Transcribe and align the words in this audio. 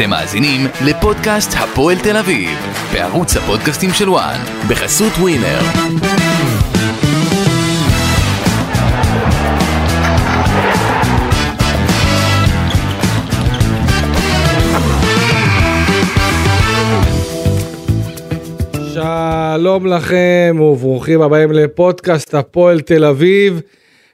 אתם 0.00 0.10
מאזינים 0.10 0.60
לפודקאסט 0.86 1.50
הפועל 1.56 1.96
תל 1.98 2.16
אביב, 2.16 2.58
בערוץ 2.92 3.36
הפודקאסטים 3.36 3.90
של 3.90 4.08
וואן, 4.08 4.40
בחסות 4.70 5.12
ווינר. 5.12 5.60
שלום 18.94 19.86
לכם 19.86 20.56
וברוכים 20.60 21.22
הבאים 21.22 21.52
לפודקאסט 21.52 22.34
הפועל 22.34 22.80
תל 22.80 23.04
אביב 23.04 23.60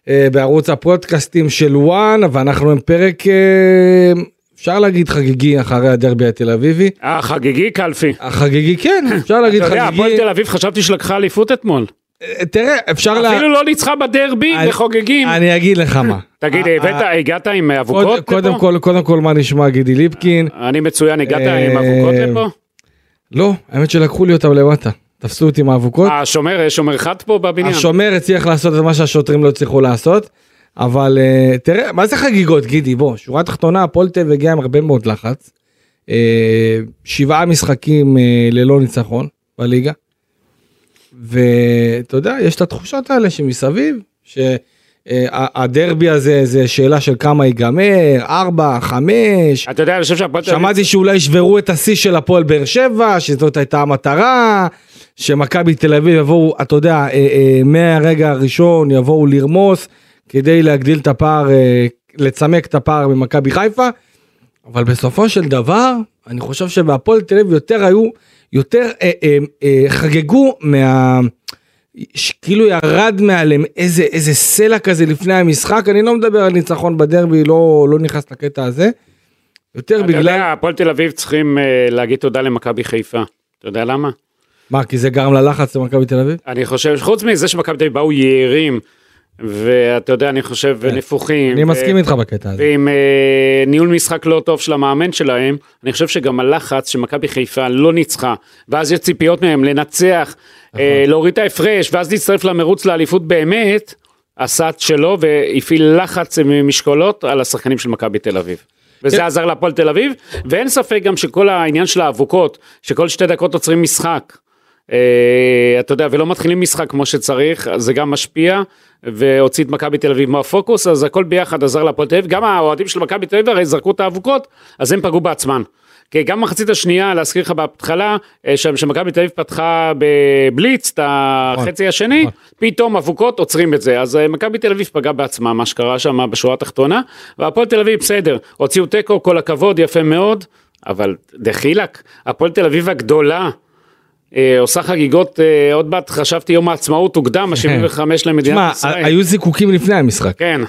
אה, 0.08 0.28
בערוץ 0.32 0.70
הפודקאסטים 0.70 1.50
של 1.50 1.76
וואן 1.76 2.20
ואנחנו 2.32 2.70
עם 2.70 2.80
פרק 2.80 3.26
אה, 3.26 4.12
אפשר 4.56 4.78
להגיד 4.78 5.08
חגיגי 5.08 5.60
אחרי 5.60 5.88
הדרבי 5.88 6.26
התל 6.26 6.50
אביבי. 6.50 6.90
אה, 7.04 7.22
חגיגי 7.22 7.70
קלפי. 7.70 8.12
החגיגי 8.20 8.76
כן 8.76 9.04
אפשר 9.22 9.40
להגיד 9.40 9.62
אתה 9.62 9.72
יודע, 9.72 9.84
הפועל 9.84 10.08
חגיגי. 10.08 10.22
תל 10.22 10.28
אביב 10.28 10.48
חשבתי 10.48 10.82
שלקחה 10.82 11.16
אליפות 11.16 11.52
אתמול. 11.52 11.86
אה, 12.22 12.46
תראה 12.46 12.76
אפשר 12.90 13.20
לה... 13.20 13.36
אפילו 13.36 13.52
לא 13.52 13.64
ניצחה 13.64 13.96
בדרבי 13.96 14.54
וחוגגים. 14.68 15.28
אני 15.28 15.56
אגיד 15.56 15.78
לך 15.78 15.96
מה. 15.96 16.18
תגיד, 16.38 16.66
אה, 16.68 16.76
הבאת, 16.76 16.94
אה, 17.02 17.18
הגעת 17.18 17.46
עם 17.46 17.70
אבוקות 17.70 18.24
קודם 18.24 18.50
לפה? 18.50 18.60
כל 18.60 18.78
קודם 18.80 19.02
כל 19.02 19.20
מה 19.20 19.32
נשמע 19.32 19.68
גידי 19.68 19.94
ליפקין. 19.94 20.48
אני 20.68 20.80
מצוין, 20.80 21.20
הגעת 21.20 21.40
אה, 21.40 21.70
עם 21.70 21.76
אבוקות 21.78 22.14
לפה? 22.14 22.46
לא 23.32 23.52
האמת 23.72 23.90
שלקחו 23.90 24.24
לי 24.24 24.32
אותם 24.32 24.52
למטה. 24.52 24.90
תפסו 25.18 25.46
אותי 25.46 25.60
עם 25.60 25.70
האבוקות. 25.70 26.10
אה, 26.10 26.20
השומר, 26.20 26.60
יש 26.60 26.76
שומר 26.76 26.94
אחד 26.94 27.22
פה 27.22 27.38
בבניין. 27.38 27.74
השומר 27.74 28.12
הצליח 28.16 28.46
לעשות 28.46 28.74
את 28.74 28.78
מה 28.78 28.94
שהשוטרים 28.94 29.44
לא 29.44 29.48
הצליחו 29.48 29.80
לעשות. 29.80 30.30
אבל 30.76 31.18
uh, 31.18 31.58
תראה 31.58 31.92
מה 31.92 32.06
זה 32.06 32.16
חגיגות 32.16 32.66
גידי 32.66 32.94
בוא 32.94 33.16
שורה 33.16 33.42
תחתונה 33.42 33.82
הפועל 33.82 34.08
תל 34.08 34.32
הגיע 34.32 34.52
עם 34.52 34.58
הרבה 34.58 34.80
מאוד 34.80 35.06
לחץ. 35.06 35.50
Uh, 36.06 36.10
שבעה 37.04 37.46
משחקים 37.46 38.16
uh, 38.16 38.20
ללא 38.54 38.80
ניצחון 38.80 39.28
בליגה. 39.58 39.92
ואתה 41.22 42.16
יודע 42.16 42.36
יש 42.42 42.54
את 42.54 42.60
התחושות 42.60 43.10
האלה 43.10 43.30
שמסביב 43.30 43.96
שהדרבי 44.24 46.08
הזה 46.08 46.44
זה 46.44 46.68
שאלה 46.68 47.00
של 47.00 47.14
כמה 47.18 47.46
ייגמר 47.46 48.16
ארבע 48.20 48.78
חמש. 48.80 49.68
אתה 49.70 49.82
יודע, 49.82 49.94
אני 49.94 50.02
חושב 50.02 50.16
שהפועל 50.16 50.44
תל 50.44 50.50
אביב... 50.50 50.60
שמעתי 50.60 50.84
שאולי 50.84 51.16
ישברו 51.16 51.58
את 51.58 51.70
השיא 51.70 51.94
של 51.94 52.16
הפועל 52.16 52.42
באר 52.42 52.64
שבע, 52.64 53.20
שזאת 53.20 53.56
הייתה 53.56 53.82
המטרה, 53.82 54.66
שמכבי 55.16 55.74
תל 55.74 55.94
אביב 55.94 56.14
יבואו, 56.14 56.56
אתה 56.62 56.74
יודע, 56.74 56.94
אה, 56.94 57.08
אה, 57.12 57.60
מהרגע 57.64 58.30
הראשון 58.30 58.90
יבואו 58.90 59.26
לרמוס, 59.26 59.88
כדי 60.28 60.62
להגדיל 60.62 60.98
את 60.98 61.06
הפער, 61.06 61.50
אה, 61.50 61.86
לצמק 62.18 62.66
את 62.66 62.74
הפער 62.74 63.08
ממכבי 63.08 63.50
חיפה, 63.50 63.88
אבל 64.66 64.84
בסופו 64.84 65.28
של 65.28 65.44
דבר, 65.44 65.96
אני 66.26 66.40
חושב 66.40 66.68
שבהפועל 66.68 67.20
תל 67.20 67.38
אביב 67.38 67.52
יותר 67.52 67.84
היו, 67.84 68.04
יותר 68.52 68.88
אה, 69.02 69.10
אה, 69.22 69.38
אה, 69.62 69.84
חגגו 69.88 70.58
מה... 70.60 71.20
כאילו 72.42 72.66
ירד 72.66 73.20
מעליהם 73.20 73.64
איזה 73.76 74.02
איזה 74.02 74.34
סלע 74.34 74.78
כזה 74.78 75.06
לפני 75.06 75.34
המשחק 75.34 75.88
אני 75.88 76.02
לא 76.02 76.16
מדבר 76.16 76.40
על 76.40 76.52
ניצחון 76.52 76.96
בדרבי 76.96 77.44
לא 77.44 77.86
לא 77.90 77.98
נכנס 77.98 78.30
לקטע 78.30 78.64
הזה. 78.64 78.90
יותר 79.74 79.96
אתה 79.96 80.06
בגלל 80.06 80.18
יודע, 80.18 80.52
הפועל 80.52 80.74
תל 80.74 80.88
אביב 80.88 81.10
צריכים 81.10 81.58
אה, 81.58 81.86
להגיד 81.90 82.18
תודה 82.18 82.40
למכבי 82.40 82.84
חיפה. 82.84 83.22
אתה 83.58 83.68
יודע 83.68 83.84
למה? 83.84 84.10
מה 84.70 84.84
כי 84.84 84.98
זה 84.98 85.10
גרם 85.10 85.34
ללחץ 85.34 85.76
למכבי 85.76 86.06
תל 86.06 86.18
אביב? 86.18 86.36
אני 86.46 86.66
חושב, 86.66 86.96
חוץ 86.98 87.22
מזה 87.22 87.48
שמכבי 87.48 87.76
תל 87.76 87.84
אביב 87.84 87.94
באו 87.94 88.12
יעירים, 88.12 88.80
ואתה 89.38 90.12
יודע, 90.12 90.28
אני 90.28 90.42
חושב, 90.42 90.78
נפוחים. 90.92 91.52
אני 91.52 91.64
ו- 91.64 91.66
מסכים 91.66 91.96
איתך 91.96 92.12
בקטע 92.12 92.50
הזה. 92.50 92.62
ועם 92.62 92.88
אה, 92.88 93.64
ניהול 93.66 93.88
משחק 93.88 94.26
לא 94.26 94.42
טוב 94.46 94.60
של 94.60 94.72
המאמן 94.72 95.12
שלהם, 95.12 95.56
אני 95.84 95.92
חושב 95.92 96.08
שגם 96.08 96.40
הלחץ 96.40 96.88
שמכבי 96.88 97.28
חיפה 97.28 97.68
לא 97.68 97.92
ניצחה, 97.92 98.34
ואז 98.68 98.92
יש 98.92 98.98
ציפיות 98.98 99.42
מהם 99.42 99.64
לנצח, 99.64 100.36
אה, 100.78 101.04
להוריד 101.06 101.32
את 101.32 101.38
ההפרש, 101.38 101.90
ואז 101.92 102.12
להצטרף 102.12 102.44
למרוץ 102.44 102.84
לאליפות 102.84 103.28
באמת, 103.28 103.94
עשה 104.36 104.68
את 104.68 104.80
שלו 104.80 105.18
והפעיל 105.20 105.96
לחץ 106.02 106.38
משקולות 106.38 107.24
על 107.24 107.40
השחקנים 107.40 107.78
של 107.78 107.88
מכבי 107.88 108.18
תל 108.18 108.38
אביב. 108.38 108.62
וזה 109.02 109.26
עזר 109.26 109.46
להפועל 109.46 109.72
תל 109.72 109.88
אביב, 109.88 110.12
ואין 110.44 110.68
ספק 110.68 111.00
גם 111.02 111.16
שכל 111.16 111.48
העניין 111.48 111.86
של 111.86 112.00
האבוקות, 112.00 112.58
שכל 112.82 113.08
שתי 113.08 113.26
דקות 113.26 113.54
עוצרים 113.54 113.82
משחק, 113.82 114.36
אה, 114.92 115.76
אתה 115.80 115.92
יודע, 115.92 116.08
ולא 116.10 116.26
מתחילים 116.26 116.60
משחק 116.60 116.90
כמו 116.90 117.06
שצריך, 117.06 117.68
זה 117.76 117.92
גם 117.92 118.10
משפיע, 118.10 118.62
והוציא 119.02 119.64
את 119.64 119.70
מכבי 119.70 119.98
תל 119.98 120.10
אביב 120.10 120.30
מהפוקוס, 120.30 120.86
אז 120.86 121.02
הכל 121.02 121.24
ביחד 121.24 121.64
עזר 121.64 121.82
להפועל 121.82 122.08
תל 122.08 122.16
אביב, 122.16 122.26
גם 122.30 122.44
האוהדים 122.44 122.88
של 122.88 123.00
מכבי 123.00 123.26
תל 123.26 123.36
אביב 123.36 123.48
הרי 123.48 123.66
זרקו 123.66 123.90
את 123.90 124.00
האבוקות, 124.00 124.48
אז 124.78 124.92
הם 124.92 125.00
פגעו 125.00 125.20
בעצמם. 125.20 125.62
כי 126.10 126.22
גם 126.22 126.40
מחצית 126.40 126.70
השנייה, 126.70 127.14
להזכיר 127.14 127.42
לך 127.42 127.50
בהתחלה, 127.50 128.16
אה, 128.46 128.56
שמכבי 128.56 129.12
תל 129.12 129.20
אביב 129.20 129.30
פתחה 129.34 129.92
בבליץ 129.98 130.92
את 130.94 131.00
החצי 131.02 131.88
השני, 131.88 132.20
נכון. 132.20 132.32
פתאום 132.58 132.96
אבוקות 132.96 133.38
עוצרים 133.38 133.74
את 133.74 133.82
זה, 133.82 134.00
אז 134.00 134.16
אה, 134.16 134.28
מכבי 134.28 134.58
תל 134.58 134.70
אביב 134.70 134.90
פגע 134.92 135.12
בעצמה, 135.12 135.52
מה 135.52 135.66
שקרה 135.66 135.98
שם 135.98 136.30
בשורה 136.30 136.54
התחתונה, 136.54 137.00
והפועל 137.38 137.66
תל 137.66 137.80
אביב 137.80 138.00
בסדר, 138.00 138.36
הוציאו 138.56 138.86
תיקו, 138.86 139.22
כל 139.22 139.38
הכבוד, 139.38 139.78
יפה 139.78 140.02
מאוד, 140.02 140.44
אבל 140.86 141.16
דחילק, 141.34 142.02
הפועל 142.26 142.50
תל 142.50 142.64
אביב 142.64 142.88
הגדולה, 142.88 143.50
עושה 144.60 144.82
חגיגות, 144.82 145.40
אה, 145.40 145.74
עוד 145.74 145.90
מעט 145.90 146.10
חשבתי 146.10 146.52
יום 146.52 146.68
העצמאות 146.68 147.16
הוקדם, 147.16 147.52
ה-75 147.52 148.00
למדינת 148.26 148.56
תשמע, 148.56 148.70
ישראל. 148.72 149.04
היו 149.04 149.22
זיקוקים 149.22 149.72
לפני 149.72 149.94
המשחק. 149.94 150.38
כן, 150.38 150.60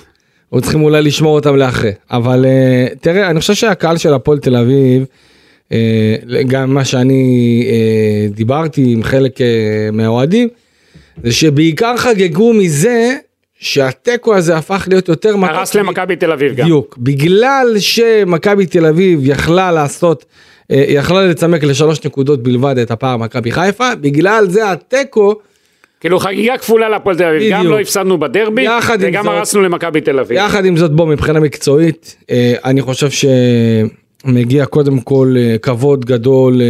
היו 0.51 0.61
צריכים 0.61 0.83
אולי 0.83 1.01
לשמור 1.01 1.35
אותם 1.35 1.55
לאחרי. 1.55 1.91
אבל 2.11 2.45
אה, 2.45 2.87
תראה, 3.01 3.29
אני 3.29 3.39
חושב 3.39 3.53
שהקהל 3.53 3.97
של 3.97 4.13
הפועל 4.13 4.39
תל 4.39 4.55
אביב, 4.55 5.05
אה, 5.71 6.15
גם 6.47 6.73
מה 6.73 6.85
שאני 6.85 7.63
אה, 7.69 8.27
דיברתי 8.29 8.83
עם 8.87 9.03
חלק 9.03 9.41
אה, 9.41 9.89
מהאוהדים, 9.93 10.49
זה 11.23 11.31
שבעיקר 11.31 11.97
חגגו 11.97 12.53
מזה 12.53 13.15
שהתיקו 13.59 14.35
הזה 14.35 14.57
הפך 14.57 14.87
להיות 14.89 15.09
יותר 15.09 15.37
מכות. 15.37 15.55
הרס 15.55 15.75
למכבי 15.75 16.15
תל 16.15 16.31
אביב 16.31 16.55
גם. 16.55 16.63
בדיוק. 16.63 16.97
בגלל 16.97 17.75
שמכבי 17.79 18.65
תל 18.65 18.85
אביב 18.85 19.19
יכלה 19.23 19.71
לעשות, 19.71 20.25
אה, 20.71 20.85
יכלה 20.87 21.25
לצמק 21.27 21.63
לשלוש 21.63 22.05
נקודות 22.05 22.43
בלבד 22.43 22.77
את 22.77 22.91
הפער 22.91 23.17
מכבי 23.17 23.51
חיפה, 23.51 23.95
בגלל 24.01 24.45
זה 24.49 24.71
התיקו, 24.71 25.35
כאילו 25.99 26.19
חגיגה 26.19 26.57
כפולה 26.57 26.89
להפועל 26.89 27.17
תל 27.17 27.23
אביב, 27.23 27.51
גם. 27.53 27.67
לא 27.67 27.79
הפסדנו 27.79 28.19
בדרבי, 28.19 28.65
וגם 28.99 29.23
זאת- 29.23 29.33
הרסנו 29.33 29.61
למכבי 29.61 30.01
תל 30.01 30.19
אביב. 30.19 30.37
יחד 30.37 30.65
עם 30.65 30.77
זאת 30.77 30.91
בוא 30.91 31.05
מבחינה 31.07 31.39
מקצועית, 31.39 32.15
אה, 32.31 32.53
אני 32.65 32.81
חושב 32.81 33.07
שמגיע 34.25 34.65
קודם 34.65 34.99
כל 34.99 35.35
אה, 35.37 35.57
כבוד 35.57 36.05
גדול 36.05 36.61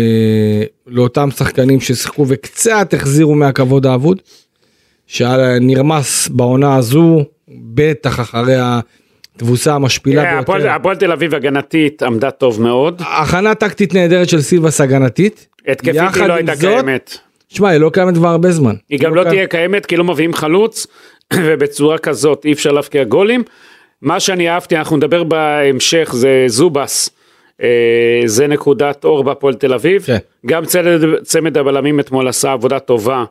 לאותם 0.87 1.29
שחקנים 1.31 1.79
ששיחקו 1.79 2.25
וקצת 2.27 2.93
החזירו 2.93 3.35
מהכבוד 3.35 3.85
האבוד, 3.85 4.21
שנרמס 5.07 6.27
בעונה 6.27 6.75
הזו, 6.75 7.23
בטח 7.73 8.19
אחרי 8.19 8.55
התבוסה 9.37 9.73
המשפילה 9.75 10.23
אה, 10.23 10.39
הפועל- 10.39 10.61
ביותר. 10.61 10.75
הפועל 10.75 10.95
תל 10.95 11.11
אביב 11.11 11.35
הגנתית 11.35 12.03
עמדה 12.03 12.31
טוב 12.31 12.61
מאוד, 12.61 13.01
הכנה 13.05 13.55
טקטית 13.55 13.93
נהדרת 13.93 14.29
של 14.29 14.41
סילבס 14.41 14.81
הגנתית. 14.81 15.47
התקפית 15.67 15.95
היא 16.15 16.27
לא 16.27 16.33
הייתה 16.33 16.55
זאת, 16.55 16.61
קיימת. 16.85 17.17
שמע, 17.49 17.69
היא 17.69 17.79
לא 17.79 17.89
קיימת 17.93 18.15
כבר 18.15 18.27
הרבה 18.27 18.51
זמן. 18.51 18.73
היא 18.89 18.99
גם 18.99 19.15
לא 19.15 19.21
קיימת- 19.21 19.33
תהיה 19.35 19.47
קיימת 19.47 19.85
כי 19.85 19.95
לא 19.97 20.03
מביאים 20.03 20.33
חלוץ, 20.33 20.87
ובצורה 21.45 21.97
כזאת 21.97 22.45
אי 22.45 22.53
אפשר 22.53 22.71
להבקיע 22.71 23.03
גולים. 23.03 23.43
מה 24.01 24.19
שאני 24.19 24.49
אהבתי, 24.49 24.77
אנחנו 24.77 24.97
נדבר 24.97 25.23
בהמשך, 25.23 26.09
זה 26.13 26.43
זובס. 26.47 27.09
אה, 27.63 27.67
זה 28.25 28.47
נקודת 28.47 29.03
אור 29.05 29.23
בהפועל 29.23 29.53
תל 29.53 29.73
אביב. 29.73 30.01
כן. 30.05 30.17
גם 30.45 30.65
צמד, 30.65 30.85
צמד 31.23 31.57
הבלמים 31.57 31.99
אתמול 31.99 32.27
עשה 32.27 32.51
עבודה 32.51 32.79
טובה 32.79 33.23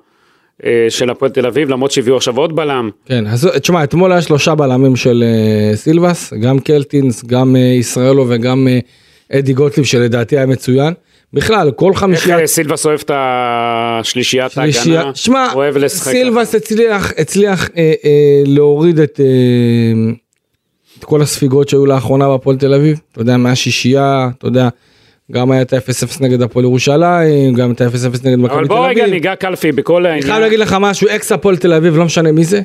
של 0.88 1.10
הפועל 1.10 1.30
תל 1.30 1.46
אביב, 1.46 1.68
למרות 1.70 1.90
שהביאו 1.90 2.16
עכשיו 2.16 2.36
עוד 2.36 2.56
בלם. 2.56 2.90
כן, 3.06 3.26
אז 3.26 3.48
תשמע, 3.62 3.84
אתמול 3.84 4.12
היה 4.12 4.22
שלושה 4.22 4.54
בלמים 4.54 4.96
של 4.96 5.24
אה, 5.26 5.76
סילבס, 5.76 6.32
גם 6.40 6.58
קלטינס, 6.58 7.24
גם 7.24 7.56
אה, 7.56 7.60
ישראלו 7.60 8.26
וגם 8.28 8.68
אה, 8.68 8.78
אדי 9.38 9.52
גוטליב 9.52 9.86
שלדעתי 9.86 10.36
היה 10.36 10.46
מצוין. 10.46 10.94
בכלל, 11.32 11.70
כל 11.76 11.90
איך 11.90 11.98
חמישייה... 12.00 12.40
אה, 12.40 12.46
סילבס 12.46 12.86
אוהב 12.86 13.00
את 13.04 13.10
השלישיית 13.14 14.52
שלישייה- 14.52 14.98
ההגנה, 14.98 15.14
שמע, 15.14 15.52
אוהב 15.54 15.76
לשחק. 15.76 16.10
סילבס 16.12 16.54
הצליח, 16.54 17.12
הצליח 17.18 17.68
אה, 17.76 17.92
אה, 18.04 18.42
להוריד 18.46 18.98
את, 18.98 19.20
אה, 19.20 20.12
את 20.98 21.04
כל 21.04 21.22
הספיגות 21.22 21.68
שהיו 21.68 21.86
לאחרונה 21.86 22.28
בהפועל 22.28 22.56
תל 22.56 22.74
אביב. 22.74 23.00
אתה 23.12 23.20
יודע, 23.20 23.36
מהשישייה, 23.36 24.28
אתה 24.38 24.46
יודע, 24.46 24.68
גם 25.32 25.50
היה 25.50 25.62
את 25.62 25.72
ה-0-0 25.72 26.16
נגד 26.20 26.42
הפועל 26.42 26.64
ירושלים, 26.64 27.54
גם 27.54 27.72
את 27.72 27.80
ה-0-0 27.80 28.18
נגד 28.24 28.36
מכבי 28.36 28.48
תל 28.48 28.52
אבל 28.52 28.56
אביב. 28.58 28.68
בוא 28.68 28.88
רגע 28.88 29.06
ניגע 29.06 29.36
קלפי 29.36 29.72
בכל 29.72 30.06
אני 30.06 30.08
העניין. 30.08 30.30
חייב 30.30 30.42
להגיד 30.42 30.58
לך 30.58 30.76
משהו, 30.80 31.08
אקס 31.10 31.32
הפועל 31.32 31.56
תל 31.56 31.72
אביב, 31.72 31.96
לא 31.96 32.04
משנה 32.04 32.32
מי 32.32 32.44
זה, 32.44 32.60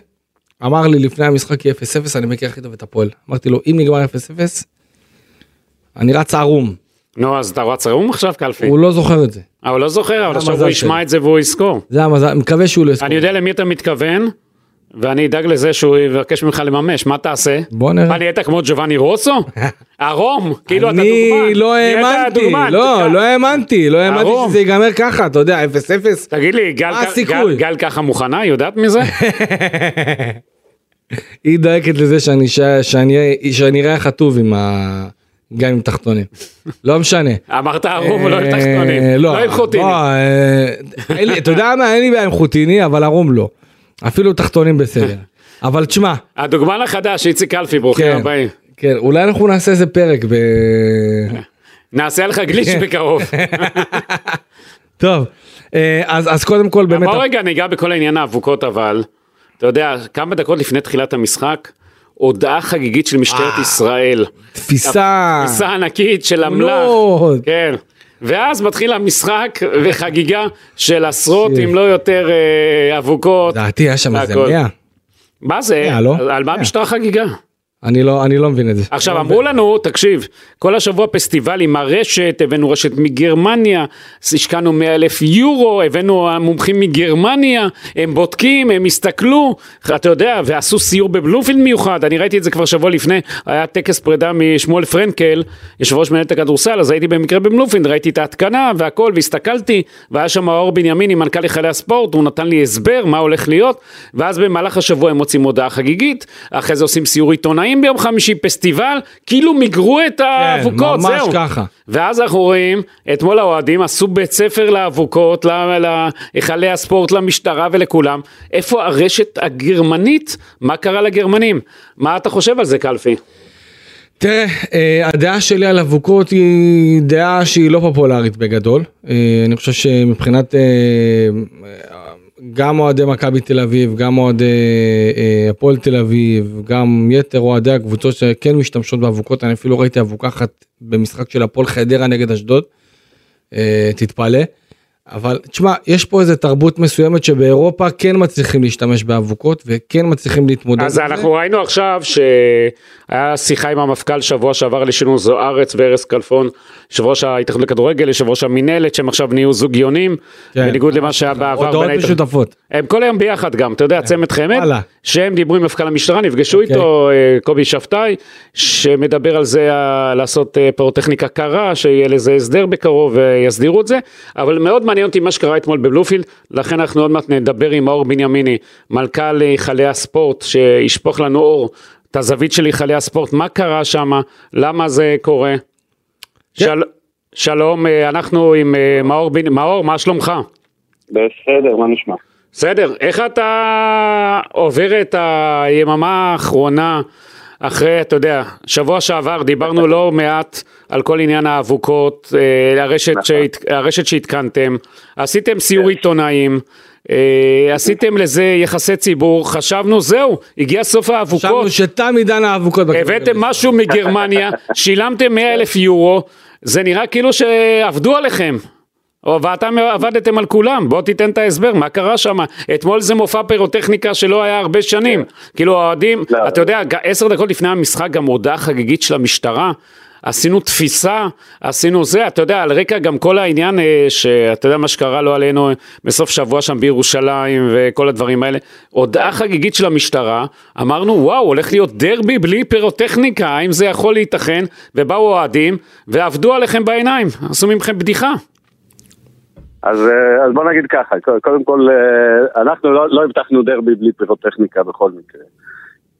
אמר 0.65 0.87
לי 0.87 0.99
לפני 0.99 1.25
המשחק 1.25 1.65
יהיה 1.65 1.73
0-0, 1.73 2.17
אני 2.17 2.25
מכיר 2.25 2.49
הכי 2.49 2.61
טוב 2.61 2.73
את 2.73 2.83
הפועל. 2.83 3.09
אמרתי 3.29 3.49
לו, 3.49 3.61
אם 3.67 3.75
נגמר 3.79 4.05
0-0, 4.05 4.07
אני 5.97 6.13
רץ 6.13 6.33
ערום. 6.33 6.75
נו, 7.17 7.39
אז 7.39 7.49
אתה 7.49 7.63
רץ 7.63 7.87
ערום 7.87 8.09
עכשיו 8.09 8.33
קלפי? 8.37 8.67
הוא 8.67 8.79
לא 8.79 8.91
זוכר 8.91 9.23
את 9.23 9.31
זה. 9.31 9.39
אבל 9.63 9.79
לא 9.79 9.89
זוכר, 9.89 10.27
אבל 10.27 10.37
עכשיו 10.37 10.61
הוא 10.61 10.69
ישמע. 10.69 11.01
את 11.01 11.09
זה 11.09 11.21
והוא 11.21 11.39
יזכור. 11.39 11.81
זה 11.89 12.03
המזל, 12.03 12.33
מקווה 12.33 12.67
שהוא 12.67 12.85
לא 12.85 12.91
יזכור. 12.91 13.07
אני 13.07 13.15
יודע 13.15 13.31
למי 13.31 13.51
אתה 13.51 13.63
מתכוון, 13.63 14.29
ואני 14.99 15.25
אדאג 15.25 15.45
לזה 15.45 15.73
שהוא 15.73 15.97
יבקש 15.97 16.43
ממך 16.43 16.61
לממש, 16.65 17.05
מה 17.05 17.17
תעשה? 17.17 17.59
בוא 17.71 17.93
נראה. 17.93 18.07
מה, 18.07 18.17
נהיית 18.17 18.39
כמו 18.39 18.61
ג'ובאני 18.63 18.97
רוסו? 18.97 19.43
ערום, 19.99 20.53
כאילו 20.67 20.89
אתה 20.89 20.97
דוגמן. 20.97 21.45
אני 21.45 21.53
לא 21.53 21.75
האמנתי, 21.75 22.51
לא. 22.71 23.07
לא 23.07 23.21
האמנתי, 23.21 23.89
לא 23.89 23.97
האמנתי. 23.97 24.29
שזה 24.49 24.59
ייגמר 24.59 24.91
ככה, 24.91 25.25
אתה 25.25 25.39
יודע, 25.39 25.63
0-0. 25.63 25.67
תגיד 26.29 26.55
לי, 26.55 26.73
גל, 27.57 27.75
ככה 27.79 28.01
מוכנה, 28.01 28.39
היא 28.39 28.51
יודעת 28.51 28.77
מזה? 28.77 29.01
היא 31.43 31.59
דואגת 31.59 31.97
לזה 31.97 32.19
שאני 33.51 33.81
אראה 33.81 33.99
חטוב 33.99 34.37
עם 34.37 34.53
ה... 34.53 35.07
גם 35.57 35.69
עם 35.69 35.81
תחתונים. 35.81 36.25
לא 36.83 36.99
משנה. 36.99 37.29
אמרת 37.49 37.85
ערום 37.85 38.23
ולא 38.23 38.39
עם 38.39 38.45
אה, 38.45 38.51
תחתונים, 38.51 39.03
לא, 39.03 39.17
לא 39.17 39.37
עם 39.37 39.51
חוטיני. 39.51 39.83
אה, 39.83 40.73
אתה 41.37 41.51
יודע 41.51 41.73
מה, 41.77 41.93
אין 41.93 42.01
לי 42.01 42.11
בעיה 42.11 42.23
עם 42.23 42.31
חוטיני, 42.31 42.85
אבל 42.85 43.03
ערום 43.03 43.31
לא. 43.31 43.49
אפילו 44.07 44.33
תחתונים 44.33 44.77
בסדר. 44.77 45.15
אבל 45.63 45.85
תשמע, 45.85 46.13
הדוגמן 46.37 46.81
החדש, 46.81 47.27
איציק 47.27 47.53
אלפי, 47.53 47.79
ברוכים 47.79 48.05
כן, 48.05 48.17
הבאים. 48.17 48.49
כן, 48.77 48.97
אולי 48.97 49.23
אנחנו 49.23 49.47
נעשה 49.47 49.71
איזה 49.71 49.85
פרק 49.87 50.25
ב... 50.25 50.35
נעשה 51.93 52.27
לך 52.27 52.39
גליץ' 52.39 52.67
כן. 52.67 52.79
בקרוב. 52.81 53.21
טוב, 54.97 55.25
אה, 55.73 56.01
אז 56.05 56.33
אז 56.33 56.43
קודם 56.43 56.69
כל 56.69 56.85
באמת, 56.85 57.09
בוא 57.09 57.23
רגע 57.23 57.41
ניגע 57.41 57.67
בכל 57.67 57.91
העניין 57.91 58.17
האבוקות 58.17 58.63
אבל. 58.63 59.03
אתה 59.57 59.67
יודע, 59.67 59.95
כמה 60.13 60.35
דקות 60.35 60.59
לפני 60.59 60.81
תחילת 60.81 61.13
המשחק, 61.13 61.71
הודעה 62.13 62.61
חגיגית 62.61 63.07
של 63.07 63.17
משטרת 63.17 63.59
ישראל. 63.61 64.25
תפיסה, 64.53 65.43
תפיסה 65.45 65.69
ענקית 65.69 66.25
של 66.25 66.43
אמל"ח. 66.43 66.69
תמונות. 66.69 67.45
כן. 67.45 67.75
ואז 68.21 68.61
מתחיל 68.61 68.93
המשחק 68.93 69.59
וחגיגה 69.83 70.45
של 70.75 71.05
עשרות. 71.05 71.51
אם 71.63 71.75
לא 71.75 71.81
יותר 71.81 72.29
אה, 72.29 72.97
אבוקות. 72.97 73.55
לדעתי 73.55 73.83
היה 73.83 73.97
שם 73.97 74.15
איזה 74.15 74.37
והכל. 74.37 74.51
100. 74.51 74.67
מה 75.41 75.61
זה? 75.61 75.89
לא? 76.01 76.15
על 76.31 76.43
מה. 76.43 76.57
משטר 76.57 76.85
חגיגה? 76.85 77.23
אני 77.83 78.03
לא 78.03 78.25
אני 78.25 78.37
לא 78.37 78.49
מבין 78.49 78.69
את 78.69 78.75
זה. 78.75 78.83
עכשיו 78.91 79.19
אמרו 79.19 79.41
לנו, 79.41 79.77
תקשיב, 79.77 80.27
כל 80.59 80.75
השבוע 80.75 81.07
פסטיבלים, 81.07 81.75
הרשת, 81.75 82.41
הבאנו 82.43 82.69
רשת 82.69 82.91
מגרמניה, 82.97 83.85
השקענו 84.23 84.73
100 84.73 84.95
אלף 84.95 85.21
יורו, 85.21 85.81
הבאנו 85.81 86.29
מומחים 86.39 86.79
מגרמניה, 86.79 87.67
הם 87.95 88.13
בודקים, 88.13 88.71
הם 88.71 88.85
הסתכלו, 88.85 89.55
אתה 89.95 90.09
יודע, 90.09 90.41
ועשו 90.45 90.79
סיור 90.79 91.09
בבלומפילד 91.09 91.59
מיוחד, 91.59 92.05
אני 92.05 92.17
ראיתי 92.17 92.37
את 92.37 92.43
זה 92.43 92.51
כבר 92.51 92.65
שבוע 92.65 92.89
לפני, 92.89 93.19
היה 93.45 93.67
טקס 93.67 93.99
פרידה 93.99 94.31
משמואל 94.33 94.85
פרנקל, 94.85 95.43
יושב 95.79 95.95
ראש 95.95 96.11
מנהלת 96.11 96.31
הכדורסל, 96.31 96.79
אז 96.79 96.91
הייתי 96.91 97.07
במקרה 97.07 97.39
בבלומפילד, 97.39 97.87
ראיתי 97.87 98.09
את 98.09 98.17
ההתקנה 98.17 98.71
והכל, 98.77 99.11
והסתכלתי, 99.15 99.81
והיה 100.11 100.29
שם 100.29 100.49
אור 100.49 100.71
בנימיני, 100.71 101.15
מנכ"ל 101.15 101.43
היכלי 101.43 101.67
הספורט, 101.67 102.13
הוא 102.13 102.23
נתן 102.23 102.47
לי 102.47 102.63
הסבר 102.63 103.05
מה 103.05 103.17
הולך 103.17 103.47
להיות, 103.47 103.79
ואז 104.13 104.39
במהלך 104.39 104.77
השבוע 104.77 105.11
הם 105.11 105.17
מוצאים 105.17 105.43
הודעה 105.43 105.69
חגיגית, 105.69 106.25
אחרי 106.51 106.75
זה 106.75 106.83
עושים 106.83 107.05
סיור 107.05 107.31
עיתונאים 107.71 107.81
ביום 107.81 107.97
חמישי, 107.97 108.35
פסטיבל, 108.35 108.97
כאילו 109.25 109.53
מיגרו 109.53 109.99
את 110.07 110.19
האבוקות, 110.19 110.99
ממש 110.99 111.21
זהו. 111.21 111.31
ככה. 111.33 111.63
ואז 111.87 112.21
אנחנו 112.21 112.39
רואים, 112.39 112.81
אתמול 113.13 113.39
האוהדים 113.39 113.81
עשו 113.81 114.07
בית 114.07 114.31
ספר 114.31 114.69
לאבוקות, 114.69 115.45
להיכלי 116.33 116.69
הספורט, 116.69 117.11
למשטרה 117.11 117.67
ולכולם. 117.71 118.21
איפה 118.53 118.85
הרשת 118.85 119.37
הגרמנית? 119.41 120.37
מה 120.61 120.77
קרה 120.77 121.01
לגרמנים? 121.01 121.59
מה 121.97 122.17
אתה 122.17 122.29
חושב 122.29 122.59
על 122.59 122.65
זה, 122.65 122.77
קלפי? 122.77 123.15
תראה, 124.17 124.45
אה, 124.73 125.09
הדעה 125.13 125.41
שלי 125.41 125.65
על 125.65 125.79
אבוקות 125.79 126.29
היא 126.29 127.01
דעה 127.01 127.45
שהיא 127.45 127.71
לא 127.71 127.79
פופולרית 127.79 128.37
בגדול. 128.37 128.83
אה, 129.09 129.43
אני 129.45 129.55
חושב 129.55 129.71
שמבחינת 129.71 130.55
אה, 130.55 130.59
גם 132.53 132.79
אוהדי 132.79 133.05
מכבי 133.05 133.41
תל 133.41 133.59
אביב, 133.59 133.95
גם 133.95 134.17
אוהדי 134.17 134.45
אה, 135.17 135.47
הפועל 135.49 135.77
תל 135.77 135.95
אביב, 135.95 136.61
גם 136.65 137.09
יתר 137.11 137.39
אוהדי 137.39 137.71
הקבוצות 137.71 138.15
שכן 138.15 138.55
משתמשות 138.55 138.99
באבוקות, 138.99 139.43
אני 139.43 139.53
אפילו 139.53 139.79
ראיתי 139.79 139.99
אבוקה 139.99 140.27
אחת 140.27 140.65
במשחק 140.81 141.31
של 141.31 141.41
הפועל 141.41 141.67
חדרה 141.67 142.07
נגד 142.07 142.31
אשדוד. 142.31 142.63
אה, 143.53 143.91
תתפלא. 143.95 144.39
אבל 145.11 145.39
תשמע, 145.51 145.73
יש 145.87 146.05
פה 146.05 146.21
איזה 146.21 146.35
תרבות 146.35 146.79
מסוימת 146.79 147.23
שבאירופה 147.23 147.89
כן 147.89 148.15
מצליחים 148.19 148.63
להשתמש 148.63 149.03
באבוקות 149.03 149.63
וכן 149.65 150.05
מצליחים 150.05 150.47
להתמודד 150.47 150.83
אז 150.83 150.99
עם 150.99 151.07
זה. 151.07 151.13
אנחנו 151.13 151.33
ראינו 151.33 151.61
עכשיו 151.61 152.01
שהיה 152.03 153.37
שיחה 153.37 153.69
עם 153.69 153.79
המפכ"ל 153.79 154.21
שבוע 154.21 154.53
שעבר 154.53 154.83
לשינוי 154.83 155.17
זוארץ 155.17 155.75
וארז 155.77 156.05
כלפון, 156.05 156.49
יושב 156.91 157.05
ראש 157.05 157.23
ההתאחדות 157.23 157.63
לכדורגל, 157.63 158.07
יושב 158.07 158.29
ראש 158.29 158.43
המינהלת, 158.43 158.95
שהם 158.95 159.09
עכשיו 159.09 159.29
נהיו 159.31 159.53
זוג 159.53 159.75
יונים, 159.75 160.15
כן. 160.53 160.67
בניגוד 160.69 160.93
למה 160.93 161.13
שהיה 161.13 161.33
בעבר. 161.33 161.65
הודעות. 161.65 161.85
משותפות. 161.97 162.55
הם 162.71 162.85
כל 162.85 163.03
היום 163.03 163.17
ביחד 163.17 163.55
גם, 163.55 163.73
אתה 163.73 163.83
יודע, 163.83 164.01
צמד 164.01 164.31
חמד, 164.31 164.55
וואלה. 164.55 164.79
שהם 165.03 165.35
דיברו 165.35 165.55
עם 165.55 165.63
מפכ"ל 165.63 165.87
המשטרה, 165.87 166.21
נפגשו 166.21 166.61
אוקיי. 166.61 166.75
איתו, 166.75 167.09
אה, 167.09 167.37
קובי 167.43 167.65
שבתאי, 167.65 168.15
שמדבר 168.53 169.37
על 169.37 169.45
זה, 169.45 169.71
אה, 169.71 170.15
לעשות 170.15 170.57
אה, 170.57 170.69
פירוטכניקה 170.75 171.27
קרה, 171.27 171.75
שיהיה 171.75 172.07
לזה 172.07 172.33
הסדר 172.33 172.65
בקרוב 172.65 173.15
ויסדירו 173.15 173.81
את 173.81 173.87
זה, 173.87 173.99
אבל 174.37 174.59
מאוד 174.59 174.85
מעניין 174.85 175.00
אותי 175.03 175.19
מה 175.19 175.31
שקרה 175.31 175.57
אתמול 175.57 175.77
בבלומפילד, 175.77 176.25
לכן 176.51 176.79
אנחנו 176.79 177.01
עוד 177.01 177.11
מעט 177.11 177.29
נדבר 177.29 177.69
עם 177.69 177.85
מאור 177.85 178.05
בנימיני, 178.05 178.57
מנכ"ל 178.89 179.41
היכלי 179.41 179.85
הספורט, 179.85 180.41
שישפוך 180.41 181.19
לנו 181.19 181.39
אור, 181.39 181.69
את 182.11 182.15
הזווית 182.15 182.51
של 182.51 182.65
היכלי 182.65 182.93
הספורט, 182.93 183.33
מה 183.33 183.49
קרה 183.49 183.83
שם, 183.83 184.11
למה 184.53 184.89
זה 184.89 185.15
קורה. 185.21 185.55
כן. 186.53 186.65
של... 186.65 186.81
שלום, 187.35 187.87
אה, 187.87 188.09
אנחנו 188.09 188.53
עם 188.53 188.75
אה, 188.75 189.01
מאור 189.03 189.29
בנימיני, 189.29 189.55
מאור, 189.55 189.83
מה 189.83 189.97
שלומך? 189.97 190.31
בסדר, 191.09 191.75
מה 191.75 191.87
נשמע? 191.87 192.15
בסדר, 192.51 192.93
איך 192.99 193.19
אתה 193.25 194.39
עובר 194.51 195.01
את 195.01 195.15
היממה 195.17 196.31
האחרונה 196.31 197.01
אחרי, 197.61 198.01
אתה 198.01 198.15
יודע, 198.15 198.43
שבוע 198.65 199.01
שעבר 199.01 199.43
דיברנו 199.43 199.87
לא 199.87 200.11
מעט 200.11 200.63
על 200.89 201.01
כל 201.01 201.19
עניין 201.19 201.45
האבוקות, 201.45 202.33
אה, 202.37 202.83
הרשת, 202.83 203.11
נכון. 203.11 203.23
שהת, 203.23 203.57
הרשת 203.69 204.05
שהתקנתם, 204.05 204.75
עשיתם 205.15 205.59
סיור 205.59 205.89
עיתונאים, 205.89 206.59
אה, 207.11 207.71
עשיתם 207.73 208.17
לזה 208.17 208.43
יחסי 208.43 208.95
ציבור, 208.95 209.51
חשבנו 209.51 210.01
זהו, 210.01 210.39
הגיע 210.57 210.83
סוף 210.83 211.09
האבוקות, 211.09 211.39
חשבנו 211.39 211.69
שתם 211.69 212.13
עידן 212.17 212.43
האבוקות. 212.43 212.87
הבאתם 213.01 213.39
משהו 213.41 213.71
מגרמניה, 213.71 214.49
שילמתם 214.73 215.35
100 215.35 215.53
אלף 215.53 215.75
יורו, 215.75 216.23
זה 216.61 216.83
נראה 216.83 217.07
כאילו 217.07 217.33
שעבדו 217.33 218.15
עליכם. 218.15 218.57
ואתם 219.25 219.77
עבדתם 219.77 220.37
על 220.37 220.45
כולם, 220.45 220.89
בוא 220.89 221.01
תיתן 221.01 221.29
את 221.29 221.37
ההסבר, 221.37 221.73
מה 221.73 221.89
קרה 221.89 222.17
שם? 222.17 222.37
אתמול 222.75 223.01
זה 223.01 223.15
מופע 223.15 223.43
פירוטכניקה 223.43 224.13
שלא 224.13 224.43
היה 224.43 224.59
הרבה 224.59 224.81
שנים. 224.81 225.23
כאילו 225.55 225.81
האוהדים, 225.81 226.23
לא. 226.29 226.47
אתה 226.47 226.61
יודע, 226.61 226.81
עשר 227.03 227.27
דקות 227.27 227.49
לפני 227.49 227.67
המשחק 227.67 228.11
גם 228.11 228.25
הודעה 228.25 228.57
חגיגית 228.57 229.01
של 229.01 229.15
המשטרה. 229.15 229.71
עשינו 230.23 230.59
תפיסה, 230.59 231.27
עשינו 231.61 232.05
זה, 232.05 232.27
אתה 232.27 232.41
יודע, 232.41 232.61
על 232.61 232.71
רקע 232.71 232.99
גם 232.99 233.17
כל 233.17 233.37
העניין, 233.37 233.79
אה, 233.79 234.05
שאתה 234.09 234.67
יודע 234.67 234.77
מה 234.77 234.87
שקרה 234.87 235.21
לו 235.21 235.35
עלינו 235.35 235.69
אה, 235.69 235.73
בסוף 236.03 236.29
שבוע 236.29 236.61
שם 236.61 236.79
בירושלים 236.79 237.69
וכל 237.71 238.09
הדברים 238.09 238.43
האלה, 238.43 238.57
הודעה 238.89 239.31
חגיגית 239.31 239.75
של 239.75 239.85
המשטרה, 239.85 240.45
אמרנו 240.81 241.13
וואו, 241.13 241.45
הולך 241.45 241.71
להיות 241.71 241.97
דרבי 241.97 242.39
בלי 242.39 242.63
פירוטכניקה, 242.63 243.47
האם 243.47 243.71
זה 243.71 243.85
יכול 243.85 244.13
להיתכן? 244.13 244.65
ובאו 244.95 245.17
אוהדים 245.17 245.77
ועבדו 246.07 246.53
עליכם 246.53 246.85
בעיניים, 246.85 247.27
עשו 247.49 247.67
מכם 247.67 247.97
בדיחה. 247.97 248.33
אז, 249.83 250.07
אה, 250.07 250.45
אז 250.45 250.53
בוא 250.53 250.63
נגיד 250.63 250.85
ככה, 250.87 251.15
קודם 251.41 251.63
כל, 251.63 251.87
אה, 251.89 252.61
אנחנו 252.61 252.91
לא, 252.91 253.09
לא 253.09 253.23
הבטחנו 253.23 253.63
דרבי 253.63 253.95
בלי 253.95 254.11
פירוטכניקה 254.11 254.83
בכל 254.83 255.11
מקרה. 255.11 255.41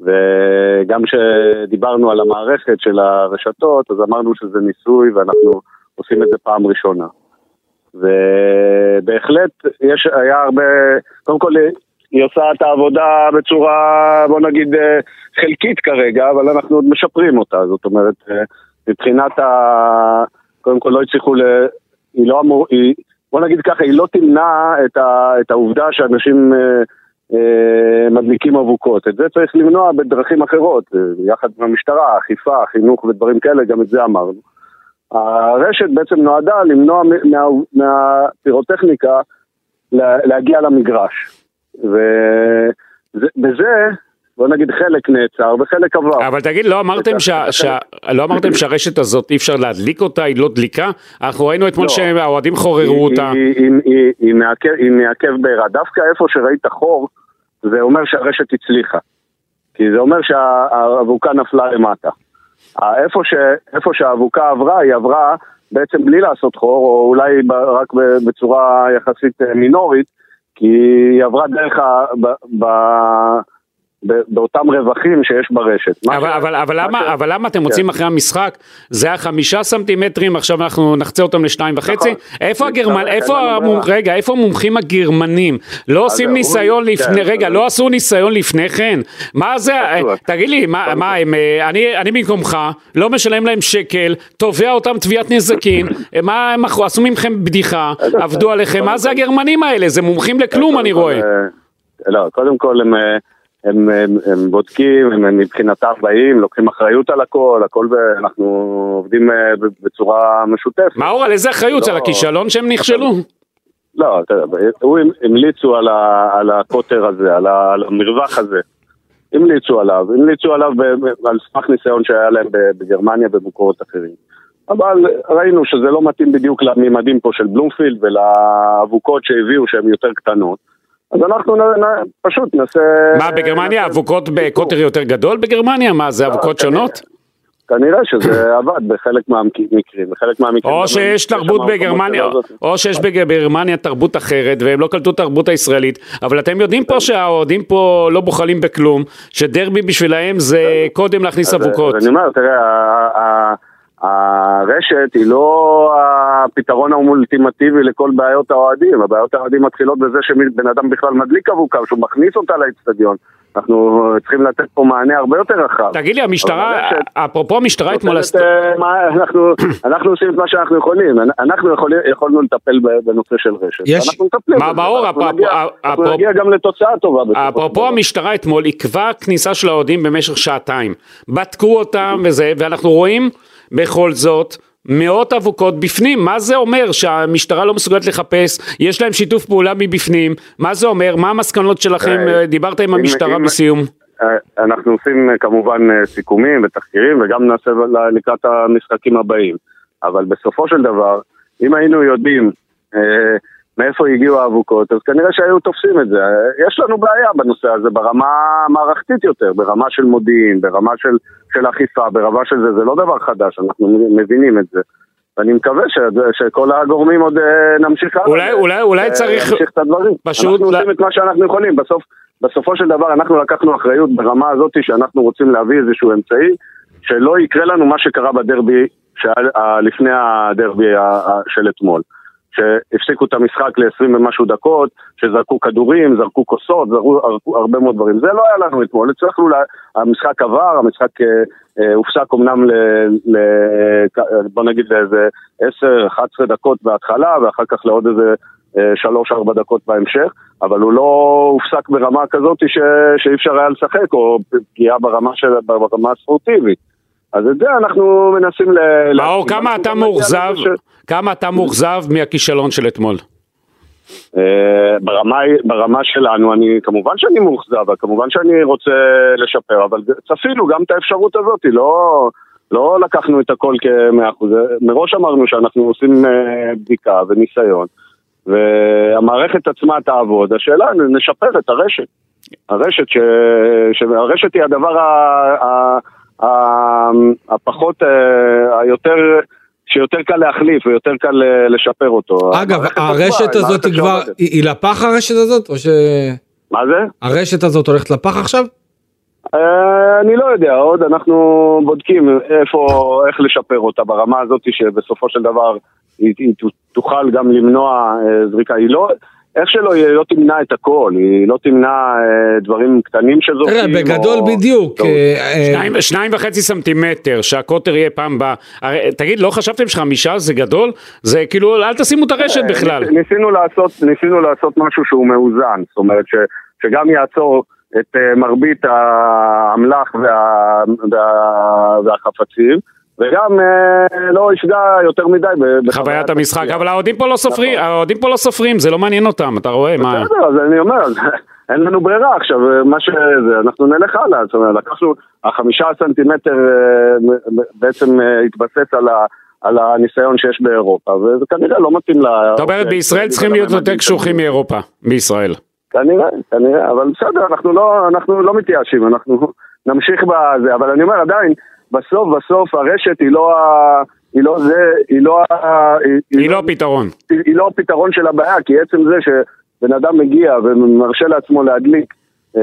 וגם 0.01 1.01
כשדיברנו 1.03 2.11
על 2.11 2.19
המערכת 2.19 2.79
של 2.79 2.99
הרשתות, 2.99 3.91
אז 3.91 3.97
אמרנו 4.01 4.35
שזה 4.35 4.59
ניסוי 4.59 5.11
ואנחנו 5.11 5.51
עושים 5.95 6.23
את 6.23 6.27
זה 6.27 6.37
פעם 6.43 6.67
ראשונה. 6.67 7.05
ובהחלט 7.93 9.51
יש, 9.81 10.07
היה 10.13 10.41
הרבה, 10.41 10.63
קודם 11.23 11.39
כל 11.39 11.51
היא 12.11 12.23
עושה 12.23 12.41
את 12.55 12.61
העבודה 12.61 13.29
בצורה, 13.37 14.25
בוא 14.27 14.39
נגיד, 14.39 14.75
אה, 14.75 14.99
חלקית 15.41 15.79
כרגע, 15.79 16.29
אבל 16.29 16.49
אנחנו 16.49 16.75
עוד 16.75 16.85
משפרים 16.89 17.37
אותה, 17.37 17.67
זאת 17.67 17.85
אומרת, 17.85 18.15
מבחינת 18.87 19.39
ה... 19.39 20.23
קודם 20.61 20.79
כל 20.79 20.89
לא 20.89 21.01
הצליחו 21.01 21.35
ל... 21.35 21.41
היא 22.13 22.27
לא 22.27 22.41
אמור... 22.41 22.65
היא... 22.69 22.93
בוא 23.31 23.41
נגיד 23.41 23.61
ככה, 23.61 23.83
היא 23.83 23.97
לא 23.97 24.07
תמנע 24.11 24.75
את, 24.85 24.97
ה... 24.97 25.33
את 25.41 25.51
העובדה 25.51 25.85
שאנשים 25.91 26.53
אה, 26.53 26.83
אה, 27.33 28.09
מדליקים 28.09 28.55
אבוקות. 28.55 29.07
את 29.07 29.15
זה 29.15 29.23
צריך 29.33 29.55
למנוע 29.55 29.91
בדרכים 29.91 30.41
אחרות, 30.41 30.83
אה, 30.95 30.99
יחד 31.25 31.49
עם 31.57 31.63
המשטרה, 31.63 32.17
אכיפה, 32.17 32.63
חינוך 32.71 33.03
ודברים 33.03 33.39
כאלה, 33.39 33.63
גם 33.63 33.81
את 33.81 33.87
זה 33.87 34.03
אמרנו. 34.03 34.41
הרשת 35.11 35.89
בעצם 35.93 36.15
נועדה 36.15 36.63
למנוע 36.63 37.03
מ- 37.03 37.31
מה... 37.31 37.47
מהפירוטכניקה 37.73 39.21
לה... 39.91 40.17
להגיע 40.25 40.61
למגרש. 40.61 41.45
ובזה, 41.83 43.87
בוא 44.41 44.47
נגיד 44.47 44.71
חלק 44.71 45.09
נעצר 45.09 45.55
וחלק 45.59 45.95
עבר. 45.95 46.27
אבל 46.27 46.41
תגיד, 46.41 46.65
לא 46.65 46.79
אמרתם, 46.79 47.19
שה, 47.19 47.51
שה, 47.51 47.77
לא 48.11 48.23
אמרתם 48.23 48.53
שהרשת 48.53 48.97
הזאת 48.97 49.31
אי 49.31 49.35
אפשר 49.35 49.55
להדליק 49.55 50.01
אותה, 50.01 50.23
היא 50.23 50.35
לא 50.39 50.49
דליקה? 50.55 50.91
אנחנו 51.21 51.45
ראינו 51.47 51.67
אתמול 51.67 51.85
לא. 51.85 51.89
שהאוהדים 51.89 52.55
חוררו 52.55 52.79
היא- 52.79 53.01
אותה. 53.11 53.29
היא- 53.31 53.53
היא- 53.57 53.71
היא- 53.85 54.13
היא 54.19 54.33
מעכב- 54.35 54.77
היא 54.77 54.91
מעכב 54.91 55.41
בעירה. 55.41 55.67
דווקא 55.69 56.01
איפה 56.09 56.25
שראית 56.29 56.65
חור, 56.67 57.07
זה 57.61 57.81
אומר 57.81 58.01
שהרשת 58.05 58.53
הצליחה. 58.53 58.97
כי 59.73 59.91
זה 59.91 59.97
אומר 59.97 60.17
שהאבוקה 60.21 61.33
נפלה 61.33 61.71
למטה. 61.71 62.09
איפה, 62.97 63.21
ש, 63.23 63.33
איפה 63.73 63.89
שהאבוקה 63.93 64.49
עברה, 64.49 64.79
היא 64.79 64.93
עברה 64.95 65.35
בעצם 65.71 66.05
בלי 66.05 66.21
לעשות 66.21 66.55
חור, 66.55 66.85
או 66.85 67.09
אולי 67.09 67.31
רק 67.79 67.87
בצורה 68.27 68.87
יחסית 68.97 69.41
אה, 69.41 69.53
מינורית, 69.55 70.05
כי 70.55 70.67
היא 71.11 71.23
עברה 71.25 71.47
דרך 71.47 71.79
ה... 71.79 72.05
ב, 72.21 72.27
ב, 72.59 72.65
באותם 74.03 74.69
רווחים 74.69 75.23
שיש 75.23 75.47
ברשת. 75.51 76.07
אבל, 76.07 76.29
ש... 76.29 76.33
אבל, 76.35 76.55
אבל, 76.55 76.79
למה, 76.79 76.99
ש... 76.99 77.09
אבל 77.13 77.33
למה 77.33 77.47
אתם 77.47 77.59
כן. 77.59 77.63
מוצאים 77.63 77.89
אחרי 77.89 78.05
המשחק, 78.05 78.57
זה 78.89 79.07
היה 79.07 79.17
חמישה 79.17 79.63
סנטימטרים, 79.63 80.35
עכשיו 80.35 80.61
אנחנו 80.61 80.95
נחצה 80.95 81.23
אותם 81.23 81.45
לשניים 81.45 81.75
וחצי? 81.77 82.11
נכון. 82.11 82.21
איפה 82.41 82.67
הגרמנ... 82.67 83.07
איפה 83.07 83.39
המומ... 83.39 83.79
רגע, 83.87 84.15
איפה 84.15 84.33
המומחים 84.33 84.77
הגרמנים? 84.77 85.57
לא 85.87 86.05
עושים 86.05 86.33
ניסיון 86.33 86.83
הוא... 86.83 86.91
לפני, 86.91 87.23
כן, 87.25 87.31
רגע, 87.31 87.49
לא 87.49 87.65
עשו 87.65 87.89
ניסיון 87.89 88.33
לפני 88.33 88.69
כן? 88.69 88.99
מה 89.33 89.57
זה, 89.57 89.73
תגיד 90.25 90.49
לי, 90.49 90.65
מה, 90.65 90.95
מה 90.95 91.15
הם, 91.15 91.33
אה, 91.33 91.69
אני, 91.69 91.97
אני 91.97 92.11
במקומך, 92.11 92.57
לא 92.95 93.09
משלם 93.09 93.45
להם 93.45 93.61
שקל, 93.61 94.15
תובע 94.37 94.71
אותם 94.71 94.97
תביעת 95.01 95.31
נזקין, 95.31 95.87
מה 96.23 96.53
הם 96.53 96.65
עשו 96.65 97.01
מכם 97.01 97.43
בדיחה, 97.43 97.93
עבדו 98.13 98.51
עליכם, 98.51 98.85
מה 98.85 98.97
זה 98.97 99.11
הגרמנים 99.11 99.63
האלה? 99.63 99.89
זה 99.89 100.01
מומחים 100.01 100.39
לכלום 100.39 100.79
אני 100.79 100.91
רואה. 100.91 101.19
לא, 102.07 102.27
קודם 102.31 102.57
כל 102.57 102.81
הם... 102.81 102.93
הם, 103.63 103.89
הם, 103.89 104.17
הם 104.25 104.51
בודקים, 104.51 105.11
הם 105.11 105.37
מבחינתם 105.37 105.91
באים, 106.01 106.39
לוקחים 106.39 106.67
אחריות 106.67 107.09
על 107.09 107.21
הכל, 107.21 107.61
הכל, 107.65 107.87
אנחנו 108.17 108.45
עובדים 108.97 109.31
אה, 109.31 109.53
בצורה 109.81 110.45
משותפת. 110.47 110.97
מאור, 110.97 111.23
על 111.23 111.31
איזה 111.31 111.49
אחריות? 111.49 111.87
לא, 111.87 111.91
על 111.91 111.97
הכישלון 111.97 112.49
שהם 112.49 112.67
נכשלו? 112.67 113.11
לא, 113.95 114.19
אתה 114.19 114.33
יודע, 114.33 114.57
הוא 114.81 114.99
המליצו 115.23 115.75
על, 115.75 115.87
ה, 115.87 116.29
על 116.33 116.49
הקוטר 116.49 117.05
הזה, 117.05 117.35
על, 117.35 117.47
ה, 117.47 117.73
על 117.73 117.83
המרווח 117.83 118.37
הזה. 118.37 118.59
המליצו 119.33 119.79
עליו, 119.79 120.07
המליצו 120.13 120.53
עליו 120.53 120.71
על 121.25 121.37
סמך 121.51 121.69
ניסיון 121.69 122.03
שהיה 122.03 122.29
להם 122.29 122.47
בגרמניה 122.51 123.27
ובמקורות 123.31 123.81
אחרים. 123.81 124.11
אבל 124.69 124.97
ראינו 125.29 125.65
שזה 125.65 125.91
לא 125.91 126.01
מתאים 126.01 126.31
בדיוק 126.31 126.63
למימדים 126.63 127.19
פה 127.19 127.29
של 127.33 127.47
בלומפילד 127.47 128.03
ולאבוקות 128.03 129.23
שהביאו 129.25 129.67
שהן 129.67 129.89
יותר 129.89 130.09
קטנות. 130.15 130.59
אז 131.11 131.19
אנחנו 131.23 131.55
נ, 131.55 131.59
נ, 131.59 131.83
פשוט 132.21 132.55
נעשה... 132.55 132.79
מה, 133.19 133.31
בגרמניה 133.31 133.85
אבוקות 133.85 134.29
בקוטר 134.33 134.77
יותר 134.77 135.03
גדול 135.03 135.37
בגרמניה? 135.37 135.93
מה, 135.93 136.11
זה 136.11 136.27
אבוקות 136.27 136.59
שונות? 136.59 137.01
כנראה 137.67 137.99
שזה 138.03 138.45
עבד 138.57 138.87
בחלק 138.87 139.23
מהמקרים, 139.27 139.67
בחלק 140.09 140.39
מהמקרים. 140.39 140.73
או 140.73 140.87
שיש 140.87 141.25
תרבות 141.25 141.61
בגרמניה, 141.67 142.25
או 142.61 142.77
שיש 142.77 142.99
בגרמניה 142.99 143.77
תרבות 143.77 144.17
אחרת, 144.17 144.57
והם 144.61 144.79
לא 144.79 144.87
קלטו 144.87 145.11
תרבות 145.11 145.49
הישראלית, 145.49 145.99
אבל 146.23 146.39
אתם 146.39 146.61
יודעים 146.61 146.83
פה 146.83 146.99
שהאוהדים 146.99 147.63
פה 147.63 148.09
לא 148.11 148.21
בוחלים 148.21 148.61
בכלום, 148.61 149.03
שדרבי 149.29 149.81
בשבילהם 149.81 150.39
זה 150.39 150.87
קודם 150.93 151.23
להכניס 151.23 151.53
אבוקות. 151.53 151.95
אני 151.95 152.07
אומר, 152.07 152.29
תראה, 152.31 153.53
הרשת 154.01 155.13
היא 155.13 155.25
לא 155.25 155.93
הפתרון 156.45 156.93
האולטימטיבי 156.93 157.83
לכל 157.83 158.11
בעיות 158.15 158.51
האוהדים, 158.51 159.01
הבעיות 159.01 159.33
האוהדים 159.33 159.61
מתחילות 159.61 159.99
בזה 159.99 160.17
שבן 160.21 160.67
אדם 160.67 160.89
בכלל 160.89 161.13
מדליק 161.13 161.49
אבוקה, 161.49 161.79
שהוא 161.85 161.99
מכניס 161.99 162.35
אותה 162.35 162.53
לאצטדיון. 162.57 163.15
אנחנו 163.55 164.01
צריכים 164.21 164.43
לתת 164.43 164.63
פה 164.73 164.83
מענה 164.83 165.17
הרבה 165.17 165.37
יותר 165.37 165.53
רחב. 165.65 165.91
תגיד 165.93 166.15
לי, 166.15 166.21
המשטרה, 166.21 166.89
אפרופו 167.13 167.57
המשטרה 167.57 167.95
אתמול. 167.95 168.17
אה, 168.17 168.23
אנחנו 169.85 170.09
עושים 170.11 170.29
את 170.29 170.35
מה 170.35 170.47
שאנחנו 170.47 170.77
יכולים, 170.77 171.19
אנחנו 171.39 171.69
יכולנו 172.11 172.41
לטפל 172.41 172.79
בנושא 173.05 173.35
של 173.37 173.53
רשת. 173.61 173.83
אנחנו 174.07 174.25
מטפלים 174.25 174.59
מה, 174.59 174.73
מאור, 174.73 175.09
אנחנו 175.85 176.13
נגיע 176.13 176.31
גם 176.33 176.51
לתוצאה 176.51 176.99
טובה. 177.01 177.23
אפרופו 177.49 177.87
המשטרה 177.87 178.35
אתמול 178.35 178.65
עיכבה 178.65 179.11
כניסה 179.25 179.53
של 179.53 179.69
האוהדים 179.69 180.03
במשך 180.03 180.37
שעתיים. 180.37 180.93
בדקו 181.29 181.79
אותם 181.79 182.21
וזה, 182.25 182.53
ואנחנו 182.57 182.89
רואים... 182.89 183.29
בכל 183.71 184.11
זאת, 184.11 184.55
מאות 184.85 185.33
אבוקות 185.33 185.79
בפנים, 185.79 186.25
מה 186.25 186.39
זה 186.39 186.55
אומר 186.55 186.91
שהמשטרה 186.91 187.65
לא 187.65 187.73
מסוגלת 187.73 188.07
לחפש, 188.07 188.77
יש 188.79 189.01
להם 189.01 189.13
שיתוף 189.13 189.45
פעולה 189.45 189.73
מבפנים, 189.79 190.33
מה 190.59 190.73
זה 190.73 190.87
אומר, 190.87 191.15
מה 191.15 191.29
המסקנות 191.29 191.81
שלכם, 191.81 192.17
אה, 192.27 192.45
דיברת 192.45 192.79
עם 192.79 192.93
המשטרה 192.93 193.39
בסיום? 193.39 193.79
אה, 194.21 194.63
אנחנו 194.63 194.91
עושים 194.91 195.29
אה, 195.29 195.37
כמובן 195.37 196.05
סיכומים 196.05 196.63
ותחקירים 196.63 197.21
וגם 197.21 197.47
נעשה 197.47 197.71
לקראת 198.11 198.45
המשחקים 198.45 199.17
הבאים, 199.17 199.55
אבל 200.03 200.25
בסופו 200.25 200.67
של 200.67 200.81
דבר, 200.81 201.19
אם 201.61 201.73
היינו 201.73 202.03
יודעים 202.03 202.51
מאיפה 203.81 204.07
הגיעו 204.07 204.39
האבוקות, 204.39 204.91
אז 204.91 204.99
כנראה 205.05 205.27
שהיו 205.31 205.59
תופסים 205.59 205.99
את 206.01 206.07
זה. 206.07 206.19
יש 206.67 206.79
לנו 206.79 206.97
בעיה 206.97 207.29
בנושא 207.35 207.67
הזה 207.67 207.89
ברמה 207.89 208.31
מערכתית 208.69 209.23
יותר, 209.23 209.53
ברמה 209.53 209.85
של 209.89 210.03
מודיעין, 210.03 210.61
ברמה 210.61 210.91
של, 210.97 211.15
של 211.53 211.69
אכיפה, 211.69 212.09
ברמה 212.09 212.45
של 212.45 212.55
זה, 212.61 212.73
זה 212.73 212.83
לא 212.83 212.95
דבר 212.95 213.19
חדש, 213.19 213.59
אנחנו 213.59 214.09
מבינים 214.17 214.59
את 214.59 214.65
זה. 214.71 214.81
ואני 215.37 215.53
מקווה 215.53 215.83
ש, 215.87 215.97
שכל 216.33 216.71
הגורמים 216.71 217.21
עוד 217.21 217.37
אה, 217.37 217.77
נמשיך 217.79 218.15
הלאה. 218.15 218.27
אולי, 218.27 218.51
אולי, 218.51 218.81
אולי 218.81 219.05
אה, 219.05 219.11
צריך... 219.11 219.51
נמשיך 219.51 219.69
את 219.69 219.77
הדברים. 219.77 220.13
פשוט... 220.23 220.61
אנחנו 220.61 220.77
עושים 220.77 220.91
את 220.91 220.99
מה 220.99 221.07
שאנחנו 221.11 221.45
יכולים, 221.45 221.75
בסוף, 221.75 222.03
בסופו 222.41 222.75
של 222.75 222.87
דבר 222.87 223.13
אנחנו 223.13 223.41
לקחנו 223.41 223.75
אחריות 223.75 224.15
ברמה 224.15 224.49
הזאת 224.49 224.71
שאנחנו 224.81 225.21
רוצים 225.21 225.51
להביא 225.51 225.77
איזשהו 225.79 226.11
אמצעי, 226.11 226.55
שלא 227.01 227.39
יקרה 227.39 227.65
לנו 227.65 227.85
מה 227.85 227.95
שקרה 227.97 228.31
בדרבי, 228.31 228.87
לפני 229.81 230.09
הדרבי 230.13 230.87
של 231.47 231.69
אתמול. 231.69 232.01
שהפסיקו 232.51 233.25
את 233.25 233.33
המשחק 233.33 233.77
ל-20 233.77 234.15
ומשהו 234.15 234.45
דקות, 234.45 234.89
שזרקו 235.17 235.59
כדורים, 235.59 236.17
זרקו 236.17 236.45
כוסות, 236.45 236.89
זרקו 236.89 237.57
הרבה 237.57 237.79
מאוד 237.79 237.95
דברים. 237.95 238.19
זה 238.19 238.27
לא 238.27 238.43
היה 238.47 238.67
לנו 238.67 238.83
אתמול, 238.83 239.09
הצלחנו, 239.09 239.49
לה, 239.49 239.57
המשחק 239.95 240.41
עבר, 240.41 240.77
המשחק 240.79 241.21
אה, 241.21 241.27
אה, 241.79 241.93
הופסק 241.93 242.33
אמנם 242.33 242.65
ל... 242.65 242.71
ל 243.25 243.37
בוא 244.53 244.63
נגיד 244.63 244.85
לאיזה 244.89 245.29
10-11 245.61 246.45
דקות 246.47 246.77
בהתחלה, 246.83 247.37
ואחר 247.41 247.63
כך 247.69 247.85
לעוד 247.85 248.07
איזה 248.07 248.33
3-4 248.75 248.79
אה, 249.47 249.53
דקות 249.53 249.81
בהמשך, 249.87 250.33
אבל 250.61 250.79
הוא 250.79 250.93
לא 250.93 251.49
הופסק 251.53 251.89
ברמה 251.89 252.27
כזאת 252.29 252.57
ש, 252.59 252.77
שאי 253.17 253.33
אפשר 253.33 253.59
היה 253.59 253.69
לשחק, 253.69 254.13
או 254.13 254.39
פגיעה 254.73 254.99
ברמה, 254.99 255.31
של, 255.35 255.47
ברמה 255.65 256.11
הספורטיבית. 256.11 256.90
אז 257.33 257.47
את 257.47 257.57
זה 257.57 257.65
אנחנו 257.77 258.31
מנסים 258.31 258.71
ל... 258.71 258.77
מאור, 259.17 259.47
כמה 259.47 259.75
אתה 259.75 259.93
מאוכזב, 259.93 260.53
כמה 261.07 261.31
אתה 261.31 261.51
מאוכזב 261.51 262.01
מהכישלון 262.09 262.71
של 262.71 262.87
אתמול? 262.87 263.15
אה, 264.37 264.97
ברמה, 265.01 265.39
ברמה 265.63 265.99
שלנו, 266.03 266.53
אני, 266.53 266.79
כמובן 266.83 267.13
שאני 267.17 267.39
מאוכזב, 267.39 267.95
כמובן 267.99 268.29
שאני 268.29 268.63
רוצה 268.63 268.91
לשפר, 269.37 269.85
אבל 269.85 270.01
צפינו 270.27 270.67
גם 270.67 270.83
את 270.83 270.91
האפשרות 270.91 271.35
הזאת, 271.35 271.59
לא, 271.63 272.29
לא 272.71 272.99
לקחנו 273.01 273.41
את 273.41 273.49
הכל 273.49 273.75
כמאה 273.81 274.29
אחוז, 274.29 274.51
מראש 274.81 275.13
אמרנו 275.13 275.47
שאנחנו 275.47 275.83
עושים 275.83 276.25
אה, 276.25 276.75
בדיקה 276.75 277.21
וניסיון, 277.27 277.87
והמערכת 278.45 279.67
עצמה 279.67 280.01
תעבוד, 280.01 280.53
השאלה, 280.53 280.85
נשפר 281.09 281.59
את 281.59 281.69
הרשת. 281.69 282.07
הרשת, 282.69 283.07
ש, 283.07 283.17
שהרשת 283.93 284.53
היא 284.53 284.63
הדבר 284.63 284.97
ה... 284.97 285.99
הפחות, 287.49 288.03
אה, 288.03 288.79
היותר... 288.79 289.15
שיותר 289.93 290.17
קל 290.25 290.35
להחליף 290.35 290.85
ויותר 290.85 291.11
קל 291.19 291.43
אה, 291.43 291.67
לשפר 291.69 292.09
אותו. 292.09 292.51
אגב, 292.63 292.79
הרשת 292.97 293.55
הזאת 293.55 293.85
היא 293.85 293.93
כבר, 293.93 294.19
היא 294.37 294.63
לפח 294.63 295.03
הרשת 295.03 295.35
הזאת? 295.35 295.69
או 295.69 295.77
ש... 295.77 295.87
מה 296.71 296.79
זה? 296.85 297.07
הרשת 297.21 297.63
הזאת 297.63 297.87
הולכת 297.87 298.11
לפח 298.11 298.37
עכשיו? 298.37 298.65
אה, 299.53 300.19
אני 300.21 300.35
לא 300.35 300.45
יודע, 300.45 300.73
עוד 300.73 301.03
אנחנו 301.03 301.35
בודקים 301.85 302.39
איפה, 302.49 302.87
איך 303.27 303.39
לשפר 303.39 303.79
אותה 303.79 304.03
ברמה 304.03 304.41
הזאת 304.41 304.61
שבסופו 304.71 305.29
של 305.29 305.41
דבר 305.41 305.77
היא, 306.19 306.33
היא 306.37 306.53
תוכל 306.91 307.31
גם 307.31 307.51
למנוע 307.51 308.15
זריקה. 308.51 308.75
היא 308.75 308.89
לא, 308.89 309.09
איך 309.55 309.69
שלא 309.69 309.95
יהיה, 309.95 310.07
היא 310.07 310.15
לא 310.15 310.23
תמנע 310.29 310.61
את 310.61 310.71
הכל, 310.71 311.11
היא 311.15 311.47
לא 311.47 311.57
תמנע 311.63 311.87
אה, 311.87 312.59
דברים 312.63 313.01
קטנים 313.01 313.37
שזורקים. 313.41 313.73
תראה, 313.73 314.03
בגדול 314.03 314.39
או... 314.39 314.45
בדיוק. 314.45 315.01
אה, 315.01 315.05
אה, 315.05 315.73
שניים, 315.73 316.01
שניים 316.01 316.31
וחצי 316.33 316.61
סנטימטר, 316.61 317.41
שהקוטר 317.41 317.95
יהיה 317.95 318.09
פעם 318.09 318.39
ב... 318.39 318.43
תגיד, 319.17 319.39
לא 319.39 319.49
חשבתם 319.49 319.87
שחמישה 319.87 320.37
זה 320.37 320.53
גדול? 320.53 320.91
זה 321.23 321.43
כאילו, 321.49 321.75
אל 321.75 321.93
תשימו 321.93 322.25
את 322.25 322.31
הרשת 322.31 322.61
בכלל. 322.69 323.03
ניסינו 323.03 323.51
לעשות, 323.51 323.91
ניסינו 324.01 324.41
לעשות 324.41 324.73
משהו 324.77 325.05
שהוא 325.05 325.27
מאוזן, 325.27 325.81
זאת 325.87 325.97
אומרת 325.97 326.25
ש, 326.27 326.35
שגם 326.83 327.09
יעצור 327.09 327.63
את 327.99 328.15
מרבית 328.35 328.85
האמל"ח 328.85 330.15
וה, 330.15 330.83
וה, 331.11 331.99
והחפצים. 332.05 332.79
וגם 333.21 333.59
אה, 333.59 334.31
לא 334.31 334.53
יפגע 334.53 334.79
יותר 335.03 335.27
מדי 335.27 335.47
בחוויית 335.85 336.29
המשחק, 336.29 336.67
אבל 336.75 336.87
האוהדים 336.87 337.15
פה 337.15 337.27
לא 337.27 337.35
סופרים, 337.35 337.73
נכון. 337.73 337.85
האוהדים 337.85 338.17
פה 338.17 338.29
לא 338.29 338.37
סופרים, 338.37 338.79
זה 338.79 338.91
לא 338.91 338.97
מעניין 338.97 339.25
אותם, 339.25 339.53
אתה 339.57 339.69
רואה 339.69 339.97
מה... 339.97 340.23
בסדר, 340.23 340.47
אז 340.47 340.55
אני 340.67 340.79
אומר, 340.79 341.01
אין 341.71 341.79
לנו 341.81 342.01
ברירה 342.01 342.35
עכשיו, 342.35 342.59
מה 342.85 342.99
שזה, 342.99 343.59
אנחנו 343.65 343.87
נלך 343.87 344.15
הלאה, 344.15 344.45
זאת 344.45 344.53
אומרת, 344.53 344.75
לקחנו, 344.75 345.13
החמישה 345.43 345.85
סנטימטר 345.99 346.53
אה, 346.53 347.41
בעצם 347.73 348.21
אה, 348.21 348.39
התבסס 348.45 348.93
על 348.93 349.07
ה... 349.07 349.25
על 349.61 349.77
הניסיון 349.77 350.37
שיש 350.37 350.61
באירופה, 350.61 351.11
וזה 351.11 351.45
כנראה 351.49 351.79
לא 351.79 351.89
מתאים 351.97 352.21
ל... 352.21 352.27
זאת 352.57 352.69
אומרת, 352.69 352.87
בישראל 352.89 353.27
צריכים 353.27 353.51
להיות 353.51 353.71
יותר 353.71 353.95
קשוחים 353.95 354.37
מאירופה, 354.37 354.77
בישראל. 355.03 355.51
כנראה, 355.89 356.27
כנראה, 356.51 356.91
אבל 356.91 357.11
בסדר, 357.11 357.45
אנחנו 357.51 357.73
לא, 357.73 358.07
אנחנו 358.07 358.41
לא 358.41 358.53
מתייאשים, 358.53 359.07
אנחנו 359.07 359.51
נמשיך 359.85 360.23
בזה, 360.23 360.75
אבל 360.75 360.89
אני 360.89 361.03
אומר 361.03 361.15
עדיין, 361.15 361.53
בסוף 361.91 362.27
בסוף 362.37 362.75
הרשת 362.75 363.19
היא 363.19 363.31
לא 363.31 363.57
ה... 363.57 364.03
היא 364.33 364.43
לא 364.43 364.59
זה, 364.59 364.91
היא 365.09 365.21
לא 365.21 365.43
ה... 365.51 365.97
היא 366.31 366.49
לא 366.49 366.59
הפתרון. 366.59 367.07
היא, 367.29 367.39
היא 367.45 367.55
לא 367.55 367.67
הפתרון 367.67 368.11
של 368.11 368.27
הבעיה, 368.27 368.55
כי 368.65 368.79
עצם 368.79 369.03
זה 369.03 369.15
שבן 369.21 369.93
אדם 369.93 370.17
מגיע 370.17 370.57
ומרשה 370.63 371.27
לעצמו 371.27 371.63
להדליק, 371.63 372.13
אה, 372.57 372.61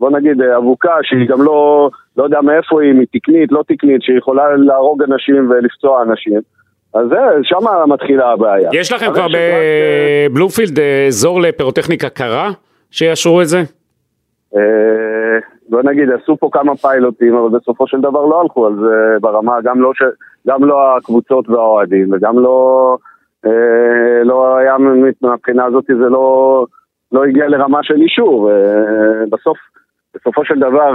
בוא 0.00 0.10
נגיד 0.10 0.42
אבוקה 0.42 0.94
שהיא 1.02 1.28
גם 1.28 1.42
לא, 1.42 1.90
לא 2.16 2.24
יודע 2.24 2.40
מאיפה 2.40 2.82
היא, 2.82 2.92
מתקנית, 2.92 3.52
לא 3.52 3.62
תקנית, 3.68 4.02
שיכולה 4.02 4.56
להרוג 4.56 5.02
אנשים 5.02 5.50
ולפצוע 5.50 6.02
אנשים. 6.02 6.40
אז 6.94 7.08
זה, 7.08 7.16
שם 7.42 7.88
מתחילה 7.88 8.32
הבעיה. 8.32 8.70
יש 8.72 8.92
לכם 8.92 9.12
כבר 9.12 9.24
רק, 9.24 9.34
אה, 9.34 10.26
בבלומפילד 10.30 10.78
אה, 10.78 11.06
אזור 11.06 11.40
לפירוטכניקה 11.40 12.08
קרה? 12.08 12.50
שיאשרו 12.90 13.42
את 13.42 13.48
זה? 13.48 13.62
אה, 14.56 15.38
בוא 15.68 15.82
נגיד, 15.82 16.10
עשו 16.10 16.36
פה 16.36 16.48
כמה 16.52 16.76
פיילוטים, 16.76 17.34
אבל 17.34 17.58
בסופו 17.58 17.86
של 17.86 18.00
דבר 18.00 18.24
לא 18.24 18.40
הלכו 18.40 18.66
על 18.66 18.74
זה 18.74 19.16
ברמה, 19.20 19.60
גם 19.62 19.80
לא, 19.80 19.92
ש... 19.94 20.02
גם 20.48 20.64
לא 20.64 20.96
הקבוצות 20.96 21.48
והאוהדים, 21.48 22.12
וגם 22.12 22.38
לא, 22.38 22.96
אה, 23.46 24.24
לא 24.24 24.56
היה, 24.56 24.76
מהבחינה 25.22 25.64
הזאת 25.64 25.84
זה 25.86 26.08
לא, 26.08 26.66
לא 27.12 27.24
הגיע 27.24 27.48
לרמה 27.48 27.78
של 27.82 27.94
אישור. 27.94 28.50
אה, 28.50 29.26
בסוף, 29.30 29.58
בסופו 30.14 30.44
של 30.44 30.58
דבר, 30.58 30.92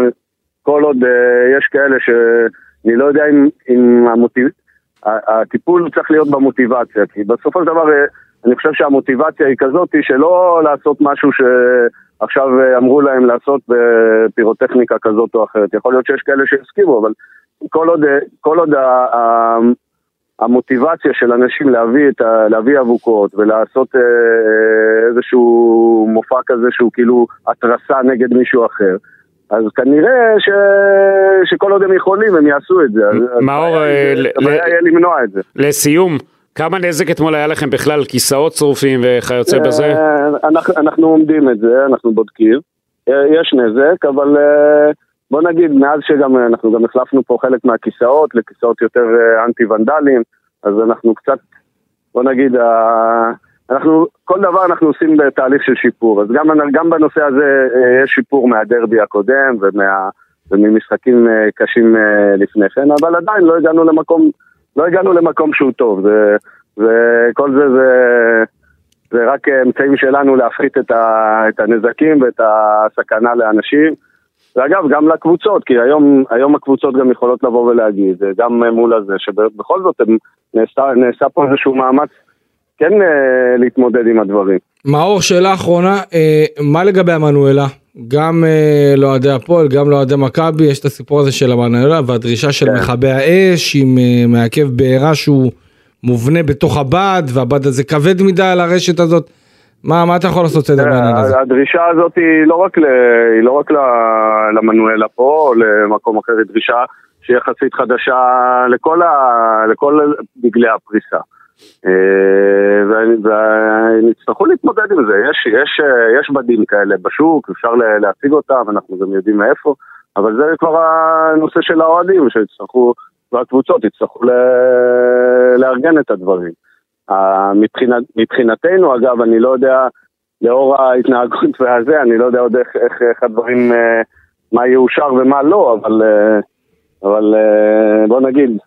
כל 0.64 0.84
עוד 0.84 1.04
אה, 1.04 1.58
יש 1.58 1.68
כאלה 1.72 1.96
שאני 2.00 2.96
לא 2.96 3.06
יודע 3.06 3.24
אם, 3.30 3.50
אם 3.70 4.08
המוטיב... 4.08 4.48
הטיפול 5.06 5.90
צריך 5.96 6.12
להיות 6.12 6.32
במוטיבציה, 6.32 7.06
כי 7.14 7.24
בסופו 7.24 7.60
של 7.60 7.66
דבר 7.66 7.94
אה, 7.94 8.06
אני 8.46 8.56
חושב 8.56 8.70
שהמוטיבציה 8.74 9.48
היא 9.48 9.56
כזאת 9.60 9.90
שלא 10.02 10.62
לעשות 10.64 10.98
משהו 11.00 11.30
שעכשיו 11.32 12.60
אה, 12.60 12.78
אמרו 12.78 13.02
להם 13.02 13.26
לעשות 13.26 13.62
בפירוטכניקה 13.68 14.96
כזאת 15.02 15.36
או 15.36 15.44
אחרת. 15.44 15.74
יכול 15.74 15.94
להיות 15.94 16.06
שיש 16.06 16.22
כאלה 16.26 16.44
שיסכימו, 16.46 17.00
אבל 17.02 17.12
כל 17.70 17.88
עוד, 17.90 18.04
אה, 18.04 18.18
כל 18.42 18.60
עוד 18.60 18.70
המוטיבציה 20.40 21.12
של 21.14 21.34
אנשים 21.34 21.70
להביא, 21.70 22.10
את 22.10 22.22
ה, 22.22 22.48
להביא 22.50 22.80
אבוקות 22.80 23.36
ולעשות 23.36 23.96
אה, 23.96 24.02
איזשהו 25.08 26.08
מופע 26.14 26.40
כזה 26.46 26.68
שהוא 26.72 26.92
כאילו 26.94 27.28
התרסה 27.48 28.02
נגד 28.04 28.34
מישהו 28.34 28.66
אחר, 28.66 28.96
אז 29.50 29.64
כנראה 29.76 30.34
ש... 30.40 30.50
שכל 31.46 31.72
עוד 31.72 31.84
הם 31.84 31.94
יכולים 31.94 32.36
הם 32.36 32.48
יעשו 32.48 32.82
את 32.82 32.92
זה. 32.92 33.02
מאור, 33.42 33.78
היא- 33.78 34.30
הבעיה 34.42 34.66
ל- 34.66 34.70
יהיה 34.70 34.82
למנוע 34.82 35.24
את 35.24 35.32
זה. 35.32 35.42
לסיום, 35.56 36.18
כמה 36.56 36.80
נזק 36.80 37.12
אתמול 37.12 37.36
היה 37.36 37.48
לכם 37.48 37.70
בכלל? 37.70 38.06
כיסאות 38.06 38.54
שרופים 38.54 39.00
וכיוצא 39.04 39.60
בזה? 39.60 39.86
אה, 39.86 40.28
אנחנו, 40.44 40.74
אנחנו 40.78 41.08
עומדים 41.08 41.50
את 41.50 41.60
זה, 41.60 41.86
אנחנו 41.86 42.14
בודקים. 42.14 42.60
אה, 43.10 43.28
יש 43.28 43.54
נזק, 43.54 44.06
אבל 44.06 44.38
אה, 44.38 44.92
בוא 45.32 45.42
נגיד, 45.42 45.72
מאז 45.72 46.00
שגם, 46.04 46.38
אנחנו 46.38 46.72
גם 46.72 46.86
החלפנו 46.86 47.24
פה 47.24 47.38
חלק 47.42 47.66
מהכיסאות 47.66 48.36
לכיסאות 48.36 48.82
יותר 48.82 49.06
אנטי-ונדליים, 49.46 50.22
אז 50.64 50.74
אנחנו 50.86 51.16
קצת, 51.16 51.38
בוא 52.14 52.24
נגיד, 52.24 52.56
אנחנו, 53.70 54.08
כל 54.26 54.40
דבר 54.40 54.66
אנחנו 54.66 54.88
עושים 54.88 55.18
בתהליך 55.18 55.64
של 55.64 55.76
שיפור. 55.76 56.22
אז 56.22 56.28
גם, 56.32 56.48
גם 56.72 56.90
בנושא 56.90 57.24
הזה 57.24 57.68
יש 58.04 58.12
שיפור 58.12 58.48
מהדרבי 58.48 59.00
הקודם 59.00 59.58
ומה, 59.62 60.10
וממשחקים 60.52 61.28
קשים 61.56 61.96
לפני 62.38 62.70
כן, 62.70 62.88
אבל 63.02 63.16
עדיין 63.16 63.44
לא 63.44 63.58
הגענו 63.58 63.84
למקום, 63.84 64.32
לא 64.78 64.86
הגענו 64.86 65.14
למקום 65.14 65.54
שהוא 65.54 65.72
טוב. 65.72 66.02
זה, 66.02 66.38
וכל 66.78 67.52
זה 67.52 67.70
זה... 67.70 67.88
זה 69.12 69.34
רק 69.34 69.48
אמצעים 69.66 69.98
שלנו 69.98 70.36
להפחית 70.36 70.78
את, 70.78 70.92
ה, 70.92 71.44
את 71.50 71.60
הנזקים 71.60 72.22
ואת 72.22 72.40
הסכנה 72.40 73.36
לאנשים. 73.36 73.94
ואגב, 74.56 74.84
גם 74.90 75.08
לקבוצות, 75.08 75.64
כי 75.64 75.74
היום, 75.74 76.24
היום 76.30 76.56
הקבוצות 76.56 76.96
גם 76.96 77.12
יכולות 77.12 77.44
לבוא 77.44 77.72
ולהגיד, 77.72 78.18
גם 78.38 78.64
מול 78.64 78.94
הזה, 78.94 79.14
שבכל 79.18 79.82
זאת 79.84 80.02
הם, 80.02 80.18
נעשה, 80.54 80.82
נעשה 80.96 81.30
פה 81.30 81.46
איזשהו 81.48 81.76
מאמץ 81.76 82.10
כן 82.78 83.02
אה, 83.02 83.58
להתמודד 83.58 84.08
עם 84.08 84.20
הדברים. 84.20 84.60
מאור, 84.86 85.22
שאלה 85.22 85.54
אחרונה, 85.54 85.96
אה, 86.14 86.46
מה 86.74 86.84
לגבי 86.84 87.12
המנואלה? 87.12 87.66
גם 88.08 88.44
אה, 88.48 88.94
לאוהדי 88.98 89.32
הפועל, 89.32 89.68
גם 89.68 89.90
לאוהדי 89.90 90.16
מכבי, 90.18 90.64
יש 90.64 90.80
את 90.80 90.86
הסיפור 90.86 91.20
הזה 91.20 91.32
של 91.32 91.52
המנואלה 91.52 92.00
והדרישה 92.08 92.52
של 92.52 92.66
כן. 92.66 92.74
מכבי 92.74 93.12
האש 93.12 93.76
עם 93.76 93.98
אה, 93.98 94.28
מעכב 94.28 94.68
בעירה 94.76 95.16
שהוא 95.16 95.52
מובנה 96.04 96.44
בתוך 96.44 96.78
הבד, 96.78 97.24
והבד 97.34 97.66
הזה 97.66 97.84
כבד 97.84 98.22
מדי 98.22 98.44
על 98.44 98.60
הרשת 98.60 99.00
הזאת. 99.00 99.30
מה, 99.84 100.06
מה 100.06 100.16
אתה 100.16 100.28
יכול 100.28 100.44
לעשות 100.44 100.66
סדר 100.66 100.84
בעניין 100.84 101.16
הזה? 101.16 101.36
אה, 101.36 101.42
הדרישה 101.42 101.86
הזאת 101.92 102.16
היא 102.16 102.48
לא 102.48 102.56
רק, 102.56 102.78
ל, 102.78 102.86
היא 103.36 103.44
לא 103.44 103.52
רק 103.52 103.72
ל- 103.72 104.58
למנואלה 104.58 105.06
פה 105.16 105.46
או 105.48 105.54
למקום 105.54 106.18
אחר, 106.18 106.34
היא 106.38 106.46
דרישה 106.52 106.84
שהיא 107.22 107.38
יחסית 107.38 107.74
חדשה 107.74 108.18
לכל, 108.70 109.02
ה, 109.02 109.12
לכל 109.72 110.00
דגלי 110.38 110.68
הפריסה. 110.76 111.18
אה, 111.86 112.84
ונצטרכו 113.24 114.46
להתמודד 114.46 114.92
עם 114.92 115.06
זה, 115.06 115.14
יש, 115.30 115.46
יש, 115.54 115.80
יש 116.20 116.32
בדים 116.34 116.66
כאלה 116.66 116.96
בשוק, 117.02 117.50
אפשר 117.50 117.76
לה- 117.76 118.00
להציג 118.00 118.32
אותם, 118.32 118.64
אנחנו 118.70 118.98
גם 119.00 119.12
יודעים 119.12 119.38
מאיפה, 119.38 119.76
אבל 120.18 120.36
זה 120.36 120.44
כבר 120.60 120.82
הנושא 120.84 121.60
של 121.62 121.82
האוהדים, 121.82 122.30
שיצטרכו, 122.30 122.94
והקבוצות 123.32 123.84
יצטרכו 123.84 124.24
ל- 124.26 125.56
לארגן 125.58 125.98
את 126.00 126.12
הדברים. 126.12 126.52
אה, 127.10 127.54
מבחינת, 127.54 128.04
מבחינתנו, 128.16 128.96
אגב, 128.96 129.22
אני 129.22 129.40
לא 129.40 129.50
יודע, 129.50 129.88
לאור 130.42 130.82
ההתנהגות 130.82 131.62
והזה, 131.62 132.02
אני 132.02 132.18
לא 132.18 132.26
יודע 132.26 132.40
עוד 132.40 132.56
איך, 132.56 132.68
איך, 132.76 133.02
איך 133.02 133.24
הדברים, 133.24 133.72
אה, 133.72 134.02
מה 134.54 134.68
יאושר 134.68 135.14
ומה 135.14 135.42
לא, 135.44 135.78
אבל, 135.82 136.02
אבל 137.04 137.36
בוא 138.08 138.22
נגיד, 138.22 138.58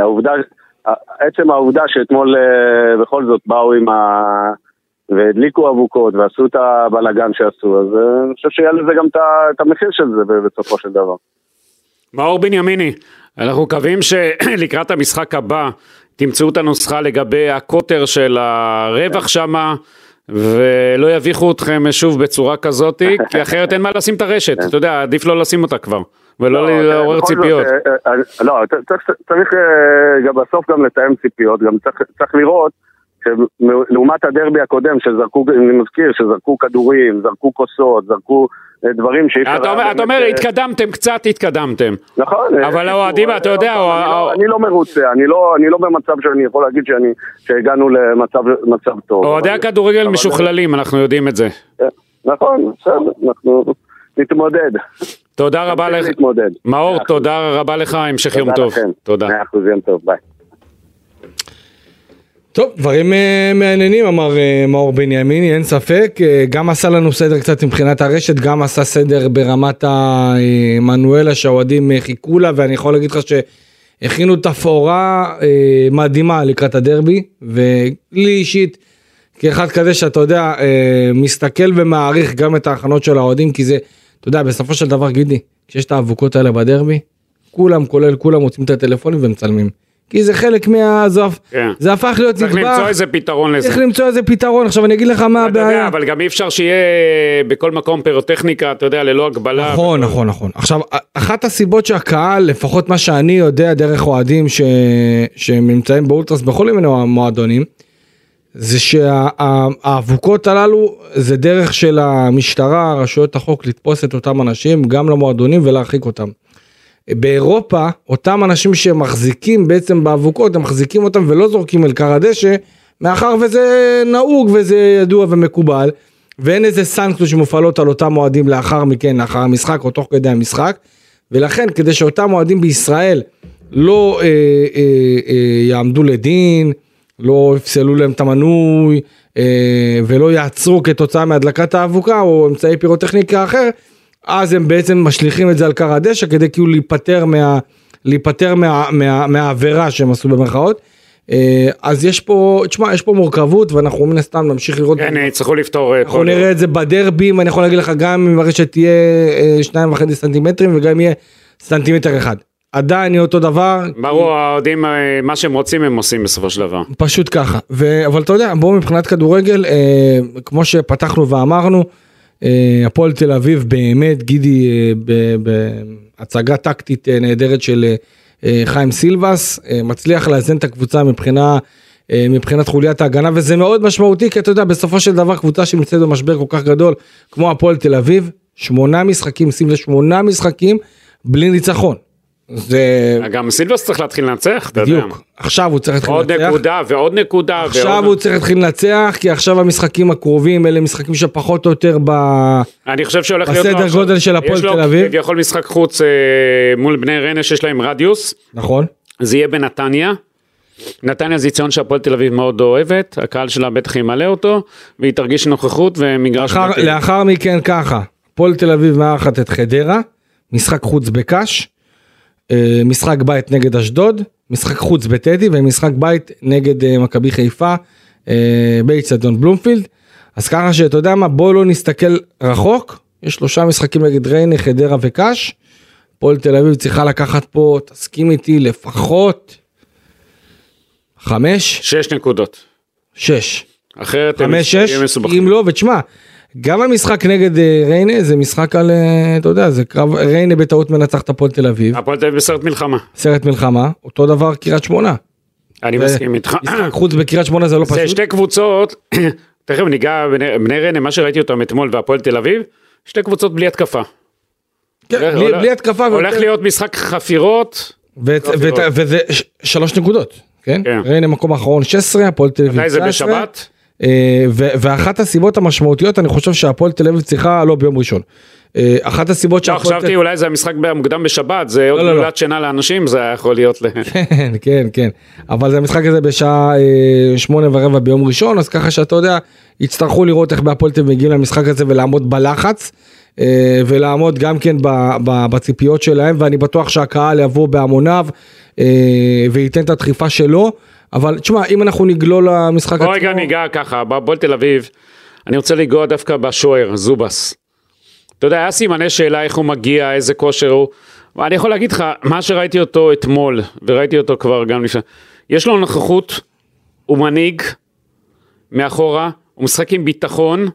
העובדה, 0.00 0.32
עצם 1.18 1.50
העובדה 1.50 1.82
שאתמול 1.86 2.36
אה, 2.36 3.02
בכל 3.02 3.24
זאת 3.26 3.40
באו 3.46 3.72
עם 3.72 3.88
ה... 3.88 4.24
והדליקו 5.08 5.70
אבוקות 5.70 6.14
ועשו 6.14 6.46
את 6.46 6.54
הבלאגן 6.54 7.30
שעשו, 7.32 7.80
אז 7.80 7.96
אה, 7.96 8.24
אני 8.24 8.34
חושב 8.34 8.48
שיהיה 8.50 8.72
לזה 8.72 8.92
גם 8.98 9.06
את 9.54 9.60
המחיר 9.60 9.88
של 9.92 10.04
זה 10.08 10.22
בסופו 10.46 10.78
של 10.78 10.88
דבר. 10.88 11.14
מאור 12.14 12.38
בנימיני, 12.38 12.92
אנחנו 13.38 13.62
מקווים 13.62 13.98
שלקראת 14.02 14.90
המשחק 14.90 15.34
הבא 15.34 15.70
תמצאו 16.16 16.48
את 16.48 16.56
הנוסחה 16.56 17.00
לגבי 17.00 17.50
הקוטר 17.50 18.04
של 18.04 18.38
הרווח 18.38 19.28
שמה. 19.28 19.74
ולא 20.28 21.10
יביכו 21.16 21.52
אתכם 21.52 21.82
שוב 21.90 22.22
בצורה 22.22 22.56
כזאת, 22.56 23.02
כי 23.30 23.42
אחרת 23.42 23.72
אין 23.72 23.82
מה 23.82 23.90
לשים 23.94 24.14
את 24.14 24.22
הרשת, 24.22 24.56
אתה 24.68 24.76
יודע, 24.76 25.02
עדיף 25.02 25.24
לא 25.24 25.40
לשים 25.40 25.62
אותה 25.62 25.78
כבר, 25.78 26.02
ולא 26.40 26.82
לעורר 26.82 27.16
בכל 27.18 27.26
זאת, 27.26 27.36
ציפיות. 27.36 27.66
אה, 27.66 27.72
אה, 28.06 28.12
אה, 28.12 28.44
לא, 28.44 28.58
צריך- 29.28 29.54
גם 30.26 30.34
בסוף 30.34 30.70
גם 30.70 30.86
לתאם 30.86 31.14
ציפיות, 31.22 31.60
גם 31.60 31.78
צריך- 32.18 32.34
לראות 32.34 32.72
שלעומת 33.24 34.24
הדרבי 34.24 34.60
הקודם, 34.60 34.96
שזרקו, 35.00 35.44
אני 35.48 35.72
מזכיר, 35.72 36.12
שזרקו 36.12 36.58
כדורים, 36.58 37.20
זרקו 37.22 37.54
כוסות, 37.54 38.04
זרקו 38.06 38.48
דברים 38.94 39.28
שאי 39.28 39.42
אפשר... 39.42 39.56
אתה 39.56 39.72
אומר- 39.72 39.90
אתה 39.90 40.02
אומר, 40.02 40.22
התקדמתם 40.28 40.90
קצת, 40.90 41.20
התקדמתם. 41.30 41.92
נכון. 42.16 42.62
אבל 42.62 42.88
האוהדים, 42.88 43.28
אתה 43.36 43.48
יודע, 43.48 43.72
אני 43.72 43.80
לא- 43.80 44.32
אני 44.32 44.46
לא 44.46 44.58
מרוצה, 44.58 45.12
אני 45.12 45.26
לא 45.26 45.54
אני 45.58 45.68
לא 45.70 45.78
במצב 45.78 46.12
שאני 46.22 46.44
יכול 46.44 46.64
להגיד 46.64 46.84
שהגענו 47.38 47.88
למצב 47.88 48.40
מצב 48.66 49.00
טוב. 49.06 49.24
אוהדי 49.24 49.50
הכדורגל 49.50 50.08
משוכללים, 50.08 50.74
אנחנו 50.74 50.98
יודעים 50.98 51.28
את 51.28 51.36
זה. 51.36 51.48
נכון, 52.24 52.72
בסדר, 52.80 52.98
אנחנו 53.28 53.64
נתמודד. 54.18 54.70
תודה 55.34 55.64
רבה 55.64 55.90
לך. 55.90 56.06
להתמודד. 56.06 56.50
מאור. 56.64 56.98
תודה 57.04 57.50
רבה 57.50 57.76
לך, 57.76 57.94
המשך 57.94 58.36
יום 58.36 58.48
תודה 58.48 58.56
טוב. 58.56 58.72
לכם. 58.72 58.90
תודה. 59.02 59.28
מאה 59.28 59.42
אחוז, 59.42 59.62
יום 59.66 59.80
טוב, 59.80 60.00
ביי. 60.04 60.16
טוב, 62.52 62.72
דברים 62.76 63.12
אה, 63.12 63.52
מעניינים 63.54 64.06
אמר 64.06 64.36
אה, 64.36 64.64
מאור 64.68 64.92
בנימיני, 64.92 65.54
אין 65.54 65.62
ספק, 65.62 66.18
אה, 66.22 66.44
גם 66.50 66.70
עשה 66.70 66.88
לנו 66.88 67.12
סדר 67.12 67.40
קצת 67.40 67.64
מבחינת 67.64 68.00
הרשת, 68.00 68.34
גם 68.34 68.62
עשה 68.62 68.84
סדר 68.84 69.28
ברמת 69.28 69.84
המנואלה 69.86 71.34
שהאוהדים 71.34 71.90
חיכו 72.00 72.38
לה, 72.38 72.50
ואני 72.54 72.74
יכול 72.74 72.92
להגיד 72.92 73.10
לך 73.10 73.18
שהכינו 74.02 74.36
תפאורה 74.36 75.34
אה, 75.42 75.88
מדהימה 75.90 76.44
לקראת 76.44 76.74
הדרבי, 76.74 77.22
ולי 77.42 77.96
אישית, 78.12 78.76
כאחד 79.38 79.68
כזה 79.68 79.94
שאתה 79.94 80.20
יודע, 80.20 80.54
אה, 80.58 81.10
מסתכל 81.14 81.70
ומעריך 81.74 82.34
גם 82.34 82.56
את 82.56 82.66
ההכנות 82.66 83.04
של 83.04 83.18
האוהדים, 83.18 83.52
כי 83.52 83.64
זה, 83.64 83.78
אתה 84.24 84.28
יודע, 84.28 84.42
בסופו 84.42 84.74
של 84.74 84.86
דבר 84.86 85.10
גידי, 85.10 85.38
כשיש 85.68 85.84
את 85.84 85.92
האבוקות 85.92 86.36
האלה 86.36 86.52
בדרבי, 86.52 86.98
כולם, 87.50 87.86
כולל 87.86 88.16
כולם, 88.16 88.40
מוצאים 88.40 88.64
את 88.64 88.70
הטלפונים 88.70 89.18
ומצלמים. 89.22 89.70
כי 90.10 90.24
זה 90.24 90.34
חלק 90.34 90.68
מה... 90.68 91.08
זה, 91.08 91.20
כן. 91.50 91.68
זה 91.78 91.92
הפך 91.92 92.16
להיות 92.18 92.36
צריך 92.36 92.54
נדבך. 92.54 92.68
למצוא 92.70 92.88
איזה 92.88 93.06
פתרון 93.06 93.52
לזה. 93.52 93.68
צריך 93.68 93.78
למצוא 93.78 94.06
איזה 94.06 94.22
פתרון. 94.22 94.66
עכשיו 94.66 94.84
אני 94.84 94.94
אגיד 94.94 95.08
לך 95.08 95.20
מה 95.20 95.42
אתה 95.42 95.50
יודע, 95.50 95.62
הבעיה. 95.62 95.86
אבל 95.86 96.04
גם 96.04 96.20
אי 96.20 96.26
אפשר 96.26 96.50
שיהיה 96.50 96.74
בכל 97.48 97.72
מקום 97.72 98.02
פירוטכניקה, 98.02 98.72
אתה 98.72 98.86
יודע, 98.86 99.02
ללא 99.02 99.26
הגבלה. 99.26 99.72
נכון, 99.72 100.00
נכון, 100.00 100.26
נכון. 100.26 100.50
עכשיו, 100.54 100.80
אחת 101.14 101.44
הסיבות 101.44 101.86
שהקהל, 101.86 102.42
לפחות 102.44 102.88
מה 102.88 102.98
שאני 102.98 103.32
יודע 103.32 103.74
דרך 103.74 104.06
אוהדים 104.06 104.48
ש... 104.48 104.60
שהם 105.36 105.70
נמצאים 105.70 106.08
באולטרס 106.08 106.42
בכל 106.42 106.72
מיני 106.72 106.88
מועדונים, 107.06 107.64
זה 108.54 108.78
שהאבוקות 108.78 110.46
הללו 110.46 110.96
זה 111.14 111.36
דרך 111.36 111.74
של 111.74 111.98
המשטרה, 111.98 112.94
רשויות 112.94 113.36
החוק 113.36 113.66
לתפוס 113.66 114.04
את 114.04 114.14
אותם 114.14 114.42
אנשים, 114.42 114.82
גם 114.82 115.08
למועדונים 115.08 115.60
ולהרחיק 115.64 116.06
אותם. 116.06 116.28
באירופה, 117.10 117.88
אותם 118.08 118.44
אנשים 118.44 118.74
שמחזיקים 118.74 119.68
בעצם 119.68 120.04
באבוקות, 120.04 120.56
הם 120.56 120.62
מחזיקים 120.62 121.04
אותם 121.04 121.24
ולא 121.28 121.48
זורקים 121.48 121.84
אל 121.84 121.92
כר 121.92 122.12
הדשא, 122.12 122.54
מאחר 123.00 123.34
וזה 123.40 124.02
נהוג 124.06 124.50
וזה 124.52 124.98
ידוע 125.02 125.26
ומקובל, 125.28 125.90
ואין 126.38 126.64
איזה 126.64 126.84
סנקציות 126.84 127.28
שמופעלות 127.28 127.78
על 127.78 127.88
אותם 127.88 128.16
אוהדים 128.16 128.48
לאחר 128.48 128.84
מכן, 128.84 129.16
לאחר 129.16 129.38
המשחק 129.38 129.84
או 129.84 129.90
תוך 129.90 130.08
כדי 130.10 130.28
המשחק, 130.28 130.78
ולכן 131.32 131.66
כדי 131.74 131.92
שאותם 131.92 132.32
אוהדים 132.32 132.60
בישראל 132.60 133.22
לא 133.72 134.20
אה, 134.22 134.26
אה, 134.26 134.80
אה, 135.28 135.34
יעמדו 135.68 136.02
לדין, 136.02 136.72
לא 137.18 137.54
יפסלו 137.56 137.94
להם 137.94 138.10
את 138.10 138.20
המנוי 138.20 139.00
אה, 139.36 140.00
ולא 140.06 140.32
יעצרו 140.32 140.82
כתוצאה 140.82 141.24
מהדלקת 141.24 141.74
האבוקה 141.74 142.20
או 142.20 142.46
אמצעי 142.48 142.76
פירוטכניקה 142.76 143.44
אחר, 143.44 143.68
אז 144.26 144.52
הם 144.52 144.68
בעצם 144.68 144.98
משליכים 144.98 145.50
את 145.50 145.58
זה 145.58 145.66
על 145.66 145.72
כר 145.72 145.92
הדשא 145.92 146.26
כדי 146.26 146.50
כאילו 146.50 146.66
להיפטר 146.66 147.24
מה... 147.24 147.58
להיפטר 148.04 148.54
מה, 148.54 148.86
מה, 148.92 149.26
מהעבירה 149.26 149.90
שהם 149.90 150.10
עשו 150.10 150.28
במרכאות. 150.28 150.80
אה, 151.30 151.68
אז 151.82 152.04
יש 152.04 152.20
פה, 152.20 152.62
תשמע, 152.68 152.94
יש 152.94 153.02
פה 153.02 153.12
מורכבות 153.12 153.72
ואנחנו 153.72 154.06
מן 154.06 154.18
הסתם 154.18 154.46
נמשיך 154.46 154.78
לראות. 154.80 154.98
כן, 154.98 155.14
יצטרכו 155.16 155.54
לפתור. 155.54 155.94
אה, 155.94 156.00
אנחנו 156.02 156.24
נראה 156.24 156.50
את 156.50 156.58
זה 156.58 156.66
בדרבים, 156.66 157.40
אני 157.40 157.48
יכול 157.48 157.62
להגיד 157.62 157.78
לך 157.78 157.92
גם 157.98 158.28
אם 158.28 158.38
הרשת 158.38 158.72
תהיה 158.72 158.90
אה, 159.30 159.62
שניים 159.62 159.92
וחצי 159.92 160.14
סנטימטרים 160.14 160.76
וגם 160.76 161.00
יהיה 161.00 161.12
סנטימטר 161.60 162.18
אחד. 162.18 162.36
עדיין 162.74 163.14
יהיה 163.14 163.22
אותו 163.22 163.38
דבר, 163.40 163.82
ברור, 163.96 164.32
האוהדים, 164.32 164.84
אה, 164.84 164.90
מה 165.22 165.36
שהם 165.36 165.52
רוצים 165.52 165.82
הם 165.82 165.96
עושים 165.96 166.24
בסופו 166.24 166.50
של 166.50 166.60
דבר. 166.60 166.82
פשוט 166.98 167.28
ככה. 167.32 167.58
ו... 167.70 168.06
אבל 168.06 168.22
אתה 168.22 168.32
יודע, 168.32 168.52
בואו 168.54 168.72
מבחינת 168.72 169.06
כדורגל, 169.06 169.64
אה, 169.64 170.18
כמו 170.44 170.64
שפתחנו 170.64 171.28
ואמרנו, 171.28 171.84
אה, 172.42 172.82
הפועל 172.86 173.12
תל 173.12 173.32
אביב 173.32 173.64
באמת, 173.68 174.22
גידי, 174.22 174.68
אה, 174.70 174.92
בהצגה 176.18 176.56
טקטית 176.56 177.08
אה, 177.08 177.20
נהדרת 177.20 177.62
של 177.62 177.84
אה, 177.84 177.94
אה, 178.44 178.62
חיים 178.66 178.92
סילבס, 178.92 179.60
אה, 179.70 179.82
מצליח 179.82 180.28
לאזן 180.28 180.56
את 180.56 180.64
הקבוצה 180.64 181.04
מבחינה... 181.04 181.58
אה, 182.12 182.26
מבחינת 182.30 182.68
חוליית 182.68 183.00
ההגנה 183.00 183.30
וזה 183.34 183.56
מאוד 183.56 183.82
משמעותי 183.82 184.30
כי 184.30 184.38
אתה 184.38 184.50
יודע 184.50 184.64
בסופו 184.64 185.00
של 185.00 185.14
דבר 185.14 185.36
קבוצה 185.36 185.66
שנמצאת 185.66 186.00
במשבר 186.00 186.38
כל 186.38 186.44
כך 186.48 186.62
גדול 186.62 186.94
כמו 187.30 187.50
הפועל 187.50 187.76
תל 187.76 187.94
אביב 187.94 188.30
שמונה 188.54 189.04
משחקים 189.04 189.50
שים 189.50 189.70
לב 189.70 189.76
שמונה 189.76 190.22
משחקים 190.22 190.78
בלי 191.24 191.50
ניצחון. 191.50 191.96
זה 192.48 192.80
גם 193.32 193.50
סילבס 193.50 193.84
צריך 193.84 194.00
להתחיל 194.00 194.24
לנצח, 194.24 194.70
אתה 194.70 194.80
יודע. 194.80 194.92
בדיוק 194.96 195.22
עכשיו 195.36 195.70
הוא 195.70 195.78
צריך 195.78 195.94
להתחיל 195.96 196.14
עוד 196.14 196.32
לנצח. 196.32 196.48
נקודה 196.48 196.80
ועוד 196.88 197.14
נקודה. 197.18 197.62
עכשיו 197.62 197.90
ועוד- 197.92 198.04
הוא 198.04 198.14
צריך 198.14 198.34
להתחיל 198.34 198.58
לנצח 198.58 199.16
כי 199.20 199.30
עכשיו 199.30 199.60
המשחקים 199.60 200.10
הקרובים 200.10 200.66
אלה 200.66 200.80
משחקים 200.80 201.14
שפחות 201.14 201.66
או 201.66 201.70
יותר 201.70 201.98
ב... 202.04 202.10
אני 202.86 203.04
חושב 203.04 203.22
שהולך 203.22 203.48
להיות... 203.48 203.66
בסדר 203.66 203.86
לו 203.86 203.92
גודל 203.92 204.18
של 204.18 204.36
הפועל 204.36 204.58
יש 204.58 204.64
לו 204.64 204.72
תל 204.72 204.80
אביב. 204.80 205.06
כביכול 205.08 205.38
משחק 205.38 205.64
חוץ 205.64 206.00
אה, 206.00 206.06
מול 206.76 206.96
בני 206.96 207.18
ריינה 207.18 207.42
שיש 207.42 207.64
להם 207.64 207.82
רדיוס, 207.82 208.34
נכון? 208.54 208.86
זה 209.20 209.36
יהיה 209.36 209.48
בנתניה. 209.48 210.12
נתניה 211.02 211.38
זה 211.38 211.48
יציון 211.48 211.70
שהפועל 211.70 212.00
תל 212.00 212.12
אביב 212.12 212.32
מאוד 212.34 212.60
אוהבת, 212.60 213.18
הקהל 213.22 213.48
שלה 213.48 213.70
בטח 213.70 213.96
ימלא 213.96 214.24
אותו, 214.24 214.62
והיא 214.98 215.12
תרגיש 215.12 215.46
נוכחות 215.46 215.94
ומגרש... 215.98 216.50
לאחר. 216.52 216.70
לאחר 216.82 217.24
מכן 217.24 217.60
ככה, 217.60 218.00
הפועל 218.32 218.54
תל 218.54 218.70
אביב 218.70 218.98
מארחת 218.98 219.38
את 219.38 219.48
חדרה, 219.48 220.00
משחק 220.52 220.82
חוץ 220.82 221.08
בקאש, 221.08 221.62
אה, 221.62 221.73
משחק 222.84 223.22
בית 223.22 223.50
נגד 223.50 223.76
אשדוד, 223.76 224.22
משחק 224.50 224.76
חוץ 224.76 225.06
בטדי 225.06 225.48
ומשחק 225.52 225.90
בית 225.94 226.30
נגד 226.42 226.84
אה, 226.84 226.98
מכבי 226.98 227.30
חיפה 227.30 227.74
אה, 228.28 228.80
באיצטדיון 228.86 229.40
בלומפילד. 229.40 229.88
אז 230.36 230.48
ככה 230.48 230.72
שאתה 230.72 230.96
יודע 230.96 231.14
מה, 231.14 231.28
בוא 231.28 231.54
לא 231.54 231.64
נסתכל 231.64 232.16
רחוק, 232.42 232.98
יש 233.22 233.34
שלושה 233.34 233.64
משחקים 233.64 234.04
נגד 234.04 234.26
ריינה, 234.26 234.58
חדרה 234.58 234.96
וקאש. 235.00 235.54
הפועל 236.16 236.36
תל 236.36 236.56
אביב 236.56 236.74
צריכה 236.74 237.04
לקחת 237.04 237.44
פה, 237.44 237.78
תסכים 237.86 238.30
איתי, 238.30 238.60
לפחות 238.60 239.56
חמש, 241.18 241.80
שש 241.82 242.12
נקודות. 242.12 242.64
שש. 243.14 243.66
אחרת 243.96 244.40
הם 244.40 244.50
חמש 244.50 244.72
שש, 244.72 244.92
מסובכים. 244.92 245.42
אם 245.42 245.48
לא, 245.48 245.62
ותשמע, 245.66 246.00
גם 246.60 246.82
המשחק 246.82 247.26
נגד 247.26 247.58
אה, 247.58 247.84
ריינה 247.88 248.22
זה 248.22 248.36
משחק 248.36 248.76
על, 248.76 248.90
אה, 248.90 249.36
אתה 249.36 249.48
יודע, 249.48 249.70
זה 249.70 249.84
קרב, 249.84 250.14
ריינה 250.14 250.56
בטעות 250.56 250.90
מנצח 250.90 251.20
את 251.20 251.28
הפועל 251.28 251.50
תל 251.50 251.66
אביב, 251.66 251.96
הפועל 251.96 252.18
תל 252.18 252.26
אביב 252.26 252.36
בסרט 252.36 252.64
מלחמה. 252.64 252.98
סרט 253.16 253.44
מלחמה, 253.44 253.90
אותו 254.04 254.26
דבר 254.26 254.54
קריית 254.54 254.84
שמונה. 254.84 255.14
אני 255.82 255.98
מסכים 255.98 256.34
איתך. 256.34 256.56
משחק 256.62 256.90
חוץ 256.92 257.14
בקריית 257.14 257.46
שמונה 257.46 257.68
זה 257.68 257.78
לא 257.78 257.84
זה 257.84 257.94
פשוט. 257.94 258.08
שתי 258.08 258.26
קבוצות, 258.26 258.94
תכף 259.64 259.82
ניגע 259.84 260.26
בני 260.60 260.78
ריינה, 260.80 261.00
מה 261.00 261.10
שראיתי 261.10 261.38
אותם 261.40 261.62
אתמול 261.62 261.90
והפועל 261.92 262.20
תל 262.20 262.36
אביב, 262.36 262.62
שתי 263.04 263.22
קבוצות 263.22 263.54
בלי 263.54 263.66
התקפה. 263.66 264.02
כן, 265.08 265.18
בלי- 265.34 265.52
בלי 265.52 265.70
התקפה. 265.70 266.06
הולך 266.06 266.22
ויותר- 266.32 266.40
להיות 266.40 266.62
משחק 266.62 266.96
חפירות, 266.96 267.92
וזה 268.92 269.18
שלוש 269.62 269.96
נקודות, 269.96 270.40
כן? 270.62 270.80
כן. 270.84 271.00
ריינה 271.04 271.26
מקום 271.26 271.52
אחרון 271.52 271.82
16, 271.84 272.28
הפועל 272.28 272.50
תל 272.50 272.62
אביב 272.66 272.80
מתי 272.80 272.90
זה 272.90 272.98
19. 273.00 273.28
בשבת? 273.28 273.66
אה, 274.04 274.44
ואחת 274.56 275.20
הסיבות 275.20 275.56
המשמעותיות, 275.56 276.18
אני 276.18 276.28
חושב 276.28 276.52
שהפועל 276.52 276.92
תל 276.92 277.08
אביב 277.08 277.20
צריכה, 277.20 277.64
לא 277.64 277.74
ביום 277.74 277.98
ראשון. 277.98 278.20
אה, 278.76 278.96
אחת 279.02 279.30
הסיבות 279.30 279.68
לא, 279.68 279.74
שהפועל 279.74 279.94
תל 279.94 279.98
חשבתי 280.00 280.16
אולי 280.16 280.36
זה 280.36 280.46
המשחק 280.46 280.72
המוקדם 280.84 281.22
בשבת, 281.22 281.68
זה 281.68 281.90
עוד 281.90 282.00
לא, 282.00 282.06
לא. 282.06 282.12
גלולת 282.12 282.36
שינה 282.36 282.60
לאנשים, 282.60 283.06
זה 283.06 283.18
יכול 283.34 283.54
להיות 283.54 283.82
ל... 283.82 283.86
כן, 284.28 284.52
כן, 284.60 284.86
כן. 284.92 285.08
אבל 285.50 285.70
זה 285.70 285.76
המשחק 285.78 286.06
הזה 286.06 286.20
בשעה 286.20 286.78
אה, 286.78 287.38
שמונה 287.38 287.68
ורבע 287.72 287.98
ביום 287.98 288.24
ראשון, 288.24 288.58
אז 288.58 288.68
ככה 288.68 288.90
שאתה 288.90 289.14
יודע, 289.14 289.38
יצטרכו 289.80 290.24
לראות 290.24 290.52
איך 290.52 290.60
בהפועל 290.60 290.92
תל 290.92 291.00
אביב 291.00 291.14
מגיעים 291.14 291.32
למשחק 291.32 291.68
הזה 291.68 291.84
ולעמוד 291.88 292.30
בלחץ, 292.30 292.92
ולעמוד 293.86 294.38
גם 294.38 294.58
כן 294.58 294.76
בציפיות 295.24 296.02
שלהם, 296.02 296.36
ואני 296.38 296.56
בטוח 296.56 296.88
שהקהל 296.88 297.40
יבוא 297.40 297.68
בהמוניו, 297.68 298.26
וייתן 299.50 299.84
את 299.84 299.90
הדחיפה 299.90 300.30
שלו, 300.30 300.72
אבל 301.14 301.38
תשמע, 301.38 301.66
אם 301.66 301.82
אנחנו 301.82 302.04
נגלול 302.04 302.48
למשחק 302.48 302.98
בוא 302.98 303.14
רגע 303.14 303.32
ניגע 303.32 303.64
ככה, 303.72 304.04
בהפועל 304.04 304.38
תל 304.38 304.52
אביב, 304.52 304.90
אני 305.46 305.56
רוצה 305.56 305.74
לנגוע 305.74 306.06
דווקא 306.06 306.36
בשוער, 306.36 306.96
זובס. 306.96 307.54
אתה 308.38 308.46
יודע, 308.46 308.58
היה 308.58 308.70
סימני 308.70 309.10
שאלה 309.10 309.42
איך 309.42 309.56
הוא 309.56 309.64
מגיע, 309.64 310.12
איזה 310.12 310.34
כושר 310.34 310.70
הוא. 310.70 310.88
אני 311.38 311.54
יכול 311.54 311.70
להגיד 311.70 311.92
לך, 311.92 312.04
מה 312.22 312.42
שראיתי 312.42 312.80
אותו 312.80 313.12
אתמול, 313.12 313.62
וראיתי 313.82 314.18
אותו 314.18 314.36
כבר 314.36 314.64
גם 314.64 314.84
לפני, 314.84 315.00
יש 315.50 315.66
לו 315.66 315.78
נוכחות, 315.78 316.40
הוא 317.06 317.18
מנהיג, 317.18 317.62
מאחורה, 318.72 319.30
הוא 319.54 319.64
משחק 319.64 319.92
עם 319.92 320.04
ביטחון, 320.04 320.68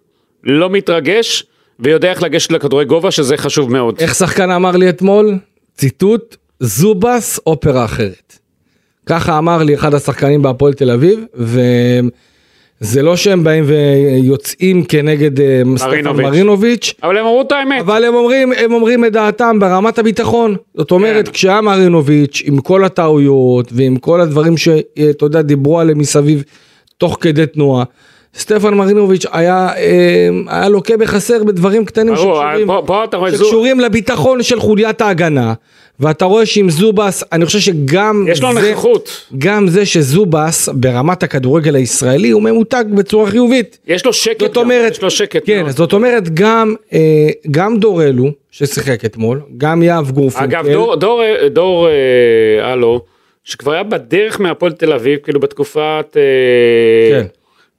לא 0.44 0.70
מתרגש, 0.70 1.44
ויודע 1.80 2.10
איך 2.10 2.24
לגשת 2.24 2.52
לכדורי 2.52 2.86
גובה, 2.86 3.12
שזה 3.12 3.38
חשוב 3.38 3.72
מאוד. 3.72 4.00
איך 4.00 4.16
שחקן 4.16 4.52
אמר 4.52 4.72
לי 4.72 4.90
אתמול? 4.90 5.38
ציטוט, 5.74 6.36
זובס 6.60 7.40
אופרה 7.48 7.86
אחרת. 7.86 8.40
ככה 9.10 9.38
אמר 9.38 9.64
לי 9.64 9.76
אחד 9.76 9.94
השחקנים 9.94 10.42
בהפועל 10.42 10.74
תל 10.74 10.92
אביב, 10.92 11.20
וזה 12.82 13.02
לא 13.02 13.16
שהם 13.16 13.44
באים 13.44 13.64
ויוצאים 13.68 14.84
כנגד 14.84 15.40
אה, 15.40 15.62
סטפן 15.78 15.90
מרינוביץ'. 16.16 16.94
אבל 17.04 17.18
הם 17.18 17.26
אמרו 17.26 17.42
את 17.42 17.52
האמת. 17.52 17.82
אבל 17.82 18.04
הם 18.04 18.16
אומרים, 18.16 18.54
הם 18.58 18.74
אומרים 18.74 19.06
את 19.06 19.12
דעתם 19.14 19.60
ברמת 19.60 20.00
הביטחון. 20.00 20.56
זאת 20.78 20.92
אומרת, 20.92 21.26
כן. 21.28 21.32
כשהיה 21.34 21.62
מרינוביץ', 21.62 22.42
עם 22.46 22.58
כל 22.60 22.84
הטעויות 22.86 23.70
ועם 23.72 23.96
כל 23.96 24.22
הדברים 24.22 24.58
שאתה 24.58 25.26
יודע, 25.26 25.42
דיברו 25.42 25.80
עליהם 25.80 25.98
מסביב 25.98 26.44
תוך 26.98 27.18
כדי 27.22 27.46
תנועה, 27.46 27.84
סטפן 28.38 28.74
מרינוביץ' 28.74 29.26
היה, 29.32 29.68
אה, 29.78 30.30
היה 30.48 30.70
לוקה 30.70 30.98
בחסר 30.98 31.44
בדברים 31.44 31.86
קטנים 31.86 32.16
שקשורים, 32.16 32.68
פה- 32.68 32.82
פה 32.86 33.04
שקשורים 33.32 33.80
לביטחון 33.80 34.44
של 34.44 34.60
חוליית 34.60 35.02
ההגנה. 35.02 35.54
ואתה 36.00 36.26
רואה 36.26 36.46
שעם 36.46 36.70
זובס, 36.70 37.24
אני 37.32 37.46
חושב 37.46 37.60
שגם 37.60 38.26
יש 38.28 38.42
לו 38.42 38.54
זה, 38.54 38.70
נוכחות. 38.70 39.26
גם 39.38 39.68
זה 39.68 39.86
שזובס 39.86 40.70
ברמת 40.70 41.24
הכדורגל 41.24 41.76
הישראלי 41.76 42.30
הוא 42.30 42.42
ממותג 42.42 42.84
בצורה 42.96 43.30
חיובית. 43.30 43.78
יש 43.88 44.06
לו 44.06 44.14
שקט 44.14 44.40
זאת 44.40 44.54
גם, 44.54 44.62
אומרת, 44.62 44.92
יש 44.92 45.02
לו 45.02 45.10
שקט 45.10 45.44
כן, 45.46 45.62
מאוד. 45.62 45.76
זאת 45.76 45.94
אומרת 45.94 46.34
גם, 46.34 46.76
אה, 46.94 47.30
גם 47.52 47.78
דור 47.78 48.04
אלו 48.04 48.32
ששיחק 48.52 49.06
אתמול, 49.06 49.42
גם 49.58 49.84
יהב 49.84 50.12
גורפינקל, 50.12 50.46
אגב, 50.58 50.70
דור, 50.70 50.96
דור, 50.96 51.22
דור 51.48 51.88
אה, 51.88 52.72
הלו, 52.72 53.02
שכבר 53.44 53.72
היה 53.72 53.84
בדרך 53.84 54.40
מהפועל 54.42 54.72
תל 54.72 54.94
אביב, 54.94 55.20
כאילו 55.20 55.40
בתקופת, 55.40 56.18
אה, 56.18 57.22
כן. 57.22 57.26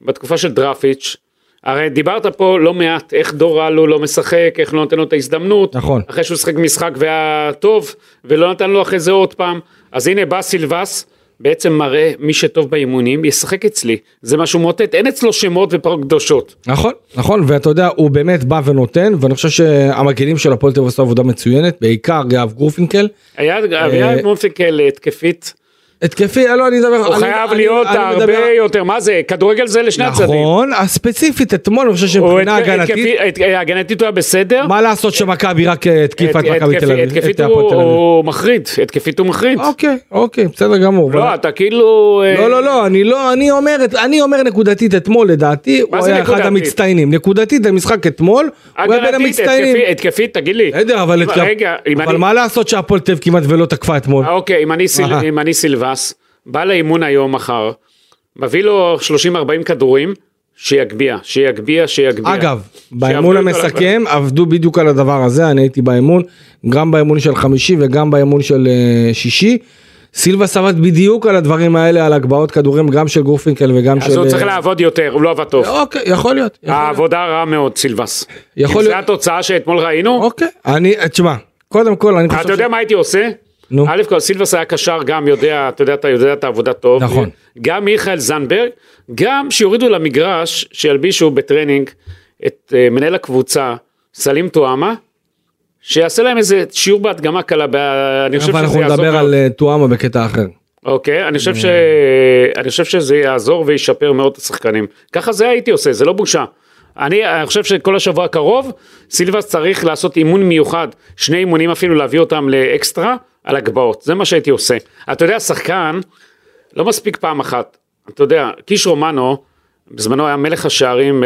בתקופה 0.03 0.37
של 0.37 0.53
דרפיץ', 0.53 1.17
הרי 1.65 1.89
דיברת 1.89 2.27
פה 2.27 2.59
לא 2.59 2.75
מעט 2.75 3.15
איך 3.15 3.35
דור 3.35 3.63
הלו 3.63 3.87
לא 3.87 3.99
משחק, 3.99 4.55
איך 4.59 4.75
לא 4.75 4.81
נותן 4.81 4.97
לו 4.97 5.03
את 5.03 5.13
ההזדמנות, 5.13 5.77
נכון. 5.77 6.03
אחרי 6.11 6.25
שהוא 6.25 6.37
שיחק 6.37 6.55
משחק 6.55 6.91
והיה 6.97 7.51
טוב, 7.59 7.95
ולא 8.25 8.51
נתן 8.51 8.71
לו 8.71 8.83
אחרי 8.83 9.01
זה 9.01 9.11
עוד 9.11 9.35
פעם, 9.35 9.61
אז 9.93 10.07
הנה 10.07 10.27
בא 10.27 10.43
סילבס, 10.43 11.07
בעצם 11.41 11.73
מראה 11.73 12.13
מי 12.19 12.33
שטוב 12.33 12.71
באימונים, 12.71 13.25
ישחק 13.25 13.65
אצלי, 13.65 13.97
זה 14.23 14.37
משהו 14.37 14.61
מוטט, 14.61 14.95
אין 14.95 15.07
אצלו 15.07 15.33
שמות 15.33 15.69
ופרות 15.73 16.01
קדושות. 16.03 16.55
נכון, 16.67 16.93
נכון, 17.17 17.45
ואתה 17.47 17.69
יודע, 17.69 17.89
הוא 17.97 18.11
באמת 18.11 18.45
בא 18.45 18.61
ונותן, 18.65 19.13
ואני 19.21 19.35
חושב 19.35 19.49
שהמגנים 19.49 20.39
של 20.39 20.53
הפועל 20.53 20.73
תל 20.73 20.87
עשו 20.87 21.03
עבודה 21.03 21.23
מצוינת, 21.23 21.77
בעיקר 21.81 22.23
יהב 22.33 22.53
גורפינקל, 22.53 23.09
היה, 23.37 23.57
היה 23.73 24.23
מונפיקל 24.23 24.81
התקפית, 24.89 25.55
התקפי, 26.03 26.45
לא, 26.59 26.69
אני 26.69 26.79
מדבר... 26.79 26.97
הוא 26.97 27.07
אני- 27.15 27.21
חייב 27.21 27.51
אני- 27.51 27.57
להיות 27.57 27.87
אני 27.87 27.97
הרבה 27.99 28.17
מדבר- 28.17 28.47
יותר, 28.57 28.85
מה 28.85 29.01
זה, 29.01 29.21
כדורגל 29.29 29.67
זה 29.67 29.83
לשני 29.83 30.05
הצדדים. 30.05 30.35
נכון, 30.43 30.71
ספציפית 30.87 31.55
אתמול 31.55 31.87
אני 31.87 31.95
חושב 31.95 32.07
שמבחינה 32.07 32.57
הגנתית, 32.57 33.17
הת- 33.27 33.39
הגנתית 33.57 34.01
הוא 34.01 34.07
היה 34.07 34.11
בסדר. 34.13 34.67
מה 34.67 34.81
לעשות 34.83 35.15
שמכבי 35.15 35.67
רק 35.67 35.87
אה, 35.87 36.05
התקיפה 36.05 36.41
את 36.41 36.45
מכבי 36.45 36.77
תל 36.81 36.93
אביב, 36.93 37.09
התקפית 37.09 37.41
הוא- 37.41 38.25
מחריד, 38.25 38.69
התקפית 38.83 39.19
הוא 39.19 39.27
מחריד. 39.27 39.59
אוקיי, 39.61 39.97
אוקיי, 40.13 40.45
בסדר 40.49 40.77
גמור. 40.79 41.11
לא, 41.15 41.35
אתה 41.35 41.53
כאילו... 41.53 42.23
אה, 42.25 42.35
לא, 42.41 42.51
לא, 42.51 42.63
לא, 42.63 42.87
אני 42.87 43.05
לא, 43.05 43.33
אני 43.33 43.51
אומר, 43.51 43.77
אני 44.05 44.21
אומר 44.23 44.43
נקודתית 44.43 44.95
אתמול, 44.95 45.29
לדעתי, 45.29 45.81
הוא 45.81 46.05
היה 46.05 46.23
אחד? 46.23 46.41
המצטיינים. 46.41 47.15
נקודתית, 47.15 47.67
המשחק 47.67 48.07
אתמול, 48.07 48.51
הוא 48.85 48.95
היה 48.95 49.03
בין 49.03 49.15
המצטיינים. 49.15 49.77
התקפי- 49.77 49.91
התקפית, 49.91 50.35
תגיד 50.35 50.57
לי. 50.57 50.71
בסדר, 50.71 51.03
אבל. 51.03 51.27
מה 52.19 52.33
לעשות 52.33 52.69
שהפועל 52.69 53.01
תל 53.01 53.15
כמעט 53.21 53.43
ולא 53.47 53.67
תקפה 53.67 53.97
אתמול? 53.97 54.25
אה, 54.25 54.31
אוקיי, 54.31 54.63
אם 54.63 54.73
אני 54.73 54.89
סיל- 54.89 55.05
סילבס, 55.95 56.15
בא 56.47 56.65
לאימון 56.65 57.03
היום 57.03 57.35
מחר, 57.35 57.71
מביא 58.37 58.63
לו 58.63 58.97
30-40 59.61 59.65
כדורים, 59.65 60.15
שיגביה, 60.57 61.19
שיגביה, 61.23 61.89
שיגביה. 61.89 62.35
אגב, 62.35 62.63
באימון 62.93 63.37
המסכם 63.37 64.03
עבדו 64.07 64.47
בדיוק 64.47 64.79
על 64.79 64.89
הדבר 64.89 65.23
הזה, 65.23 65.51
אני 65.51 65.61
הייתי 65.61 65.83
באימון, 65.83 66.23
גם 66.69 66.91
באימון 66.91 67.21
של 67.21 67.35
חמישי 67.35 67.77
וגם 67.81 68.11
באימון 68.11 68.43
של 68.43 68.69
אה, 68.71 69.15
שישי. 69.15 69.59
סילבס 70.15 70.57
עבד 70.57 70.81
בדיוק 70.81 71.27
על 71.27 71.37
הדברים 71.37 71.77
האלה, 71.77 72.07
על 72.07 72.13
הגבהות 72.13 72.51
כדורים, 72.51 72.89
גם 72.89 73.09
של 73.09 73.23
גורפינקל 73.23 73.73
וגם 73.75 74.01
של... 74.01 74.07
אז 74.07 74.17
הוא 74.17 74.27
צריך 74.27 74.43
אה, 74.43 74.47
לעבוד 74.47 74.81
יותר, 74.81 75.11
הוא 75.13 75.23
לא 75.23 75.31
עבד 75.31 75.45
טוב. 75.45 75.67
אוקיי, 75.69 76.03
יכול 76.07 76.35
להיות. 76.35 76.59
יכול 76.63 76.75
להיות. 76.75 76.87
העבודה 76.87 77.27
רעה 77.27 77.45
מאוד, 77.45 77.79
סילבס. 77.79 78.27
יכול 78.57 78.83
להיות. 78.83 78.95
התוצאה 78.99 79.43
שאתמול 79.43 79.79
ראינו, 79.79 80.23
אוקיי, 80.23 80.49
אני, 80.67 80.95
תשמע, 81.11 81.35
קודם 81.69 81.97
כל 81.97 82.17
אני 82.17 82.29
חושב... 82.29 82.41
אתה 82.41 82.53
יודע 82.53 82.69
מה 82.69 82.77
הייתי 82.77 82.95
עושה? 82.95 83.29
נו. 83.71 83.87
א' 83.89 84.03
כל 84.09 84.21
סילבס 84.21 84.55
היה 84.55 84.65
קשר 84.65 84.99
גם 85.07 85.29
יודע, 85.29 85.69
אתה 85.69 85.83
יודע, 85.83 85.95
אתה 85.95 86.09
יודע 86.09 86.33
את 86.33 86.45
העבודה 86.45 86.73
טוב. 86.73 87.03
נכון. 87.03 87.31
גם 87.61 87.85
מיכאל 87.85 88.19
זנדברג, 88.19 88.71
גם 89.15 89.51
שיורידו 89.51 89.89
למגרש, 89.89 90.69
שילבישו 90.73 91.31
בטרנינג 91.31 91.91
את 92.47 92.73
אה, 92.77 92.91
מנהל 92.91 93.15
הקבוצה, 93.15 93.75
סלים 94.15 94.49
טועמה, 94.49 94.95
שיעשה 95.81 96.23
להם 96.23 96.39
איזה 96.39 96.65
שיעור 96.71 97.01
בהדגמה 97.01 97.43
קלה, 97.43 97.67
ב- 97.67 97.77
אני 98.27 98.39
חושב 98.39 98.51
אבל 98.51 98.59
שזה 98.59 98.67
אנחנו 98.67 98.81
יעזור 98.81 98.97
נדבר 98.97 99.13
מאוד. 99.13 99.25
על 99.25 99.35
אה, 99.35 99.49
טואמה 99.57 99.87
בקטע 99.89 100.27
אחר. 100.27 100.47
אוקיי, 100.87 101.29
אני 101.29 101.39
חושב, 101.39 101.55
ש... 101.55 101.65
אני 102.57 102.71
חושב 102.71 102.85
שזה 102.85 103.17
יעזור 103.17 103.65
וישפר 103.67 104.13
מאוד 104.13 104.33
את 104.33 104.39
השחקנים. 104.39 104.87
ככה 105.13 105.33
זה 105.33 105.49
הייתי 105.49 105.71
עושה, 105.71 105.93
זה 105.93 106.05
לא 106.05 106.13
בושה. 106.13 106.45
אני, 106.99 107.25
אני 107.27 107.47
חושב 107.47 107.65
שכל 107.65 107.97
השבוע 107.97 108.25
הקרוב, 108.25 108.73
סילבס 109.11 109.47
צריך 109.47 109.85
לעשות 109.85 110.17
אימון 110.17 110.43
מיוחד, 110.43 110.89
שני 111.17 111.37
אימונים 111.39 111.71
אפילו 111.71 111.95
להביא 111.95 112.21
אותם 112.21 112.49
לאקסטרה, 112.49 113.17
על 113.45 113.57
הגבהות, 113.57 114.03
זה 114.03 114.15
מה 114.15 114.25
שהייתי 114.25 114.51
עושה. 114.51 114.77
אתה 115.13 115.25
יודע, 115.25 115.41
שחקן, 115.41 116.01
לא 116.77 116.85
מספיק 116.85 117.17
פעם 117.17 117.41
אחת. 117.41 117.77
אתה 118.09 118.23
יודע, 118.23 118.51
קיש 118.67 118.87
רומנו, 118.87 119.37
בזמנו 119.91 120.27
היה 120.27 120.37
מלך 120.37 120.67
השערים 120.67 121.25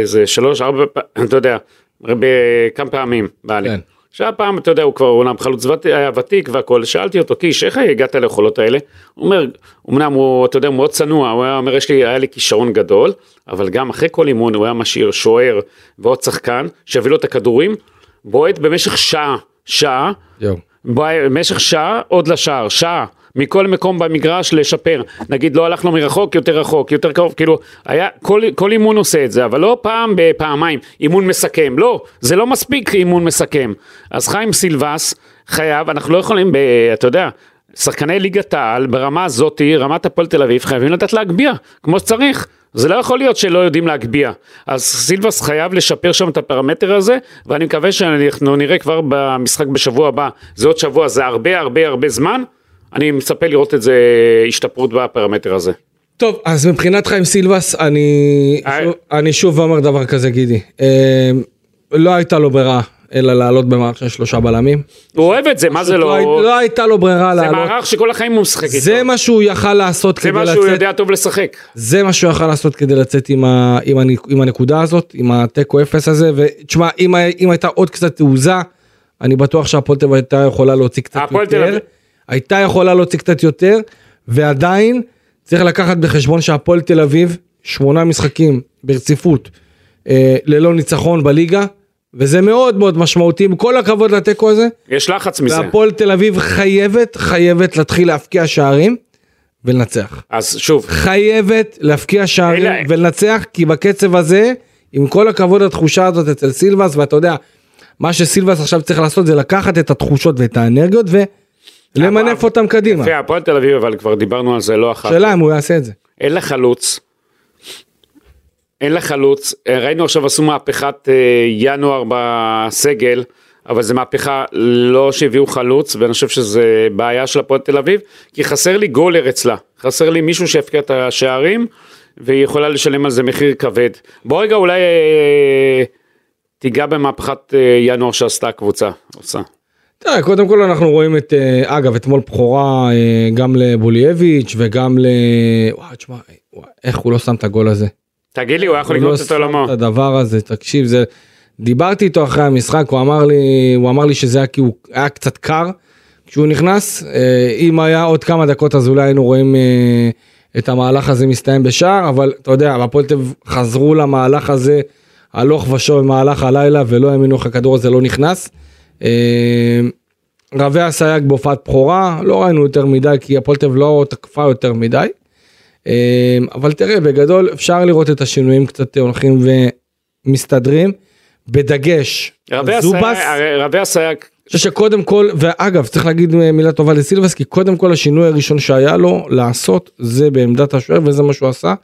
איזה 0.00 0.26
שלוש, 0.26 0.62
ארבע, 0.62 0.84
אתה 1.24 1.36
יודע, 1.36 1.56
בכמה 2.00 2.90
פעמים, 2.90 3.28
בעלי. 3.44 3.68
כן. 3.68 3.80
עכשיו 4.10 4.32
פעם, 4.36 4.58
אתה 4.58 4.70
יודע, 4.70 4.82
הוא 4.82 4.94
כבר 4.94 5.06
אומנם 5.08 5.38
חלוץ 5.38 5.66
ות- 5.66 5.86
היה 5.86 6.10
ותיק 6.14 6.48
והכל, 6.52 6.84
שאלתי 6.84 7.18
אותו, 7.18 7.36
קיש, 7.36 7.64
איך 7.64 7.76
הגעת 7.78 8.14
ליכולות 8.14 8.58
האלה? 8.58 8.78
הוא 9.14 9.24
אומר, 9.24 9.46
אמנם 9.90 10.12
הוא, 10.12 10.46
אתה 10.46 10.56
יודע, 10.56 10.68
הוא 10.68 10.76
מאוד 10.76 10.90
צנוע, 10.90 11.30
הוא 11.30 11.44
היה 11.44 11.56
אומר, 11.56 11.74
יש 11.76 11.90
לי, 11.90 12.04
היה 12.04 12.18
לי 12.18 12.28
כישרון 12.28 12.72
גדול, 12.72 13.12
אבל 13.48 13.68
גם 13.68 13.90
אחרי 13.90 14.08
כל 14.12 14.28
אימון 14.28 14.54
הוא 14.54 14.64
היה 14.64 14.74
משאיר 14.74 15.10
שוער 15.10 15.60
ועוד 15.98 16.22
שחקן, 16.22 16.66
שיביא 16.86 17.10
לו 17.10 17.16
את 17.16 17.24
הכדורים, 17.24 17.74
בועט 18.24 18.58
במשך 18.58 18.98
שעה, 18.98 19.36
שעה, 19.64 20.12
יואו. 20.40 20.56
במשך 20.84 21.60
שעה 21.60 22.00
עוד 22.08 22.28
לשער, 22.28 22.68
שעה, 22.68 23.06
מכל 23.36 23.66
מקום 23.66 23.98
במגרש 23.98 24.54
לשפר. 24.54 25.02
נגיד 25.28 25.56
לא 25.56 25.66
הלך 25.66 25.84
לו 25.84 25.92
מרחוק, 25.92 26.34
יותר 26.34 26.58
רחוק, 26.58 26.92
יותר 26.92 27.12
קרוב, 27.12 27.34
כאילו, 27.36 27.58
היה, 27.86 28.08
כל, 28.22 28.42
כל 28.54 28.72
אימון 28.72 28.96
עושה 28.96 29.24
את 29.24 29.32
זה, 29.32 29.44
אבל 29.44 29.60
לא 29.60 29.78
פעם 29.82 30.12
בפעמיים, 30.16 30.78
אימון 31.00 31.26
מסכם, 31.26 31.78
לא, 31.78 32.02
זה 32.20 32.36
לא 32.36 32.46
מספיק 32.46 32.94
אימון 32.94 33.24
מסכם. 33.24 33.72
אז 34.10 34.28
חיים 34.28 34.52
סילבס 34.52 35.14
חייב, 35.46 35.90
אנחנו 35.90 36.12
לא 36.12 36.18
יכולים, 36.18 36.52
ב, 36.52 36.56
אתה 36.92 37.06
יודע, 37.06 37.28
שחקני 37.74 38.20
ליגת 38.20 38.54
העל 38.54 38.86
ברמה 38.86 39.24
הזאתי, 39.24 39.76
רמת 39.76 40.06
הפועל 40.06 40.26
תל 40.26 40.42
אביב, 40.42 40.64
חייבים 40.64 40.92
לדעת 40.92 41.12
להגביה, 41.12 41.52
כמו 41.82 41.98
שצריך. 41.98 42.46
זה 42.74 42.88
לא 42.88 42.94
יכול 42.94 43.18
להיות 43.18 43.36
שלא 43.36 43.58
יודעים 43.58 43.86
להגביה. 43.86 44.32
אז 44.66 44.82
סילבס 44.82 45.40
חייב 45.42 45.74
לשפר 45.74 46.12
שם 46.12 46.28
את 46.28 46.36
הפרמטר 46.36 46.94
הזה, 46.94 47.18
ואני 47.46 47.64
מקווה 47.64 47.92
שאנחנו 47.92 48.56
נראה 48.56 48.78
כבר 48.78 49.00
במשחק 49.08 49.66
בשבוע 49.66 50.08
הבא, 50.08 50.28
זה 50.54 50.66
עוד 50.66 50.78
שבוע, 50.78 51.08
זה 51.08 51.26
הרבה 51.26 51.58
הרבה 51.58 51.86
הרבה 51.86 52.08
זמן, 52.08 52.42
אני 52.94 53.10
מצפה 53.10 53.46
לראות 53.46 53.74
את 53.74 53.82
זה 53.82 53.94
השתפרות 54.48 54.92
בפרמטר 54.92 55.54
הזה. 55.54 55.72
טוב, 56.16 56.40
אז 56.44 56.66
מבחינת 56.66 57.06
חיים 57.06 57.24
סילבס, 57.24 57.74
אני, 57.74 58.60
אה. 58.66 58.80
שוב, 58.84 58.94
אני 59.12 59.32
שוב 59.32 59.60
אומר 59.60 59.80
דבר 59.80 60.04
כזה, 60.04 60.30
גידי. 60.30 60.60
אה, 60.80 61.30
לא 61.92 62.10
הייתה 62.10 62.38
לו 62.38 62.50
ברירה, 62.50 62.80
אלא 63.14 63.32
לעלות 63.34 63.68
במערך 63.68 63.98
של 63.98 64.08
שלושה 64.08 64.40
בלמים. 64.40 64.82
הוא 65.14 65.24
אוהב 65.24 65.46
את 65.46 65.58
זה, 65.58 65.70
מה 65.70 65.84
זה 65.84 65.96
לא, 65.98 66.18
לא... 66.18 66.42
לא 66.42 66.58
הייתה 66.58 66.86
לו 66.86 66.98
ברירה 66.98 67.34
זה 67.36 67.40
לעלות. 67.42 67.68
מערך 67.68 67.86
שכל 67.86 68.10
החיים 68.10 68.32
הוא 68.32 68.40
משחק 68.42 68.64
איתו. 68.64 68.78
זה 68.84 69.02
מה 69.02 69.18
שהוא 69.18 69.42
יכל 69.42 69.74
לעשות 69.74 70.16
זה 70.16 70.22
כדי 70.22 70.30
מה 70.32 70.42
לצאת. 70.44 70.54
שהוא 70.54 70.66
יודע 70.66 70.92
טוב 70.92 71.10
לשחק. 71.10 71.56
זה 71.74 72.02
מה 72.02 72.12
שהוא 72.12 72.30
יכל 72.30 72.46
לעשות 72.46 72.76
כדי 72.76 72.94
לצאת 72.94 73.28
עם, 73.28 73.44
ה, 73.44 73.78
עם, 73.84 73.98
הנ, 73.98 74.08
עם 74.28 74.40
הנקודה 74.40 74.80
הזאת, 74.82 75.12
עם 75.14 75.32
התיקו 75.32 75.82
אפס 75.82 76.08
הזה, 76.08 76.30
ותשמע, 76.36 76.88
אם, 76.98 77.14
היה- 77.14 77.32
אם 77.40 77.50
הייתה 77.50 77.68
עוד 77.68 77.90
קצת 77.90 78.16
תעוזה, 78.16 78.54
אני 79.20 79.36
בטוח 79.36 79.66
שהפועל 79.66 79.98
תל 79.98 80.04
אביב 80.06 80.14
הייתה 80.14 80.44
יכולה 80.48 80.74
להוציא 80.74 81.02
קצת 81.02 81.20
יותר, 81.32 81.78
הייתה 82.28 82.58
יכולה 82.58 82.94
להוציא 82.94 83.18
קצת 83.18 83.42
יותר, 83.42 83.78
ועדיין 84.28 85.02
צריך 85.44 85.62
לקחת 85.62 85.96
בחשבון 85.96 86.40
שהפועל 86.40 86.80
תל 86.80 87.00
אביב, 87.00 87.36
שמונה 87.62 88.04
משחקים 88.04 88.60
ברציפות, 88.84 89.50
אה, 90.08 90.36
ללא 90.46 90.74
ניצחון 90.74 91.22
בליגה, 91.22 91.64
וזה 92.14 92.40
מאוד 92.40 92.76
מאוד 92.78 92.98
משמעותי, 92.98 93.44
עם 93.44 93.56
כל 93.56 93.76
הכבוד 93.76 94.10
לתיקו 94.10 94.50
הזה, 94.50 94.68
יש 94.88 95.10
לחץ 95.10 95.40
מזה. 95.40 95.60
והפועל 95.60 95.90
תל 95.90 96.10
אביב 96.10 96.38
חייבת, 96.38 97.16
חייבת 97.16 97.76
להתחיל 97.76 98.08
להבקיע 98.08 98.46
שערים 98.46 98.96
ולנצח. 99.64 100.22
אז 100.30 100.56
שוב, 100.58 100.86
חייבת 100.88 101.78
להבקיע 101.80 102.26
שערים 102.26 102.66
אלה- 102.66 102.82
ולנצח, 102.88 103.44
כי 103.52 103.64
בקצב 103.64 104.16
הזה, 104.16 104.52
עם 104.92 105.06
כל 105.06 105.28
הכבוד 105.28 105.62
לתחושה 105.62 106.06
הזאת 106.06 106.28
אצל 106.28 106.52
סילבס, 106.52 106.96
ואתה 106.96 107.16
יודע, 107.16 107.36
מה 108.00 108.12
שסילבס 108.12 108.60
עכשיו 108.60 108.82
צריך 108.82 109.00
לעשות 109.00 109.26
זה 109.26 109.34
לקחת 109.34 109.78
את 109.78 109.90
התחושות 109.90 110.34
ואת 110.40 110.56
האנרגיות 110.56 111.06
ולמנף 111.96 112.44
אותם 112.44 112.66
קדימה. 112.66 113.02
יפה, 113.04 113.18
הפועל 113.18 113.42
תל 113.42 113.56
אביב, 113.56 113.76
אבל 113.76 113.96
כבר 113.96 114.14
דיברנו 114.14 114.54
על 114.54 114.60
זה 114.60 114.76
לא 114.76 114.92
אחת. 114.92 115.08
שאלה 115.10 115.32
אם 115.32 115.38
הוא 115.38 115.52
יעשה 115.52 115.76
את 115.76 115.84
זה. 115.84 115.92
אין 116.20 116.32
לה 116.32 116.40
חלוץ. 116.40 117.00
אין 118.82 118.92
לה 118.92 119.00
חלוץ. 119.00 119.54
אה, 119.68 119.78
ראינו 119.78 120.04
עכשיו 120.04 120.26
עשו 120.26 120.42
מהפכת 120.42 121.08
אה, 121.08 121.14
ינואר 121.48 122.04
בסגל, 122.08 123.24
אבל 123.68 123.82
זו 123.82 123.94
מהפכה 123.94 124.44
לא 124.52 125.12
שהביאו 125.12 125.46
חלוץ, 125.46 125.96
ואני 125.96 126.12
חושב 126.12 126.28
שזה 126.28 126.88
בעיה 126.96 127.26
של 127.26 127.40
הפועל 127.40 127.60
תל 127.60 127.78
אביב, 127.78 128.00
כי 128.32 128.44
חסר 128.44 128.76
לי 128.76 128.88
גולר 128.88 129.28
אצלה. 129.28 129.56
חסר 129.80 130.10
לי 130.10 130.20
מישהו 130.20 130.48
שיפקיע 130.48 130.80
את 130.80 130.90
השערים, 130.90 131.66
והיא 132.16 132.44
יכולה 132.44 132.68
לשלם 132.68 133.04
על 133.04 133.10
זה 133.10 133.22
מחיר 133.22 133.54
כבד. 133.54 133.90
בוא 134.24 134.42
רגע 134.42 134.56
אולי 134.56 134.80
אה, 134.80 135.82
תיגע 136.58 136.86
במהפכת 136.86 137.54
ינואר 137.80 138.12
שעשתה 138.12 138.48
הקבוצה. 138.48 138.90
עושה. 139.16 139.40
תראה, 139.98 140.22
קודם 140.22 140.48
כל 140.48 140.62
אנחנו 140.62 140.90
רואים 140.90 141.16
את, 141.16 141.32
אגב, 141.64 141.94
אתמול 141.94 142.20
בכורה 142.20 142.88
גם 143.34 143.56
לבולייביץ' 143.56 144.54
וגם 144.58 144.98
ל... 144.98 145.06
וואי, 145.72 145.96
תשמע, 145.96 146.16
איך 146.84 146.98
הוא 146.98 147.12
לא 147.12 147.18
שם 147.18 147.34
את 147.34 147.44
הגול 147.44 147.68
הזה. 147.68 147.86
תגיד 148.32 148.60
לי, 148.60 148.66
הוא 148.66 148.74
היה 148.74 148.80
יכול 148.80 148.96
הוא 148.96 149.02
לא 149.04 149.12
לקנות 149.12 149.20
את 149.20 149.28
שם 149.28 149.34
עולמו. 149.34 149.64
את 149.64 149.70
הדבר 149.70 150.16
הזה, 150.16 150.40
תקשיב, 150.40 150.86
זה... 150.86 151.04
דיברתי 151.60 152.04
איתו 152.04 152.24
אחרי 152.24 152.42
המשחק, 152.42 152.86
הוא 152.88 153.00
אמר 153.00 153.24
לי, 153.24 153.74
הוא 153.76 153.90
אמר 153.90 154.04
לי 154.04 154.14
שזה 154.14 154.38
היה 154.38 154.46
כי 154.46 154.60
הוא 154.60 154.74
היה 154.92 155.08
קצת 155.08 155.38
קר 155.38 155.70
כשהוא 156.26 156.46
נכנס, 156.46 157.04
אה, 157.04 157.54
אם 157.58 157.80
היה 157.80 158.02
עוד 158.02 158.24
כמה 158.24 158.46
דקות 158.46 158.74
אז 158.74 158.88
אולי 158.88 159.02
היינו 159.02 159.24
רואים 159.24 159.54
אה, 159.54 160.10
את 160.58 160.68
המהלך 160.68 161.08
הזה 161.08 161.26
מסתיים 161.26 161.62
בשער, 161.62 162.08
אבל 162.08 162.32
אתה 162.42 162.50
יודע, 162.50 162.74
הפועל 162.74 163.04
תל 163.04 163.18
חזרו 163.46 163.94
למהלך 163.94 164.50
הזה 164.50 164.80
הלוך 165.32 165.72
ושוב 165.72 165.98
במהלך 165.98 166.42
הלילה 166.42 166.82
ולא 166.86 167.10
האמינו 167.10 167.36
איך 167.36 167.46
הכדור 167.46 167.74
הזה 167.74 167.90
לא 167.90 168.02
נכנס. 168.02 168.48
אה, 169.02 169.80
רבי 170.54 170.88
אסייג 170.88 171.24
בהופעת 171.24 171.58
בכורה, 171.64 172.20
לא 172.24 172.42
ראינו 172.42 172.62
יותר 172.62 172.86
מדי 172.86 173.16
כי 173.20 173.36
הפועל 173.36 173.56
תל 173.56 173.66
לא 173.66 174.04
תקפה 174.08 174.42
יותר 174.42 174.72
מדי. 174.72 175.08
אה, 175.86 176.38
אבל 176.54 176.72
תראה, 176.72 177.00
בגדול 177.00 177.50
אפשר 177.52 177.84
לראות 177.84 178.10
את 178.10 178.20
השינויים 178.20 178.66
קצת 178.66 178.96
הולכים 178.96 179.42
ומסתדרים, 180.26 180.92
בדגש, 181.48 182.32
רבי 182.52 182.72
זובס, 182.80 183.18
רבי 183.58 183.78
אני 184.42 184.46
חושב 184.46 184.70
שקודם 184.70 185.02
כל, 185.02 185.30
ואגב 185.34 185.86
צריך 185.86 186.06
להגיד 186.06 186.34
מילה 186.34 186.72
טובה 186.72 186.92
לסילבס, 186.92 187.34
כי 187.34 187.44
קודם 187.44 187.76
כל 187.76 187.92
השינוי 187.92 188.26
הראשון 188.26 188.58
שהיה 188.58 188.96
לו 188.96 189.26
לעשות 189.30 189.90
זה 189.98 190.30
בעמדת 190.30 190.74
השוער 190.74 191.00
וזה 191.04 191.22
מה 191.22 191.32
שהוא 191.32 191.48
עשה. 191.48 191.74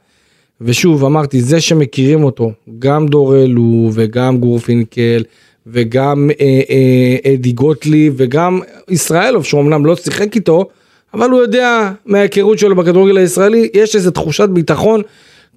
ושוב 0.61 1.05
אמרתי 1.05 1.41
זה 1.41 1.61
שמכירים 1.61 2.23
אותו 2.23 2.51
גם 2.79 3.07
דורלו 3.07 3.89
וגם 3.93 4.37
גורפינקל 4.37 5.23
וגם 5.67 6.29
אה, 6.41 6.61
אה, 6.69 7.33
אדי 7.33 7.51
גוטליב 7.51 8.13
וגם 8.17 8.59
ישראלוב 8.89 9.45
שאומנם 9.45 9.85
לא 9.85 9.95
שיחק 9.95 10.35
איתו 10.35 10.69
אבל 11.13 11.29
הוא 11.29 11.41
יודע 11.41 11.91
מההיכרות 12.05 12.59
שלו 12.59 12.75
בכדורגל 12.75 13.17
הישראלי, 13.17 13.69
יש 13.73 13.95
איזו 13.95 14.11
תחושת 14.11 14.49
ביטחון. 14.49 15.01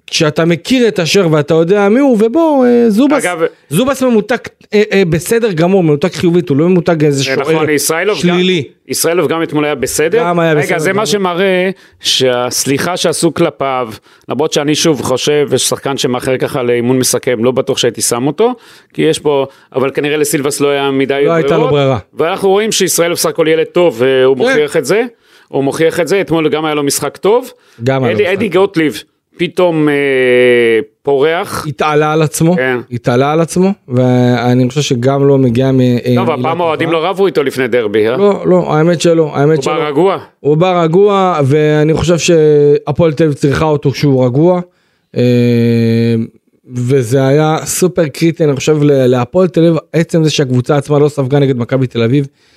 כשאתה 0.07 0.45
מכיר 0.45 0.87
את 0.87 0.99
אשר 0.99 1.27
ואתה 1.31 1.53
יודע 1.53 1.89
מי 1.89 1.99
הוא, 1.99 2.17
ובוא, 2.19 2.65
אה, 2.65 2.89
זובס, 2.89 3.25
אגב- 3.25 3.41
זובס 3.69 4.03
ממותג 4.03 4.37
אה, 4.73 4.83
אה, 4.91 5.03
בסדר 5.09 5.51
גמור, 5.51 5.83
ממותג 5.83 6.11
חיובית, 6.11 6.49
הוא 6.49 6.57
לא 6.57 6.69
ממותג 6.69 7.03
איזה 7.05 7.17
זה 7.17 7.23
שוער 7.23 7.39
נכון, 7.39 7.69
ישראלוב 7.69 8.15
גם, 8.15 8.21
שלילי. 8.21 8.63
ישראלוב 8.87 9.27
גם 9.27 9.43
אתמול 9.43 9.65
היה 9.65 9.75
בסדר. 9.75 10.19
גם 10.19 10.39
היה 10.39 10.55
בסדר 10.55 10.67
רגע, 10.67 10.79
זה 10.79 10.89
גמור. 10.89 11.01
מה 11.01 11.05
שמראה 11.05 11.69
שהסליחה 11.99 12.97
שעשו 12.97 13.33
כלפיו, 13.33 13.89
למרות 14.29 14.53
שאני 14.53 14.75
שוב 14.75 15.01
חושב, 15.01 15.47
יש 15.53 15.69
שחקן 15.69 15.97
שמאחר 15.97 16.37
ככה 16.37 16.63
לאימון 16.63 16.99
מסכם, 16.99 17.43
לא 17.43 17.51
בטוח 17.51 17.77
שהייתי 17.77 18.01
שם 18.01 18.27
אותו, 18.27 18.53
כי 18.93 19.01
יש 19.01 19.19
פה, 19.19 19.45
אבל 19.75 19.91
כנראה 19.91 20.17
לסילבס 20.17 20.59
לא 20.61 20.67
היה 20.67 20.91
מדי 20.91 21.23
לא 21.25 21.31
הייתה 21.31 21.57
לו 21.57 21.67
ברירה. 21.67 21.97
ואנחנו 22.13 22.49
רואים 22.49 22.71
שישראלוב 22.71 23.15
בסך 23.17 23.29
הכל 23.29 23.47
ילד 23.47 23.65
טוב, 23.65 23.95
והוא 23.99 24.37
מוכיח 24.37 24.77
את 24.77 24.85
זה. 24.85 25.03
הוא 25.47 25.63
מוכיח 25.63 25.99
את 25.99 26.07
זה, 26.07 26.21
אתמול 26.21 26.49
גם 26.49 26.65
היה 26.65 26.75
לו 26.75 26.83
משחק 26.83 27.17
טוב. 27.17 27.51
גם 27.83 28.03
היה 28.03 28.13
לו 28.13 28.19
משחק 28.19 28.33
אדי 28.33 28.49
גוטליב 28.49 29.03
פתאום 29.37 29.89
אה, 29.89 29.93
פורח. 31.03 31.65
התעלה 31.67 32.13
על 32.13 32.21
עצמו, 32.21 32.55
כן. 32.55 32.79
התעלה 32.91 33.31
על 33.31 33.41
עצמו, 33.41 33.69
ואני 33.87 34.69
חושב 34.69 34.81
שגם 34.81 35.27
לא 35.27 35.37
מגיע 35.37 35.71
מ... 35.71 35.79
טוב, 36.15 36.31
הפעם 36.31 36.61
האוהדים 36.61 36.91
לא 36.91 37.05
רבו 37.05 37.27
איתו 37.27 37.43
לפני 37.43 37.67
דרבי, 37.67 38.07
אה? 38.09 38.17
לא, 38.17 38.43
לא, 38.45 38.73
האמת 38.73 39.01
שלא, 39.01 39.31
האמת 39.35 39.55
הוא 39.55 39.63
שלא. 39.63 39.73
בא 39.73 39.87
רגוע. 39.87 40.17
הוא 40.39 40.57
בא 40.57 40.83
רגוע, 40.83 41.39
ואני 41.45 41.93
חושב 41.93 42.17
שהפועל 42.17 43.13
תל 43.13 43.23
אביב 43.23 43.35
צריכה 43.35 43.65
אותו 43.65 43.91
כשהוא 43.91 44.25
רגוע. 44.25 44.61
אה, 45.17 46.15
וזה 46.75 47.27
היה 47.27 47.57
סופר 47.63 48.07
קריטי, 48.07 48.43
אני 48.43 48.55
חושב, 48.55 48.77
להפועל 48.83 49.47
תל 49.47 49.65
אביב, 49.65 49.77
עצם 49.93 50.23
זה 50.23 50.29
שהקבוצה 50.29 50.77
עצמה 50.77 50.99
לא 50.99 51.09
ספגה 51.09 51.39
נגד 51.39 51.57
מכבי 51.57 51.87
תל 51.87 52.03
אביב, 52.03 52.27
אה, 52.27 52.52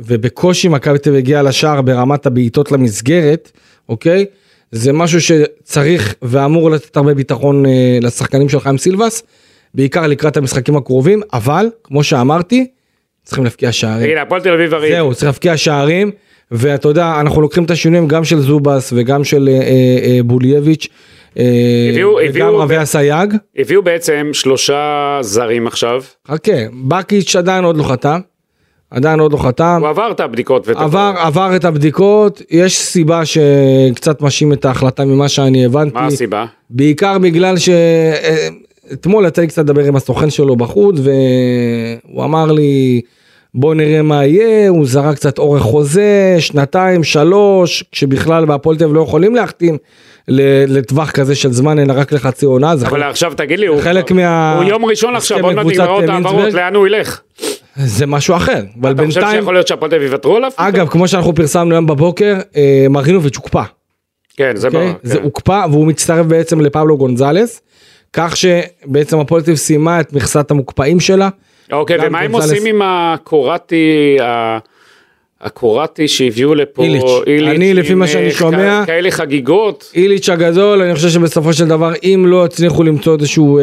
ובקושי 0.00 0.68
מכבי 0.68 0.98
תל 0.98 1.10
אביב 1.10 1.18
הגיעה 1.18 1.42
לשער 1.42 1.82
ברמת 1.82 2.26
הבעיטות 2.26 2.72
למסגרת, 2.72 3.52
אוקיי? 3.88 4.24
זה 4.72 4.92
משהו 4.92 5.20
שצריך 5.20 6.14
ואמור 6.22 6.70
לתת 6.70 6.96
הרבה 6.96 7.14
ביטחון 7.14 7.66
אה, 7.66 7.98
לשחקנים 8.02 8.48
של 8.48 8.60
חיים 8.60 8.78
סילבס, 8.78 9.22
בעיקר 9.74 10.06
לקראת 10.06 10.36
המשחקים 10.36 10.76
הקרובים, 10.76 11.20
אבל, 11.32 11.66
כמו 11.84 12.04
שאמרתי, 12.04 12.66
צריכים 13.24 13.44
להבקיע 13.44 13.72
שערים. 13.72 14.10
הנה, 14.10 14.22
הפועל 14.22 14.40
תל 14.40 14.52
אביב 14.52 14.74
הרי... 14.74 14.90
זהו, 14.92 15.14
צריך 15.14 15.24
להבקיע 15.24 15.56
שערים, 15.56 16.10
ואתה 16.50 16.88
יודע, 16.88 17.16
אנחנו 17.20 17.40
לוקחים 17.40 17.64
את 17.64 17.70
השינויים 17.70 18.08
גם 18.08 18.24
של 18.24 18.40
זובס 18.40 18.92
וגם 18.96 19.24
של 19.24 19.48
אה, 19.48 19.54
אה, 19.54 19.60
אה, 20.02 20.22
בולייביץ', 20.22 20.88
אה, 21.38 21.44
הביאו- 21.92 22.18
וגם 22.34 22.54
רבי 22.54 22.82
אסייג. 22.82 23.34
הביאו 23.56 23.82
בעצם 23.82 24.30
שלושה 24.32 25.18
זרים 25.20 25.66
עכשיו, 25.66 26.02
חכה, 26.28 26.52
בקיץ' 26.88 27.36
עדיין 27.36 27.64
עוד 27.64 27.76
לא 27.76 27.82
חתם, 27.82 28.20
עדיין 28.90 29.20
עוד 29.20 29.32
לא 29.32 29.38
חתם, 29.38 29.78
הוא 29.80 29.88
עבר 29.88 30.10
את 30.10 30.20
הבדיקות. 30.20 30.68
ואת 30.68 30.76
עבר, 30.76 31.12
עבר 31.18 31.56
את 31.56 31.64
הבדיקות, 31.64 32.42
יש 32.50 32.78
סיבה 32.78 33.22
שקצת 33.24 34.20
מאשים 34.22 34.52
את 34.52 34.64
ההחלטה 34.64 35.04
ממה 35.04 35.28
שאני 35.28 35.64
הבנתי. 35.64 35.94
מה 35.94 36.06
הסיבה? 36.06 36.44
בעיקר 36.70 37.18
בגלל 37.18 37.54
שאתמול 37.56 39.26
יצא 39.26 39.40
לי 39.42 39.48
קצת 39.48 39.62
לדבר 39.62 39.84
עם 39.84 39.96
הסוכן 39.96 40.30
שלו 40.30 40.56
בחוץ 40.56 40.96
והוא 41.02 42.24
אמר 42.24 42.52
לי 42.52 43.00
בוא 43.54 43.74
נראה 43.74 44.02
מה 44.02 44.24
יהיה, 44.24 44.68
הוא 44.68 44.86
זרק 44.86 45.14
קצת 45.16 45.38
אורך 45.38 45.62
חוזה, 45.62 46.36
שנתיים, 46.38 47.04
שלוש, 47.04 47.84
כשבכלל 47.92 48.44
בהפועל 48.44 48.76
תל 48.76 48.84
אביב 48.84 48.96
לא 48.96 49.02
יכולים 49.02 49.34
להחתים 49.34 49.76
לטווח 50.68 51.10
כזה 51.10 51.34
של 51.34 51.52
זמן 51.52 51.78
אלא 51.78 51.92
רק 51.96 52.12
לחצי 52.12 52.46
עונה, 52.46 52.76
זה 52.76 52.86
אבל 52.86 53.00
חלק, 53.02 53.10
עכשיו 53.10 53.32
תגיד 53.36 53.58
לי, 53.58 53.66
הוא- 53.66 53.80
חלק 53.80 54.12
מה- 54.12 54.56
הוא 54.56 54.64
יום 54.64 54.84
ראשון 54.84 55.16
עכשיו, 55.16 55.40
עוד 55.44 55.54
מעט 55.54 55.66
נגמרות. 55.66 56.02
העברות, 56.08 56.52
לאן 56.52 56.74
הוא 56.74 56.86
ילך? 56.86 57.20
זה 57.76 58.06
משהו 58.06 58.36
אחר, 58.36 58.62
אבל 58.80 58.92
אתה 58.92 59.04
חושב 59.06 59.20
בינתיים, 59.20 59.40
שיכול 59.40 59.54
להיות 59.54 59.66
שהפועל 59.66 59.90
תל 59.90 59.96
אביב 59.96 60.08
יוותרו 60.08 60.36
עליו? 60.36 60.50
אגב 60.56 60.88
כמו 60.88 61.08
שאנחנו 61.08 61.34
פרסמנו 61.34 61.74
היום 61.74 61.86
בבוקר, 61.86 62.36
אה, 62.56 62.86
מרינוביץ' 62.90 63.36
הוקפא. 63.36 63.62
כן, 64.36 64.52
זה 64.56 64.66
אוקיי? 64.66 64.80
ברור. 64.86 64.92
זה 65.02 65.16
כן. 65.18 65.22
הוקפא 65.24 65.66
והוא 65.70 65.86
מצטרף 65.86 66.26
בעצם 66.26 66.60
לפבלו 66.60 66.98
גונזלס, 66.98 67.60
כך 68.12 68.34
שבעצם 68.36 69.18
הפועל 69.18 69.42
תל 69.42 69.50
אביב 69.50 69.56
סיימה 69.58 70.00
את 70.00 70.12
מכסת 70.12 70.50
המוקפאים 70.50 71.00
שלה. 71.00 71.28
אוקיי, 71.72 71.96
ומה 72.06 72.20
הם 72.20 72.32
גונזלס- 72.32 72.50
עושים 72.50 72.66
עם 72.66 72.82
הקורטי, 72.84 74.16
ה- 74.22 74.58
הקורטי 75.40 76.08
שהביאו 76.08 76.54
לפה, 76.54 76.82
איליץ'. 76.84 77.02
אני, 77.48 77.74
לפי 77.74 77.94
מה 77.94 78.06
שאני 78.06 78.26
אה, 78.26 78.30
שומע- 78.32 78.80
כ- 78.82 78.86
כאלה 78.86 79.10
חגיגות, 79.10 79.92
איליץ' 79.94 80.28
הגדול, 80.28 80.82
אני 80.82 80.94
חושב 80.94 81.08
שבסופו 81.08 81.52
של 81.52 81.68
דבר, 81.68 81.92
אם 82.04 82.24
לא 82.28 82.44
הצליחו 82.44 82.82
למצוא 82.82 83.16
איזשהו 83.16 83.58
אה, 83.58 83.62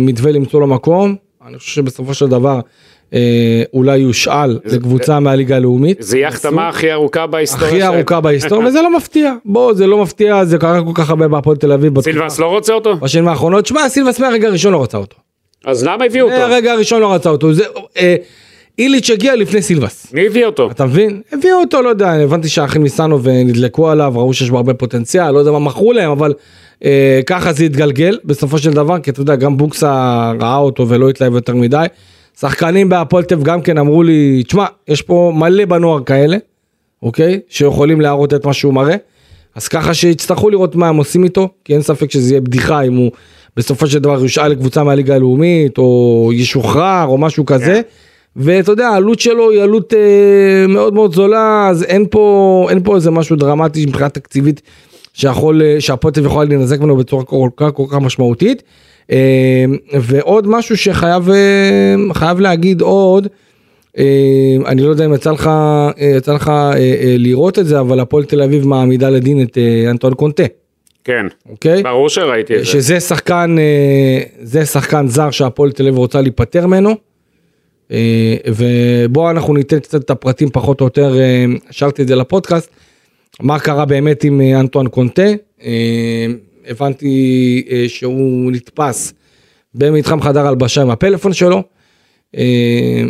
מתווה 0.00 0.32
למצוא 0.32 0.60
לו 0.60 0.66
מקום, 0.66 1.16
אני 1.48 1.58
חושב 1.58 1.72
שבסופו 1.72 2.14
של 2.14 2.26
דבר 2.28 2.60
אולי 3.74 3.98
יושאל 3.98 4.58
לקבוצה 4.64 5.20
מהליגה 5.20 5.56
הלאומית. 5.56 5.96
זה 6.00 6.18
יהיה 6.18 6.28
החתמה 6.28 6.68
הכי 6.68 6.92
ארוכה 6.92 7.26
בהיסטוריה. 7.26 7.88
הכי. 7.88 7.96
ארוכה 7.96 8.20
בהיסטוריה, 8.20 8.68
וזה 8.68 8.82
לא 8.82 8.96
מפתיע. 8.96 9.32
בוא, 9.44 9.74
זה 9.74 9.86
לא 9.86 10.02
מפתיע, 10.02 10.44
זה 10.44 10.58
קרה 10.58 10.84
כל 10.84 10.92
כך 10.94 11.10
הרבה 11.10 11.28
בהפועל 11.28 11.56
תל 11.56 11.72
אביב. 11.72 12.00
סילבס 12.00 12.38
לא 12.38 12.46
רוצה 12.46 12.72
אותו? 12.72 12.96
בשנים 12.96 13.28
האחרונות. 13.28 13.66
שמע, 13.66 13.88
סילבס 13.88 14.20
מהרגע 14.20 14.48
הראשון 14.48 14.72
לא 14.72 14.82
רצה 14.82 14.98
אותו. 14.98 15.16
אז 15.64 15.84
למה 15.84 16.04
הביאו 16.04 16.26
אותו? 16.26 16.38
מהרגע 16.38 16.72
הראשון 16.72 17.00
לא 17.00 17.14
רצה 17.14 17.30
אותו. 17.30 17.54
זה, 17.54 17.64
אה, 17.96 18.16
איליץ' 18.78 19.10
הגיע 19.10 19.36
לפני 19.36 19.62
סילבס. 19.62 20.12
מי 20.12 20.26
הביא 20.26 20.46
אותו? 20.46 20.70
אתה 20.70 20.84
מבין? 20.84 21.22
הביאו 21.32 21.60
אותו, 21.60 21.82
לא 21.82 21.88
יודע, 21.88 22.12
הבנתי 22.12 22.48
שהאחים 22.48 22.82
ניסנוב 22.82 23.28
נדלקו 23.28 23.90
עליו, 23.90 24.12
ראו 24.16 24.34
שיש 24.34 24.50
בו 24.50 24.56
הרבה 24.56 24.74
פוטנציאל, 24.74 25.30
לא 25.30 25.38
יודע 25.38 25.50
מה 25.50 25.58
מכרו 25.58 25.92
להם, 25.92 26.10
אבל 26.10 26.34
אה, 26.84 27.20
ככה 27.26 27.52
זה 27.52 27.64
התגלגל 27.64 28.18
בסופו 28.24 28.58
של 28.58 28.72
דבר, 28.72 28.98
כי 28.98 29.10
אתה 29.10 29.20
יודע, 29.20 29.36
גם 29.36 29.56
בוקסה 29.56 30.32
ראה 30.40 30.56
אותו 30.56 30.88
ולא 30.88 31.10
התלהב 31.10 31.34
יותר 31.34 31.54
מדי. 31.54 31.86
שחקנים 32.40 32.88
בהפועל 32.88 33.24
תל 33.24 33.42
גם 33.42 33.62
כן 33.62 33.78
אמרו 33.78 34.02
לי, 34.02 34.42
תשמע, 34.46 34.66
יש 34.88 35.02
פה 35.02 35.32
מלא 35.36 35.64
בנוער 35.64 36.02
כאלה, 36.04 36.36
אוקיי? 37.02 37.40
שיכולים 37.48 38.00
להראות 38.00 38.34
את 38.34 38.46
מה 38.46 38.52
שהוא 38.52 38.74
מראה. 38.74 38.96
אז 39.54 39.68
ככה 39.68 39.94
שיצטרכו 39.94 40.50
לראות 40.50 40.74
מה 40.74 40.88
הם 40.88 40.96
עושים 40.96 41.24
איתו, 41.24 41.48
כי 41.64 41.74
אין 41.74 41.82
ספק 41.82 42.10
שזה 42.10 42.32
יהיה 42.32 42.40
בדיחה 42.40 42.82
אם 42.82 42.96
הוא 42.96 43.10
בסופו 43.56 43.86
של 43.86 43.98
דבר 43.98 44.22
יושאל 44.22 44.48
לקבוצה 44.48 44.84
מהליגה 44.84 45.14
הלאומית, 45.14 45.78
או 45.78 46.30
ישוחרר, 46.34 47.04
או 47.06 47.18
משהו 47.18 47.46
כזה. 47.46 47.80
ואתה 48.36 48.72
יודע, 48.72 48.88
העלות 48.88 49.20
שלו 49.20 49.50
היא 49.50 49.62
עלות 49.62 49.94
אה, 49.94 50.66
מאוד 50.68 50.94
מאוד 50.94 51.14
זולה, 51.14 51.68
אז 51.70 51.82
אין 51.82 52.06
פה, 52.10 52.66
אין 52.70 52.82
פה 52.82 52.96
איזה 52.96 53.10
משהו 53.10 53.36
דרמטי 53.36 53.86
מבחינה 53.86 54.08
תקציבית 54.08 54.62
שיכול, 55.14 55.62
אה, 55.62 55.94
אביב 56.08 56.26
יכולה 56.26 56.44
להינזק 56.44 56.80
ממנו 56.80 56.96
בצורה 56.96 57.24
כל 57.24 57.48
כך 57.56 57.70
כל 57.74 57.84
כך 57.90 57.96
משמעותית. 57.96 58.62
אה, 59.10 59.64
ועוד 60.00 60.48
משהו 60.48 60.76
שחייב 60.76 61.30
אה, 61.30 61.94
חייב 62.14 62.40
להגיד 62.40 62.80
עוד, 62.80 63.28
אה, 63.98 64.56
אני 64.66 64.82
לא 64.82 64.90
יודע 64.90 65.04
אם 65.04 65.14
יצא 65.14 65.32
לך, 65.32 65.50
יצא 66.16 66.32
לך 66.32 66.52
לראות 67.18 67.58
את 67.58 67.66
זה, 67.66 67.80
אבל 67.80 68.00
הפועל 68.00 68.24
תל 68.24 68.42
אביב 68.42 68.66
מעמידה 68.66 69.10
לדין 69.10 69.42
את 69.42 69.58
אנטואן 69.90 70.14
קונטה, 70.14 70.42
כן, 71.04 71.26
אוקיי? 71.50 71.82
ברור 71.82 72.08
שראיתי 72.08 72.54
את 72.54 72.58
זה. 72.58 72.64
שזה 72.64 73.00
שחקן, 73.00 73.56
זה 74.42 74.66
שחקן 74.66 75.06
זר 75.08 75.30
שהפועל 75.30 75.72
תל 75.72 75.82
אביב 75.82 75.98
רוצה 75.98 76.20
להיפטר 76.20 76.66
ממנו. 76.66 76.94
אה, 77.92 78.36
ובוא 78.46 79.30
אנחנו 79.30 79.54
ניתן 79.54 79.78
קצת 79.78 80.04
את 80.04 80.10
הפרטים 80.10 80.50
פחות 80.50 80.80
או 80.80 80.86
יותר, 80.86 81.14
השארתי 81.68 82.02
את 82.02 82.08
זה 82.08 82.16
לפודקאסט, 82.16 82.70
מה 83.40 83.58
קרה 83.58 83.84
באמת 83.84 84.24
עם 84.24 84.40
אנטואן 84.40 84.88
קונטה. 84.88 85.22
אה, 86.66 86.70
הבנתי 86.70 87.64
אה, 87.70 87.84
שהוא 87.88 88.52
נתפס 88.52 89.14
במתחם 89.74 90.22
חדר 90.22 90.46
הלבשה 90.46 90.82
עם 90.82 90.90
הפלאפון 90.90 91.32
שלו. 91.32 91.62
אה, 92.36 93.02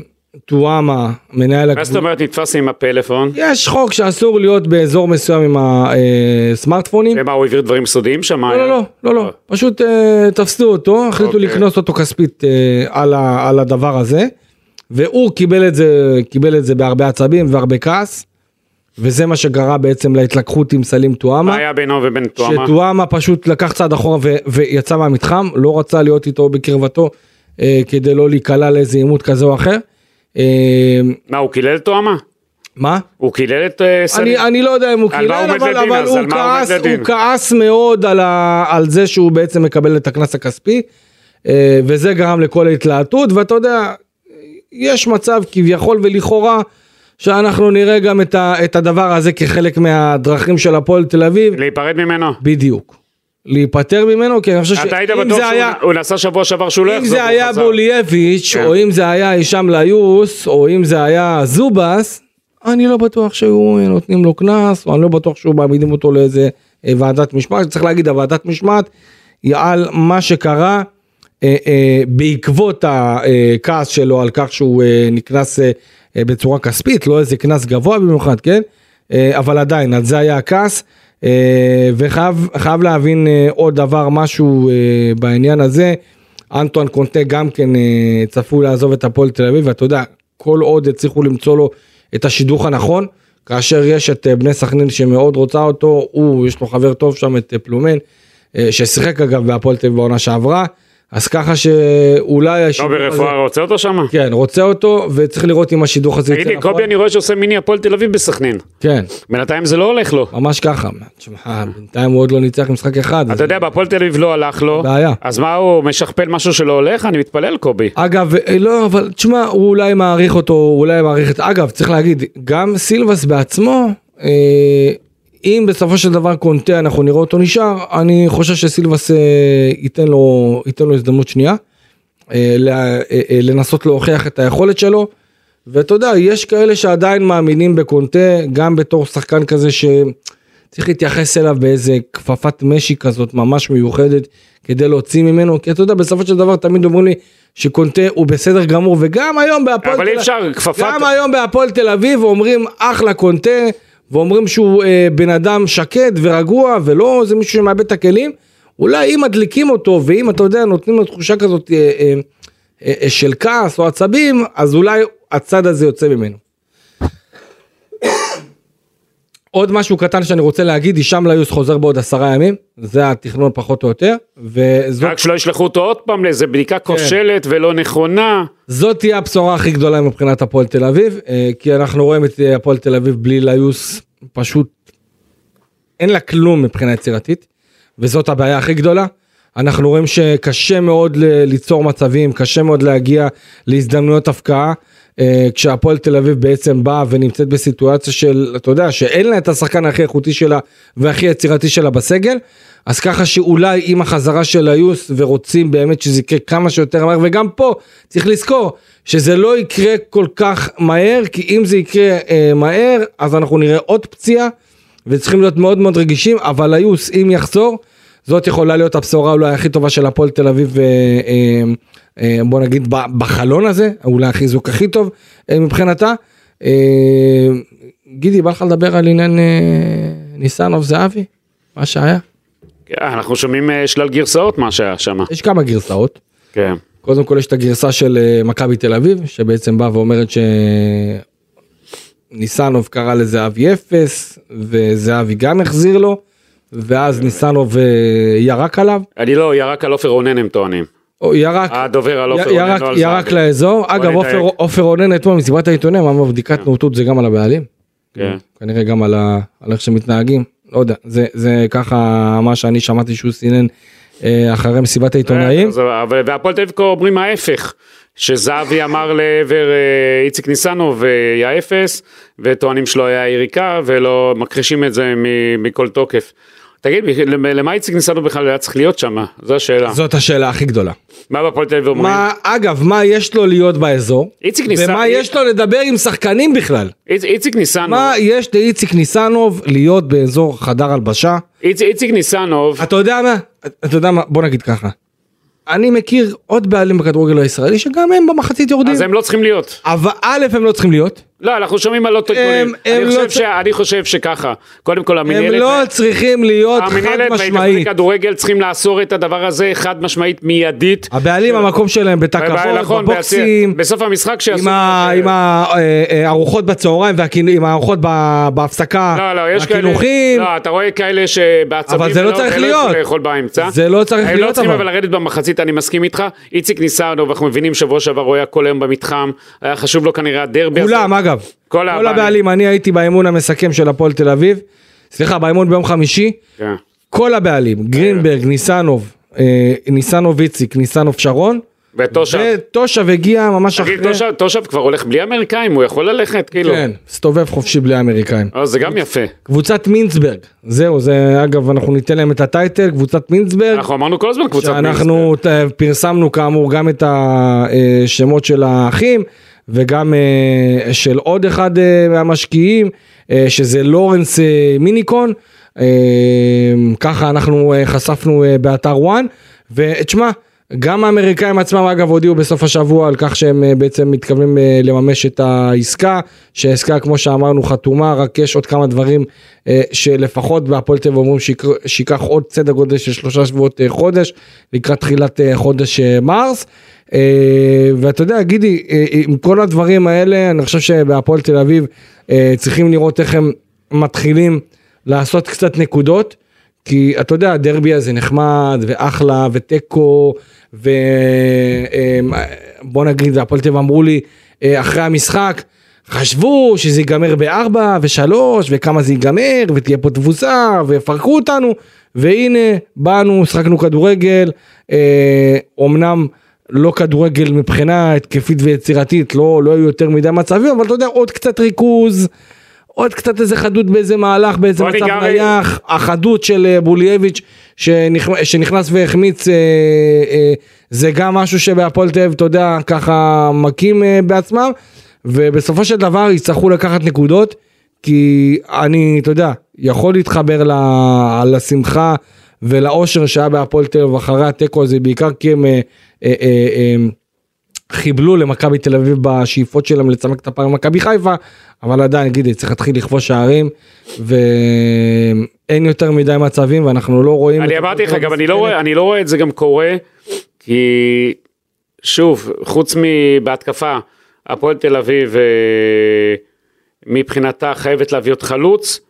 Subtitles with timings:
[0.47, 3.33] טואמה, מנהל מה זאת אומרת נתפס עם הפלאפון?
[3.37, 7.17] יש חוק שאסור להיות באזור מסוים עם הסמארטפונים.
[7.21, 8.45] ומה, הוא העביר דברים סודיים שם?
[8.45, 11.49] לא, לא, לא, לא, לא, פשוט אה, תפסו אותו, החליטו אוקיי.
[11.49, 12.87] לקנוס אותו כספית אה,
[13.49, 14.27] על הדבר הזה,
[14.91, 18.27] והוא קיבל את זה, קיבל את זה בהרבה עצבים והרבה כעס,
[18.98, 22.66] וזה מה שגרם בעצם להתלקחות עם סלים מה טועמה, היה בינו ובין טועמה?
[22.66, 27.11] שטועמה פשוט לקח צעד אחורה ו, ויצא מהמתחם, לא רצה להיות איתו בקרבתו
[27.61, 29.77] אה, כדי לא להיקלע לאיזה עימות כזה או אחר.
[30.37, 32.17] אה, מה, הוא קילל טועמה?
[32.77, 32.98] מה?
[33.17, 34.37] הוא קילל את אה, סלי?
[34.37, 36.04] אני, אני לא יודע אם הוא מה קילל, הוא אבל, לדין אבל?
[36.04, 36.98] הוא, מה הוא כעס, לדין?
[36.98, 40.83] הוא כעס מאוד על, ה, על זה שהוא בעצם מקבל את הקנס הכספי,
[41.48, 43.94] אה, וזה גרם לכל ההתלהטות, ואתה יודע,
[44.73, 46.60] יש מצב כביכול ולכאורה,
[47.23, 51.96] שאנחנו נראה גם את, ה, את הדבר הזה כחלק מהדרכים של הפועל תל אביב, להיפרד
[51.96, 52.27] ממנו?
[52.42, 52.96] בדיוק.
[53.46, 55.73] להיפטר ממנו, כי אני חושב אתה היית שאם בטוח זה היה...
[55.81, 57.52] שהוא נסע שבוע שעבר שהוא לא אם יחזור, זה והוא היה.
[57.52, 58.64] בולייביץ', כן.
[58.64, 62.23] או אם זה היה הישאם ליוס, או אם זה היה זובס,
[62.64, 66.48] אני לא בטוח שהיו נותנים לו קנס, או אני לא בטוח שהיו מעמידים אותו לאיזה
[66.87, 67.68] אה, ועדת משמעת.
[67.68, 68.90] צריך להגיד, הוועדת משמעת
[69.42, 70.83] היא על מה שקרה
[71.42, 75.73] אה, אה, בעקבות הכעס שלו על כך שהוא אה, נקנס אה, אה,
[76.17, 78.63] בצורה כספית, לא איזה קנס גבוה במיוחד, כן?
[79.13, 80.85] אה, אבל עדיין, על זה היה הכעס.
[81.25, 84.75] אה, וחייב חייב להבין אה, עוד דבר, משהו אה,
[85.21, 85.94] בעניין הזה.
[86.54, 90.02] אנטואן קונטה גם כן אה, צפוי לעזוב את הפועל תל אביב, ואתה יודע,
[90.37, 91.71] כל עוד הצליחו למצוא לו
[92.15, 93.06] את השידוך הנכון,
[93.46, 97.37] כאשר יש את אה, בני סכנין שמאוד רוצה אותו, הוא, יש לו חבר טוב שם,
[97.37, 97.98] את אה, פלומן,
[98.56, 100.65] אה, ששיחק אגב בהפועל תל אביב בעונה שעברה,
[101.13, 103.96] אז ככה שאולי השידוך הזה, ברפואה רוצה אותו שם?
[104.10, 106.60] כן, רוצה אותו, וצריך לראות אם השידוך הזה תגיד לי.
[106.60, 108.58] קובי אני רואה שעושה מיני הפועל תל אביב בסכנין.
[108.81, 110.27] כן, בינתיים זה לא הולך לו.
[110.33, 110.88] ממש ככה.
[111.19, 113.31] תשמע, בינתיים הוא עוד לא ניצח משחק אחד.
[113.31, 114.83] אתה יודע, בהפועל תל אביב לא הלך לו.
[114.83, 115.13] בעיה.
[115.21, 117.06] אז מה, הוא משכפל משהו שלא הולך?
[117.06, 117.90] אני מתפלל, קובי.
[117.94, 121.40] אגב, אה, לא, אבל תשמע, הוא אולי מעריך אותו, הוא אולי מעריך את...
[121.40, 123.88] אגב, צריך להגיד, גם סילבס בעצמו,
[124.23, 124.92] אה,
[125.45, 129.17] אם בסופו של דבר קונטה אנחנו נראה אותו נשאר, אני חושב שסילבס אה,
[129.79, 131.55] ייתן לו, ייתן לו הזדמנות שנייה,
[132.33, 132.57] אה,
[133.11, 135.09] אה, לנסות להוכיח את היכולת שלו,
[135.67, 138.19] ואתה יודע, יש כאלה שעדיין מאמינים בקונטה,
[138.53, 144.29] גם בתור שחקן כזה שצריך להתייחס אליו באיזה כפפת משי כזאת ממש מיוחדת,
[144.65, 147.15] כדי להוציא ממנו, כי אתה יודע, בסופו של דבר תמיד אומרים לי
[147.55, 150.83] שקונטה הוא בסדר גמור, וגם היום בהפועל תל אפשר, כפפת...
[150.83, 153.51] גם היום בהפועל תל אביב אומרים אחלה קונטה,
[154.13, 158.33] ואומרים שהוא אה, בן אדם שקט ורגוע, ולא איזה מישהו שמאבד את הכלים.
[158.79, 162.15] אולי אם מדליקים אותו, ואם אתה יודע, נותנים לו תחושה כזאת אה, אה,
[163.02, 165.02] אה, של כעס או עצבים, אז אולי
[165.33, 166.37] הצד הזה יוצא ממנו.
[169.55, 173.83] עוד משהו קטן שאני רוצה להגיד, הישאם ליוס חוזר בעוד עשרה ימים, זה התכנון פחות
[173.83, 176.85] או יותר, וזאת רק שלא ישלחו אותו עוד פעם לאיזה בדיקה כן.
[176.85, 178.44] כושלת ולא נכונה.
[178.67, 182.57] זאת תהיה הבשורה הכי גדולה מבחינת הפועל תל אביב, אה, כי אנחנו רואים את אה,
[182.57, 184.69] הפועל תל אביב בלי ליוס, פשוט
[186.00, 187.46] אין לה כלום מבחינה יצירתית,
[187.98, 189.07] וזאת הבעיה הכי גדולה.
[189.57, 193.29] אנחנו רואים שקשה מאוד ליצור מצבים, קשה מאוד להגיע
[193.67, 194.73] להזדמנויות הפקעה,
[195.54, 200.02] כשהפועל תל אביב בעצם באה ונמצאת בסיטואציה של, אתה יודע, שאין לה את השחקן הכי
[200.02, 200.58] איכותי שלה
[200.96, 202.37] והכי יצירתי שלה בסגל,
[202.87, 207.48] אז ככה שאולי עם החזרה של היוס ורוצים באמת שזה יקרה כמה שיותר מהר, וגם
[207.48, 207.75] פה
[208.08, 208.73] צריך לזכור
[209.04, 213.79] שזה לא יקרה כל כך מהר, כי אם זה יקרה אה, מהר, אז אנחנו נראה
[213.87, 214.48] עוד פציעה,
[215.06, 217.79] וצריכים להיות מאוד מאוד רגישים, אבל היוס אם יחזור,
[218.25, 220.85] זאת יכולה להיות הבשורה אולי הכי טובה של הפועל תל אביב, אה,
[221.27, 221.62] אה,
[222.20, 225.10] אה, בוא נגיד בחלון הזה, אולי החיזוק הכי טוב
[225.52, 226.12] מבחינתה.
[228.16, 229.38] גידי, בא לך לדבר על עניין
[230.37, 231.25] ניסנוב זהבי?
[231.77, 232.18] מה שהיה?
[232.87, 235.16] כן, אנחנו שומעים שלל גרסאות מה שהיה שם.
[235.31, 236.18] יש כמה גרסאות.
[236.52, 236.75] כן.
[237.00, 240.29] קודם כל יש את הגרסה של מכבי תל אביב, שבעצם באה ואומרת
[242.31, 246.20] שניסנוב קרא לזהבי אפס, וזהבי גם החזיר לו,
[246.73, 247.83] ואז ניסנוב אה,
[248.38, 250.85] ירק עליו, אני לא, ירק על עופר רונן הם טוענים.
[251.35, 253.35] ירק, הדובר על עופר רונן, ירק, לא על ירק זהבי.
[253.46, 254.12] לאזור, אגב.
[254.56, 257.64] עופר- רונן אתמול מסיבת העיתונאים אמר בבדיקת נאותות זה גם על הבעלים,
[258.14, 258.37] כן.
[258.60, 259.14] כנראה גם על
[259.73, 261.96] איך שמתנהגים, לא יודע, זה- ככה
[262.42, 263.66] מה שאני שמעתי שהוא סינן
[264.25, 265.68] אה, אחרי מסיבת העיתונאים.
[266.02, 267.75] אבל- והפועל תל אביב אומרים ההפך.
[268.16, 272.02] שזהבי אמר לעבר אה, איציק ניסנוב אה, היה אפס
[272.38, 275.14] וטוענים שלא היה יריקה ולא מכחישים את זה
[275.58, 276.33] מכל תוקף.
[276.83, 279.16] תגיד, למ- למה איציק ניסנוב בכלל היה צריך להיות שם?
[279.42, 279.92] זו השאלה.
[279.92, 280.92] זאת השאלה הכי גדולה.
[281.30, 282.14] מה בהפועל תל אביב אומרים?
[282.42, 284.30] אגב, מה יש לו להיות באזור?
[284.44, 286.88] איציק ניסן- ומה יש לו לדבר עם שחקנים בכלל?
[287.10, 291.38] איצ- איציק ניסנוב, מה יש לאיציק ניסנוב להיות באזור חדר הלבשה?
[291.62, 293.37] איצ- איציק ניסנוב, אתה יודע מה?
[293.85, 294.22] אתה יודע מה?
[294.28, 294.88] בוא נגיד ככה.
[295.68, 298.92] אני מכיר עוד בעלים בכדורגל הישראלי שגם הם במחצית יורדים.
[298.92, 299.80] אז הם לא צריכים להיות.
[299.85, 301.22] אבל א' הם לא צריכים להיות.
[301.43, 302.23] לא, אנחנו שומעים על לא.
[302.35, 305.61] הם אני לא צ- אני חושב שככה, קודם כל הם המנהלת...
[305.61, 307.87] לא צריכים להיות חד המנהלת וההתאחדות משמעית.
[307.87, 311.09] לכדורגל צריכים לאסור את הדבר הזה חד משמעית מיידית.
[311.13, 314.63] הבעלים המקום שלהם בתא כבוד, נכון, בבוקסים, בסוף המשחק שיעשו...
[314.63, 317.17] עם ה- עם הארוחות בצהריים
[317.63, 317.99] והארוחות
[318.55, 319.93] בהפסקה, לא, לא, יש כאלה...
[320.38, 322.01] לא, אתה רואה כאלה שבעצבים...
[322.01, 322.90] אבל זה לא צריך להיות.
[323.69, 324.85] זה לא צריך הם לא להיות, צריכים אבל.
[324.87, 326.25] לרדת במחצית, אני מסכים איתך.
[326.53, 329.31] איציק ניסנוב, אנחנו מבינים שבוע שעבר הוא היה כל היום במתחם.
[329.63, 330.83] היה חשוב לו כנראה הדרבי.
[330.83, 331.31] כולם אגב,
[331.68, 332.48] כל כל הבעלים.
[332.48, 334.58] אני הייתי באימון המסכם של הפועל תל אביב,
[335.12, 336.72] סליחה באימון ביום חמישי, כן.
[337.10, 339.44] כל הבעלים, גרינברג, ניסנוב, אה,
[339.90, 341.60] ניסנוב איציק, ניסנוב שרון,
[341.98, 342.38] ותושב.
[342.54, 345.74] וטושב הגיע ממש תגיד, אחרי, תושב- תושב כבר הולך בלי אמריקאים?
[345.74, 346.50] הוא יכול ללכת?
[346.50, 346.70] כאילו.
[346.74, 348.48] כן, הסתובב חופשי בלי האמריקאים.
[348.56, 349.20] אה, זה גם יפה.
[349.42, 354.30] קבוצת מינסברג, זהו, זה אגב אנחנו ניתן להם את הטייטל, קבוצת מינסברג, אנחנו אמרנו כל
[354.30, 359.22] הזמן קבוצת שאנחנו ת- פרסמנו כאמור גם את השמות של האחים,
[359.69, 362.90] וגם אה, של עוד אחד אה, מהמשקיעים,
[363.31, 364.38] אה, שזה לורנס
[364.81, 365.33] מיניקון,
[367.00, 369.27] ככה אנחנו חשפנו באתר וואן,
[369.75, 370.31] ותשמע,
[370.79, 376.21] גם האמריקאים עצמם אגב הודיעו בסוף השבוע על כך שהם בעצם מתכוונים לממש את העסקה,
[376.54, 379.25] שהעסקה כמו שאמרנו חתומה, רק יש עוד כמה דברים
[379.92, 381.38] שלפחות בהפועל תל אביב אומרים
[381.87, 384.33] שייקח עוד סדר גודל של שלושה שבועות חודש,
[384.73, 386.67] לקראת תחילת חודש מרס.
[387.15, 391.87] אה, ואתה יודע, גידי, אה, עם כל הדברים האלה, אני חושב שבהפועל תל אביב
[392.31, 393.52] אה, צריכים לראות איך הם
[393.90, 394.60] מתחילים
[395.06, 396.37] לעשות קצת נקודות.
[396.85, 400.35] כי אתה יודע, הדרבי הזה נחמד, ואחלה, ותיקו,
[400.75, 400.94] ובוא
[403.04, 404.21] נגיד, הפועל תל אביב אמרו לי
[404.63, 405.63] אה, אחרי המשחק,
[406.08, 411.73] חשבו שזה ייגמר בארבע ושלוש, וכמה זה ייגמר, ותהיה פה תבוסה, ויפרקו אותנו,
[412.15, 414.50] והנה, באנו, שחקנו כדורגל,
[414.92, 416.27] אה, אומנם
[416.75, 421.31] לא כדורגל מבחינה התקפית ויצירתית, לא, לא היו יותר מדי מצבים, אבל אתה יודע, עוד
[421.31, 422.29] קצת ריכוז.
[422.87, 427.40] עוד קצת איזה חדות באיזה מהלך, באיזה מצב נייח, החדות של אה, בולייביץ'
[427.77, 429.52] שנכ- שנכנס והחמיץ, אה,
[430.31, 430.52] אה,
[430.90, 434.70] זה גם משהו שבהפועל תל אביב, אתה יודע, ככה מכים אה, בעצמם,
[435.25, 437.54] ובסופו של דבר יצטרכו לקחת נקודות,
[438.02, 442.14] כי אני, אתה יודע, יכול להתחבר ל- לשמחה
[442.62, 445.64] ולאושר שהיה בהפועל תל אביב אחרי התיקו הזה, בעיקר כי הם...
[446.25, 446.96] אה, אה, אה,
[447.92, 451.35] חיבלו למכבי תל אביב בשאיפות שלהם לצמק את הפער עם מכבי חיפה,
[451.83, 453.70] אבל עדיין, גידי, צריך להתחיל לכבוש שערים,
[454.18, 457.62] ואין יותר מדי מצבים, ואנחנו לא רואים...
[457.62, 458.81] אני אמרתי לך, גם אני לא, רואה.
[458.81, 459.96] אני לא רואה את זה גם קורה,
[460.60, 461.35] כי
[462.02, 463.98] שוב, חוץ מבהתקפה,
[464.46, 465.37] הפועל תל אביב
[467.06, 469.00] מבחינתה חייבת להביא עוד חלוץ,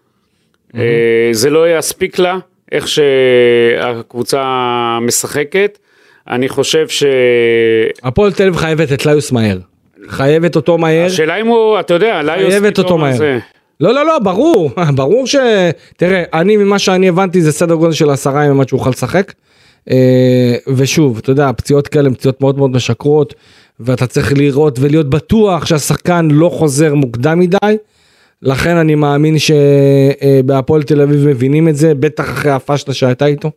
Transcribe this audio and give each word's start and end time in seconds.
זה 1.32 1.50
לא 1.50 1.78
יספיק 1.78 2.18
לה, 2.18 2.38
איך 2.72 2.88
שהקבוצה 2.88 4.42
משחקת. 5.02 5.78
אני 6.30 6.48
חושב 6.48 6.86
הפועל 8.02 8.32
תל 8.32 8.42
אביב 8.42 8.56
חייבת 8.56 8.92
את 8.92 9.06
ליוס 9.06 9.32
מהר. 9.32 9.58
חייבת 10.08 10.56
אותו 10.56 10.78
מהר. 10.78 11.08
שהשאלה 11.08 11.40
אם 11.40 11.46
הוא, 11.46 11.80
אתה 11.80 11.94
יודע, 11.94 12.22
ליוס 12.22 12.50
חייבת 12.52 12.78
אותו 12.78 12.98
מהר. 12.98 13.16
זה- 13.16 13.38
לא, 13.80 13.94
לא, 13.94 14.06
לא, 14.06 14.18
ברור, 14.18 14.70
ברור 14.96 15.26
ש... 15.26 15.36
תראה, 15.96 16.22
אני 16.34 16.56
ממה 16.56 16.78
שאני 16.78 17.08
הבנתי 17.08 17.42
זה 17.42 17.52
סדר 17.52 17.74
גודל 17.74 17.92
של 17.92 18.10
עשרה 18.10 18.44
ימים 18.44 18.60
עד 18.60 18.68
שהוא 18.68 18.78
יוכל 18.80 18.90
לשחק. 18.90 19.32
אה, 19.90 20.54
ושוב, 20.76 21.18
אתה 21.18 21.30
יודע, 21.30 21.50
פציעות 21.56 21.88
כאלה 21.88 22.08
הן 22.08 22.14
פציעות 22.14 22.40
מאוד 22.40 22.58
מאוד 22.58 22.70
משקרות, 22.70 23.34
ואתה 23.80 24.06
צריך 24.06 24.32
לראות 24.36 24.78
ולהיות 24.80 25.10
בטוח 25.10 25.66
שהשחקן 25.66 26.28
לא 26.30 26.48
חוזר 26.48 26.94
מוקדם 26.94 27.38
מדי. 27.38 27.76
לכן 28.42 28.76
אני 28.76 28.94
מאמין 28.94 29.36
שבהפועל 29.38 30.82
תל 30.82 31.00
אביב 31.00 31.28
מבינים 31.28 31.68
את 31.68 31.76
זה, 31.76 31.94
בטח 31.94 32.24
אחרי 32.30 32.52
הפשלה 32.52 32.94
שהייתה 32.94 33.26
איתו. 33.26 33.50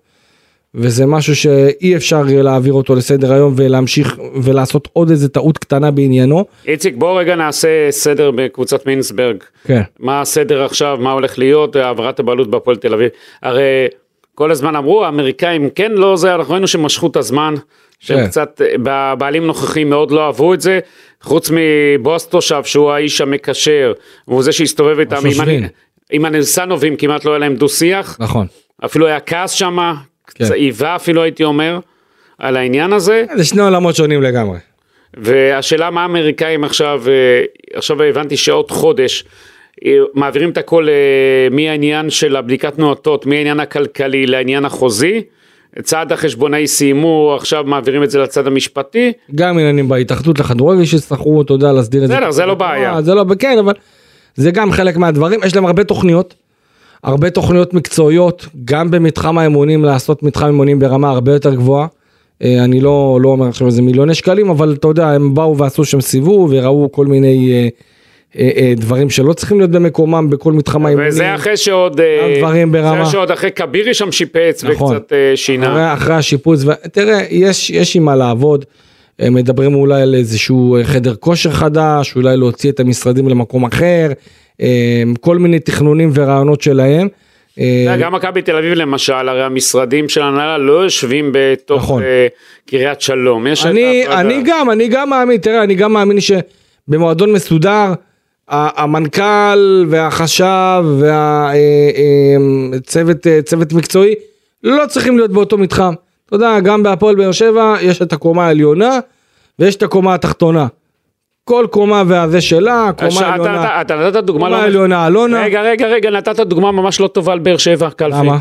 וזה 0.76 1.06
משהו 1.06 1.36
שאי 1.36 1.96
אפשר 1.96 2.24
להעביר 2.28 2.74
אותו 2.74 2.96
לסדר 2.96 3.34
היום 3.34 3.54
ולהמשיך 3.58 4.18
ולעשות 4.44 4.88
עוד 4.94 5.10
איזה 5.10 5.30
טעות 5.30 5.58
קטנה 5.58 5.92
בעניינו. 5.92 6.46
איציק, 6.68 6.96
בוא 6.96 7.20
רגע 7.20 7.36
נעשה 7.36 7.92
סדר 7.92 8.32
בקבוצת 8.32 8.86
מינסברג. 8.86 9.38
כן. 9.64 9.82
מה 10.00 10.22
הסדר 10.22 10.64
עכשיו, 10.64 10.98
מה 11.02 11.12
הולך 11.12 11.40
להיות, 11.40 11.76
העברת 11.76 12.20
הבעלות 12.20 12.50
בהפועל 12.50 12.78
תל 12.78 12.94
אביב. 12.94 13.10
הרי 13.42 13.88
כל 14.36 14.52
הזמן 14.52 14.76
אמרו, 14.76 15.06
האמריקאים 15.06 15.70
כן, 15.70 15.92
לא 15.92 16.18
זה, 16.18 16.36
אנחנו 16.36 16.54
ראינו 16.54 16.68
שמשכו 16.68 17.08
את 17.08 17.16
הזמן, 17.16 17.54
שהם 18.00 18.18
כן. 18.18 18.28
קצת, 18.28 18.62
בבעלים 18.84 19.48
נוכחים 19.48 19.90
מאוד 19.90 20.12
לא 20.12 20.26
אהבו 20.26 20.54
את 20.54 20.62
זה, 20.62 20.80
חוץ 21.22 21.52
מבועז 21.54 22.26
תושב, 22.26 22.64
שהוא 22.64 22.92
האיש 22.92 23.22
המקשר, 23.22 23.94
והוא 24.28 24.44
זה 24.44 24.52
שהסתובב 24.52 25.00
איתם, 25.00 25.22
עם, 25.26 25.64
עם 26.12 26.26
הניסנובים 26.26 26.96
כמעט 26.96 27.26
לא 27.26 27.32
היה 27.32 27.40
להם 27.40 27.56
דו 27.56 27.70
שיח, 27.70 28.18
נכון. 28.20 28.48
אפילו 28.86 29.08
היה 29.08 29.20
כעס 29.20 29.52
שם, 29.52 29.78
כן. 30.30 30.54
איבה 30.54 30.96
אפילו 30.96 31.24
הייתי 31.24 31.44
אומר, 31.44 31.80
על 32.38 32.58
העניין 32.58 32.94
הזה. 32.94 33.26
זה 33.38 33.46
שני 33.46 33.62
עולמות 33.62 33.96
שונים 33.96 34.22
לגמרי. 34.22 34.58
והשאלה 35.18 35.90
מה 35.90 36.02
האמריקאים 36.02 36.64
עכשיו, 36.64 37.04
אה, 37.08 37.44
עכשיו 37.74 38.04
הבנתי 38.04 38.38
שעוד 38.38 38.72
חודש 38.72 39.24
אה, 39.86 39.98
מעבירים 40.14 40.50
את 40.50 40.58
הכל 40.58 40.88
אה, 40.90 41.48
מהעניין 41.52 42.10
של 42.10 42.36
הבדיקת 42.36 42.80
נאותות, 42.80 43.26
מהעניין 43.26 43.60
הכלכלי 43.60 44.26
לעניין 44.26 44.66
החוזי. 44.66 45.22
צעד 45.84 46.12
החשבונאי 46.12 46.68
סיימו, 46.68 47.36
עכשיו 47.36 47.64
מעבירים 47.64 48.04
את 48.04 48.12
זה 48.12 48.20
לצד 48.20 48.48
המשפטי. 48.48 49.12
גם 49.36 49.58
עניינים 49.58 49.88
בהתאחדות 49.88 50.40
לכדורגל 50.40 50.86
שיצטרכו, 50.86 51.42
אתה 51.42 51.54
יודע, 51.54 51.72
להסדיר 51.72 52.04
את 52.04 52.08
זה. 52.08 52.16
בסדר, 52.16 52.32
זה 52.32 52.46
לא 52.46 52.54
בעיה. 52.54 53.02
זה 53.02 53.14
לא, 53.14 53.26
כן, 53.40 53.58
אבל 53.60 53.74
זה 54.36 54.52
גם 54.52 54.72
חלק 54.72 54.98
מהדברים. 54.98 55.40
יש 55.46 55.56
להם 55.56 55.66
הרבה 55.66 55.84
תוכניות, 55.84 56.34
הרבה 57.04 57.30
תוכניות 57.30 57.74
מקצועיות, 57.74 58.48
גם 58.66 58.91
במתחם 58.91 59.38
האימונים, 59.38 59.84
לעשות 59.84 60.24
מתחם 60.24 60.46
אימונים 60.46 60.80
ברמה 60.80 61.10
הרבה 61.10 61.34
יותר 61.34 61.56
גבוהה. 61.56 61.88
אה, 62.43 62.64
אני 62.64 62.82
לא, 62.82 63.20
לא 63.22 63.30
אומר 63.30 63.48
עכשיו 63.48 63.68
איזה 63.68 63.82
מיליוני 63.82 64.14
שקלים, 64.14 64.50
אבל 64.50 64.76
אתה 64.80 64.88
יודע, 64.88 65.08
הם 65.08 65.34
באו 65.34 65.58
ועשו 65.58 65.86
שם 65.86 66.02
סיבוב 66.02 66.52
וראו 66.54 66.91
כל 66.91 67.06
מיני 67.06 67.52
אה, 67.54 67.70
אה, 68.39 68.50
אה, 68.58 68.74
דברים 68.76 69.10
שלא 69.10 69.34
צריכים 69.34 69.58
להיות 69.58 69.72
במקומם 69.72 70.30
בכל 70.30 70.54
מתחם 70.54 70.86
האימונים. 70.86 71.10
וזה 71.10 71.36
אחרי 71.36 71.58
שעוד, 71.58 72.00
אה, 72.00 72.36
דברים 72.39 72.72
ברמה. 72.72 73.06
זה 73.06 73.12
שעוד 73.12 73.32
אחרי 73.32 73.52
כבירי 73.52 73.93
שם 73.93 74.12
שיפץ 74.12 74.64
נכון. 74.64 74.96
וקצת 74.98 75.14
אה, 75.14 75.32
שינה. 75.36 75.68
אחרי, 75.68 75.93
אחרי 75.93 76.16
השיפוץ, 76.16 76.64
ותראה, 76.66 77.22
יש, 77.30 77.70
יש 77.70 77.96
עם 77.96 78.06
מה 78.06 78.16
לעבוד. 78.16 78.66
מדברים 79.22 79.76
אולי 79.76 80.01
על 80.01 80.16
איזשהו 80.16 80.78
חדר 80.84 81.16
כושר 81.16 81.51
חדש, 81.51 82.16
אולי 82.16 82.38
להוציא 82.38 82.72
את 82.72 82.80
המשרדים 82.80 83.30
למקום 83.30 83.66
אחר, 83.66 84.07
אה, 84.61 85.03
כל 85.20 85.38
מיני 85.38 85.59
תכנונים 85.59 86.11
ורעיונות 86.13 86.61
שלהם. 86.61 87.07
אה, 87.59 87.95
גם 87.99 88.16
מכבי 88.16 88.41
תל 88.41 88.55
אביב 88.55 88.74
למשל, 88.74 89.13
הרי 89.13 89.43
המשרדים 89.43 90.09
של 90.09 90.22
הנהלה 90.22 90.57
לא 90.57 90.84
יושבים 90.84 91.30
בתוך 91.34 91.84
נכון. 91.84 92.03
אה, 92.03 92.28
קריית 92.70 93.01
שלום. 93.01 93.47
יש 93.47 93.66
אני. 93.66 94.07
אני 94.07 94.41
גם, 94.45 94.72
אני 94.72 94.88
גם 94.88 95.09
מאמין, 95.09 95.38
תראה, 95.38 95.63
אני 95.63 95.76
גם 95.76 95.93
מאמין 95.93 96.18
שבמועדון 96.22 97.32
מסודר, 97.32 97.93
המנכ"ל 98.47 99.86
והחשב 99.89 100.84
והצוות 102.74 103.28
צוות 103.45 103.74
מקצועי 103.74 104.16
לא 104.63 104.84
צריכים 104.88 105.18
להיות 105.18 105.32
באותו 105.32 105.57
מתחם. 105.57 105.93
אתה 106.28 106.36
יודע, 106.36 106.60
גם 106.60 106.84
בהפועל 106.84 107.16
באר 107.16 107.32
שבע 107.32 107.76
יש 107.82 108.02
את 108.02 108.14
הקומה 108.14 108.46
העליונה 108.48 109.00
ויש 109.60 109.76
את 109.76 109.84
הקומה 109.84 110.14
התחתונה. 110.14 110.68
כל 111.44 111.68
קומה 111.72 112.04
והזה 112.08 112.42
שלה, 112.42 112.90
קומה 112.98 113.34
עליונה, 113.34 113.82
אתה- 113.82 113.96
נתת 113.96 114.24
דוגמה 114.24 114.46
קומה 114.46 114.58
לא... 114.60 114.64
עליונה 114.64 115.08
אלונה. 115.08 115.42
רגע, 115.44 115.62
רגע, 115.62 115.88
רגע, 115.88 116.10
נתת 116.10 116.40
דוגמה 116.40 116.72
ממש 116.72 117.00
לא 117.00 117.08
טובה 117.08 117.34
על 117.34 117.40
באר 117.40 117.58
שבע, 117.58 117.90
קלפי. 117.90 118.18
למה? 118.18 118.38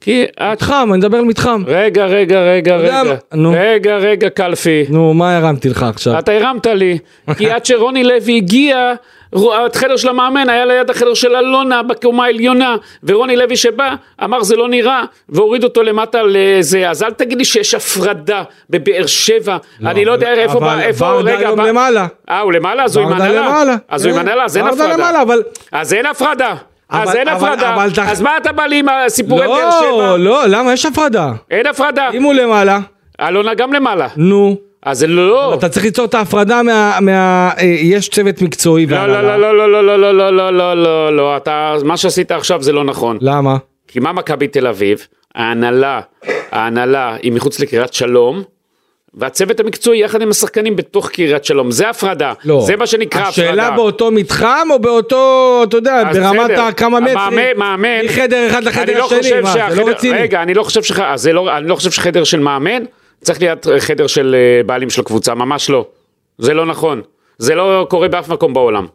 כי 0.00 0.24
את... 0.24 0.40
מתחם, 0.52 0.88
אני 0.90 0.98
מדבר 0.98 1.18
על 1.18 1.24
מתחם. 1.24 1.62
רגע, 1.66 2.06
רגע, 2.06 2.40
רגע, 2.40 2.76
רגע. 2.76 3.02
נו. 3.34 3.52
רגע, 3.56 3.96
רגע, 3.96 4.30
קלפי. 4.30 4.84
נו, 4.88 5.14
מה 5.14 5.36
הרמתי 5.36 5.68
לך 5.68 5.82
עכשיו? 5.82 6.18
אתה 6.18 6.32
הרמת 6.32 6.66
לי. 6.66 6.98
כי 7.36 7.50
עד 7.52 7.66
שרוני 7.66 8.04
לוי 8.04 8.36
הגיע, 8.36 8.92
החדר 9.32 9.96
של 9.96 10.08
המאמן 10.08 10.48
היה 10.48 10.64
ליד 10.66 10.90
החדר 10.90 11.14
של 11.14 11.36
אלונה 11.36 11.82
בקומה 11.82 12.24
העליונה, 12.24 12.76
ורוני 13.02 13.36
לוי 13.36 13.56
שבא, 13.56 13.94
אמר 14.24 14.42
זה 14.42 14.56
לא 14.56 14.68
נראה, 14.68 15.02
והוריד 15.28 15.64
אותו 15.64 15.82
למטה 15.82 16.18
לזה. 16.26 16.90
אז 16.90 17.02
אל 17.02 17.10
תגיד 17.10 17.38
לי 17.38 17.44
שיש 17.44 17.74
הפרדה 17.74 18.42
בבאר 18.70 19.06
שבע. 19.06 19.56
אני 19.86 20.04
לא 20.04 20.12
יודע 20.12 20.32
איפה... 20.34 20.58
אבל 20.58 20.80
איפה... 20.80 21.12
רגע, 21.12 21.38
היום 21.48 21.58
ב- 21.58 21.62
למעלה. 21.64 22.06
אה, 22.30 22.40
הוא 22.40 22.52
למעלה? 22.52 22.84
אז 22.84 22.96
הוא 22.96 23.04
עם 23.06 23.12
הנהלה? 23.12 23.76
אז 23.88 24.04
הוא 24.04 24.10
עם 24.14 24.20
כן. 24.20 24.26
הנהלה, 24.28 24.44
אז 24.44 24.56
אין 24.56 24.66
הפרדה. 24.66 24.94
למעלה, 24.96 25.22
אבל- 25.22 25.42
אז 25.72 25.94
אין 25.94 26.06
הפרדה. 26.06 26.54
אז 26.90 27.08
אבל- 27.08 27.16
אין 27.18 27.28
אבל- 27.28 27.48
הפרדה. 27.48 27.74
אבל 27.74 27.88
אז 28.06 28.22
מה 28.22 28.36
אתה 28.36 28.52
בא 28.52 28.62
לי 28.66 28.78
עם 28.78 28.86
הסיפורי 28.88 29.46
באר 29.46 29.70
שבע? 29.70 29.90
לא, 29.90 30.18
לא, 30.18 30.44
למה? 30.46 30.72
יש 30.72 30.86
הפרדה. 30.86 31.32
אין 31.50 31.66
הפרדה. 31.66 32.10
אם 32.14 32.22
הוא 32.22 32.34
למעלה, 32.34 32.78
אלונה 33.20 33.54
גם 33.54 33.72
למעלה. 33.72 34.06
נו. 34.16 34.67
אז 34.88 34.98
זה 34.98 35.06
לא... 35.06 35.54
אתה 35.54 35.68
צריך 35.68 35.84
ליצור 35.84 36.04
את 36.04 36.14
ההפרדה 36.14 36.62
מה... 36.62 36.98
מה... 37.00 37.50
אה, 37.58 37.64
יש 37.64 38.08
צוות 38.08 38.42
מקצועי 38.42 38.86
לא, 38.86 38.96
והנהלה. 38.96 39.22
לא, 39.36 39.38
לא, 39.38 39.72
לא, 39.72 39.82
לא, 39.86 39.98
לא, 39.98 40.12
לא, 40.12 40.12
לא, 40.12 40.32
לא, 40.32 40.52
לא, 40.52 40.82
לא, 40.82 41.16
לא, 41.16 41.36
אתה, 41.36 41.74
מה 41.84 41.96
שעשית 41.96 42.32
עכשיו 42.32 42.62
זה 42.62 42.72
לא 42.72 42.84
נכון. 42.84 43.18
למה? 43.20 43.56
כי 43.88 44.00
מה 44.00 44.12
מכבי 44.12 44.48
תל 44.48 44.66
אביב? 44.66 45.06
ההנהלה, 45.34 46.00
ההנהלה 46.52 47.16
היא 47.22 47.32
מחוץ 47.32 47.60
לקריית 47.60 47.92
שלום, 47.94 48.42
והצוות 49.14 49.60
המקצועי 49.60 50.00
יחד 50.04 50.22
עם 50.22 50.30
השחקנים 50.30 50.76
בתוך 50.76 51.10
קריית 51.10 51.44
שלום, 51.44 51.70
זה 51.70 51.88
הפרדה, 51.88 52.32
לא. 52.44 52.60
זה 52.66 52.76
מה 52.76 52.86
שנקרא 52.86 53.20
הפרדה. 53.20 53.48
השאלה 53.48 53.70
באותו 53.70 54.10
מתחם 54.10 54.68
או 54.70 54.78
באותו, 54.78 55.60
אתה 55.68 55.76
יודע, 55.76 56.04
ברמת 56.12 56.40
בסדר. 56.50 56.62
הכמה 56.62 57.00
מטרים? 57.00 57.56
מאמן- 57.56 58.04
מחדר 58.04 58.46
אחד 58.50 58.64
לחדר 58.64 58.82
אני 58.82 58.94
לא 58.94 59.06
השני, 59.06 59.18
חושב 59.18 59.40
מה, 59.42 59.70
זה 59.70 59.80
לא 59.80 59.88
רציני. 59.88 60.18
רגע, 60.18 60.42
אני 60.42 60.54
לא 60.54 60.62
חושב 60.62 60.82
שח... 60.82 61.00
לא, 61.32 61.56
אני 61.56 61.68
לא 61.68 61.74
חושב 61.74 61.90
שחדר 61.90 62.24
של 62.24 62.40
מאמן 62.40 62.82
צריך 63.20 63.42
להיות 63.42 63.66
חדר 63.78 64.06
של 64.06 64.34
אה, 64.38 64.62
בעלים 64.62 64.90
של 64.90 65.02
קבוצה, 65.02 65.34
ממש 65.34 65.70
לא. 65.70 65.86
זה 66.38 66.54
לא 66.54 66.66
נכון. 66.66 67.02
זה 67.38 67.54
לא 67.54 67.86
קורה 67.90 68.08
באף 68.08 68.28
מקום 68.28 68.54
בעולם. 68.54 68.86